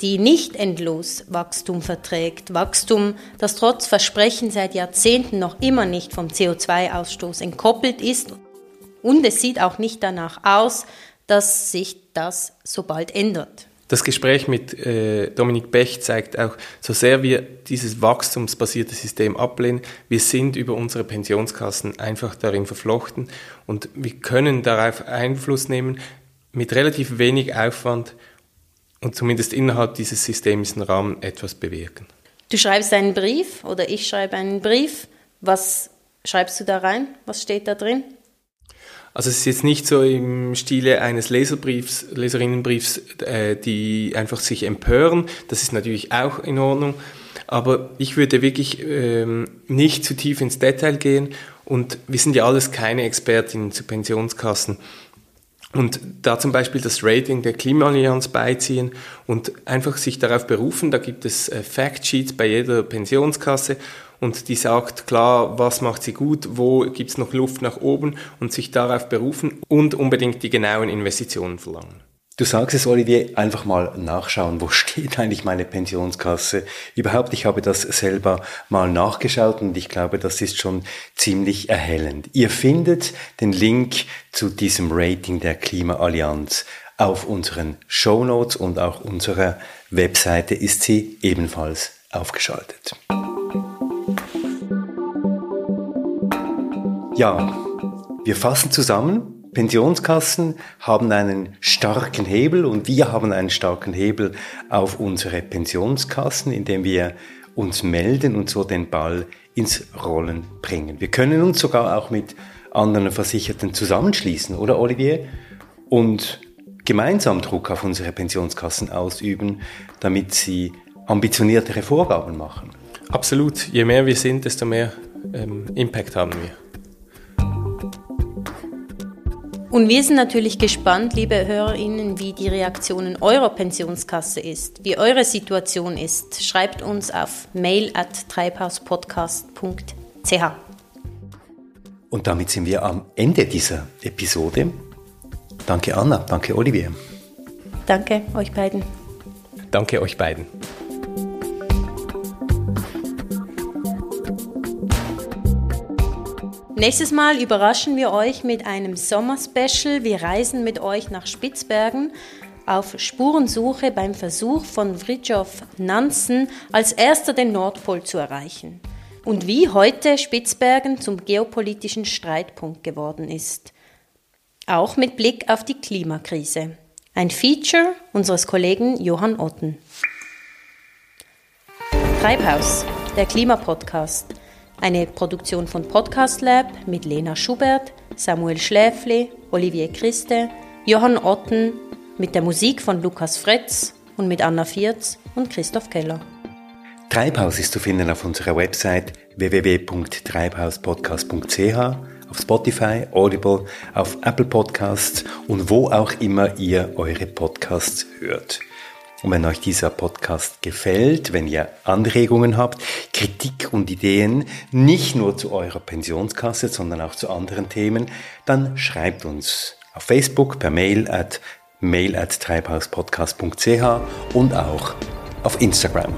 die 0.00 0.18
nicht 0.18 0.54
endlos 0.54 1.24
Wachstum 1.28 1.82
verträgt. 1.82 2.54
Wachstum, 2.54 3.14
das 3.38 3.56
trotz 3.56 3.86
Versprechen 3.86 4.50
seit 4.52 4.74
Jahrzehnten 4.74 5.38
noch 5.38 5.60
immer 5.60 5.84
nicht 5.84 6.12
vom 6.12 6.28
CO2-Ausstoß 6.28 7.42
entkoppelt 7.42 8.00
ist. 8.00 8.34
Und 9.02 9.26
es 9.26 9.40
sieht 9.40 9.60
auch 9.60 9.78
nicht 9.78 10.02
danach 10.02 10.44
aus, 10.44 10.86
dass 11.26 11.72
sich 11.72 12.12
das 12.12 12.52
so 12.62 12.84
bald 12.84 13.14
ändert. 13.14 13.66
Das 13.88 14.02
Gespräch 14.02 14.48
mit 14.48 14.74
äh, 14.74 15.30
Dominik 15.30 15.70
Bech 15.70 16.02
zeigt 16.02 16.38
auch, 16.38 16.56
so 16.80 16.92
sehr 16.92 17.22
wir 17.22 17.40
dieses 17.40 18.02
wachstumsbasierte 18.02 18.94
System 18.94 19.36
ablehnen, 19.36 19.80
wir 20.08 20.18
sind 20.18 20.56
über 20.56 20.74
unsere 20.74 21.04
Pensionskassen 21.04 21.98
einfach 22.00 22.34
darin 22.34 22.66
verflochten 22.66 23.28
und 23.66 23.88
wir 23.94 24.12
können 24.12 24.62
darauf 24.62 25.06
Einfluss 25.06 25.68
nehmen 25.68 26.00
mit 26.52 26.74
relativ 26.74 27.18
wenig 27.18 27.54
Aufwand 27.54 28.14
und 29.00 29.14
zumindest 29.14 29.52
innerhalb 29.52 29.94
dieses 29.94 30.24
systemischen 30.24 30.82
Rahmen 30.82 31.22
etwas 31.22 31.54
bewirken. 31.54 32.06
Du 32.50 32.58
schreibst 32.58 32.92
einen 32.92 33.14
Brief 33.14 33.64
oder 33.64 33.88
ich 33.88 34.08
schreibe 34.08 34.36
einen 34.36 34.60
Brief. 34.60 35.06
Was 35.40 35.90
schreibst 36.24 36.58
du 36.58 36.64
da 36.64 36.78
rein? 36.78 37.08
Was 37.24 37.42
steht 37.42 37.68
da 37.68 37.74
drin? 37.74 38.02
Also 39.16 39.30
es 39.30 39.38
ist 39.38 39.46
jetzt 39.46 39.64
nicht 39.64 39.86
so 39.86 40.02
im 40.02 40.54
Stile 40.54 41.00
eines 41.00 41.30
Leserbriefs, 41.30 42.04
Leserinnenbriefs, 42.12 42.98
äh, 43.22 43.56
die 43.56 44.12
einfach 44.14 44.40
sich 44.40 44.64
empören. 44.64 45.24
Das 45.48 45.62
ist 45.62 45.72
natürlich 45.72 46.12
auch 46.12 46.40
in 46.40 46.58
Ordnung. 46.58 46.92
Aber 47.46 47.88
ich 47.96 48.18
würde 48.18 48.42
wirklich 48.42 48.78
ähm, 48.86 49.46
nicht 49.68 50.04
zu 50.04 50.14
tief 50.14 50.42
ins 50.42 50.58
Detail 50.58 50.98
gehen. 50.98 51.30
Und 51.64 51.96
wir 52.06 52.18
sind 52.18 52.36
ja 52.36 52.44
alles 52.44 52.72
keine 52.72 53.04
Expertinnen 53.04 53.72
zu 53.72 53.84
Pensionskassen. 53.84 54.76
Und 55.72 55.98
da 56.20 56.38
zum 56.38 56.52
Beispiel 56.52 56.82
das 56.82 57.02
Rating 57.02 57.40
der 57.40 57.54
Klimaallianz 57.54 58.28
beiziehen 58.28 58.92
und 59.26 59.50
einfach 59.66 59.96
sich 59.96 60.18
darauf 60.18 60.46
berufen, 60.46 60.90
da 60.90 60.98
gibt 60.98 61.24
es 61.24 61.48
äh, 61.48 61.62
Factsheets 61.62 62.34
bei 62.34 62.44
jeder 62.44 62.82
Pensionskasse 62.82 63.78
und 64.20 64.48
die 64.48 64.54
sagt 64.54 65.06
klar, 65.06 65.58
was 65.58 65.80
macht 65.80 66.02
sie 66.02 66.12
gut, 66.12 66.48
wo 66.52 66.80
gibt 66.80 67.10
es 67.10 67.18
noch 67.18 67.32
Luft 67.32 67.62
nach 67.62 67.80
oben 67.80 68.16
und 68.40 68.52
sich 68.52 68.70
darauf 68.70 69.08
berufen 69.08 69.60
und 69.68 69.94
unbedingt 69.94 70.42
die 70.42 70.50
genauen 70.50 70.88
Investitionen 70.88 71.58
verlangen. 71.58 72.02
Du 72.38 72.44
sagst 72.44 72.74
es, 72.74 72.86
Olivier, 72.86 73.30
einfach 73.38 73.64
mal 73.64 73.96
nachschauen, 73.96 74.60
wo 74.60 74.68
steht 74.70 75.18
eigentlich 75.18 75.44
meine 75.44 75.64
Pensionskasse 75.64 76.66
überhaupt. 76.94 77.32
Ich 77.32 77.46
habe 77.46 77.62
das 77.62 77.80
selber 77.80 78.42
mal 78.68 78.90
nachgeschaut 78.90 79.62
und 79.62 79.76
ich 79.76 79.88
glaube, 79.88 80.18
das 80.18 80.42
ist 80.42 80.58
schon 80.58 80.84
ziemlich 81.14 81.70
erhellend. 81.70 82.28
Ihr 82.34 82.50
findet 82.50 83.14
den 83.40 83.52
Link 83.52 84.04
zu 84.32 84.50
diesem 84.50 84.90
Rating 84.92 85.40
der 85.40 85.54
Klimaallianz 85.54 86.66
auf 86.98 87.24
unseren 87.24 87.78
Show 87.86 88.24
Notes 88.24 88.56
und 88.56 88.78
auch 88.78 89.00
unserer 89.00 89.58
Webseite 89.90 90.54
ist 90.54 90.82
sie 90.82 91.18
ebenfalls 91.22 91.92
aufgeschaltet. 92.10 92.96
Ja, 97.16 97.56
wir 98.26 98.36
fassen 98.36 98.70
zusammen. 98.70 99.42
Pensionskassen 99.54 100.56
haben 100.80 101.10
einen 101.10 101.56
starken 101.60 102.26
Hebel 102.26 102.66
und 102.66 102.88
wir 102.88 103.10
haben 103.10 103.32
einen 103.32 103.48
starken 103.48 103.94
Hebel 103.94 104.32
auf 104.68 105.00
unsere 105.00 105.40
Pensionskassen, 105.40 106.52
indem 106.52 106.84
wir 106.84 107.14
uns 107.54 107.82
melden 107.82 108.36
und 108.36 108.50
so 108.50 108.64
den 108.64 108.90
Ball 108.90 109.24
ins 109.54 109.86
Rollen 110.04 110.44
bringen. 110.60 111.00
Wir 111.00 111.08
können 111.08 111.40
uns 111.40 111.58
sogar 111.58 111.96
auch 111.96 112.10
mit 112.10 112.36
anderen 112.70 113.10
Versicherten 113.10 113.72
zusammenschließen, 113.72 114.54
oder 114.54 114.78
Olivier? 114.78 115.20
Und 115.88 116.42
gemeinsam 116.84 117.40
Druck 117.40 117.70
auf 117.70 117.82
unsere 117.82 118.12
Pensionskassen 118.12 118.92
ausüben, 118.92 119.62
damit 120.00 120.34
sie 120.34 120.74
ambitioniertere 121.06 121.80
Vorgaben 121.80 122.36
machen. 122.36 122.72
Absolut. 123.08 123.68
Je 123.68 123.86
mehr 123.86 124.04
wir 124.04 124.16
sind, 124.16 124.44
desto 124.44 124.66
mehr 124.66 124.92
ähm, 125.32 125.64
Impact 125.74 126.14
haben 126.14 126.32
wir. 126.32 126.65
Und 129.76 129.90
wir 129.90 130.02
sind 130.02 130.16
natürlich 130.16 130.58
gespannt, 130.58 131.12
liebe 131.12 131.46
HörerInnen, 131.46 132.18
wie 132.18 132.32
die 132.32 132.48
Reaktion 132.48 133.06
in 133.06 133.16
eurer 133.20 133.50
Pensionskasse 133.50 134.40
ist, 134.40 134.82
wie 134.86 134.96
eure 134.96 135.22
Situation 135.22 135.98
ist. 135.98 136.42
Schreibt 136.42 136.80
uns 136.80 137.10
auf 137.10 137.46
mail 137.52 137.90
at 137.92 138.26
treibhauspodcast.ch. 138.30 140.32
Und 142.08 142.26
damit 142.26 142.48
sind 142.48 142.64
wir 142.64 142.84
am 142.84 143.04
Ende 143.16 143.44
dieser 143.44 143.86
Episode. 144.00 144.72
Danke 145.66 145.94
Anna, 145.94 146.24
danke 146.26 146.56
Olivier. 146.56 146.90
Danke 147.84 148.22
euch 148.32 148.52
beiden. 148.52 148.82
Danke 149.70 150.00
euch 150.00 150.16
beiden. 150.16 150.46
Nächstes 156.78 157.10
Mal 157.10 157.40
überraschen 157.40 157.96
wir 157.96 158.12
euch 158.12 158.44
mit 158.44 158.66
einem 158.66 158.96
Sommerspecial. 158.96 160.04
Wir 160.04 160.20
reisen 160.20 160.62
mit 160.62 160.78
euch 160.78 161.08
nach 161.08 161.26
Spitzbergen 161.26 162.12
auf 162.66 163.00
Spurensuche 163.00 163.90
beim 163.90 164.12
Versuch 164.12 164.62
von 164.62 164.98
Fridtjof 164.98 165.62
Nansen 165.78 166.50
als 166.72 166.92
erster 166.92 167.32
den 167.32 167.50
Nordpol 167.50 168.02
zu 168.02 168.18
erreichen. 168.18 168.82
Und 169.24 169.46
wie 169.46 169.70
heute 169.70 170.18
Spitzbergen 170.18 171.00
zum 171.00 171.24
geopolitischen 171.24 172.04
Streitpunkt 172.04 172.84
geworden 172.84 173.30
ist. 173.30 173.72
Auch 174.66 174.98
mit 174.98 175.16
Blick 175.16 175.48
auf 175.48 175.64
die 175.64 175.80
Klimakrise. 175.80 176.76
Ein 177.14 177.30
Feature 177.30 177.94
unseres 178.12 178.46
Kollegen 178.46 179.02
Johann 179.02 179.40
Otten. 179.40 179.78
Treibhaus, 182.20 182.84
der 183.16 183.24
Klimapodcast 183.24 184.34
eine 184.80 185.06
Produktion 185.06 185.66
von 185.66 185.88
Podcast 185.88 186.40
Lab 186.40 186.66
mit 186.86 187.04
Lena 187.04 187.36
Schubert, 187.36 187.92
Samuel 188.14 188.56
Schläfli, 188.58 189.30
Olivier 189.50 189.92
Christe, 189.92 190.48
Johann 190.84 191.18
Otten, 191.18 191.72
mit 192.18 192.34
der 192.34 192.42
Musik 192.42 192.82
von 192.82 193.00
Lukas 193.02 193.36
Fretz 193.36 193.94
und 194.16 194.26
mit 194.28 194.40
Anna 194.42 194.64
Vierz 194.64 195.18
und 195.34 195.50
Christoph 195.50 195.90
Keller. 195.90 196.20
Treibhaus 197.10 197.58
ist 197.58 197.72
zu 197.72 197.80
finden 197.80 198.10
auf 198.10 198.24
unserer 198.24 198.56
Website 198.56 199.12
www.treibhauspodcast.ch, 199.36 201.76
auf 202.28 202.40
Spotify, 202.40 203.06
Audible, 203.12 203.66
auf 203.94 204.18
Apple 204.22 204.46
Podcasts 204.46 205.22
und 205.46 205.70
wo 205.70 205.88
auch 205.90 206.12
immer 206.20 206.58
ihr 206.58 206.94
eure 206.96 207.26
Podcasts 207.26 208.06
hört. 208.18 208.58
Und 209.22 209.30
wenn 209.30 209.44
euch 209.44 209.60
dieser 209.60 209.90
Podcast 209.90 210.62
gefällt, 210.62 211.32
wenn 211.32 211.46
ihr 211.46 211.68
Anregungen 211.84 212.56
habt, 212.56 212.82
Kritik 213.12 213.68
und 213.72 213.90
Ideen, 213.90 214.44
nicht 214.72 215.16
nur 215.16 215.36
zu 215.36 215.52
eurer 215.52 215.80
Pensionskasse, 215.80 216.68
sondern 216.68 217.00
auch 217.00 217.14
zu 217.14 217.30
anderen 217.30 217.68
Themen, 217.68 218.10
dann 218.44 218.76
schreibt 218.76 219.24
uns 219.24 219.76
auf 219.94 220.02
Facebook 220.02 220.58
per 220.58 220.70
Mail 220.70 221.10
at 221.10 221.40
mail 221.80 222.16
at 222.16 222.40
treibhauspodcast.ch 222.40 224.34
und 224.34 224.54
auch 224.54 224.94
auf 225.42 225.60
Instagram. 225.60 226.14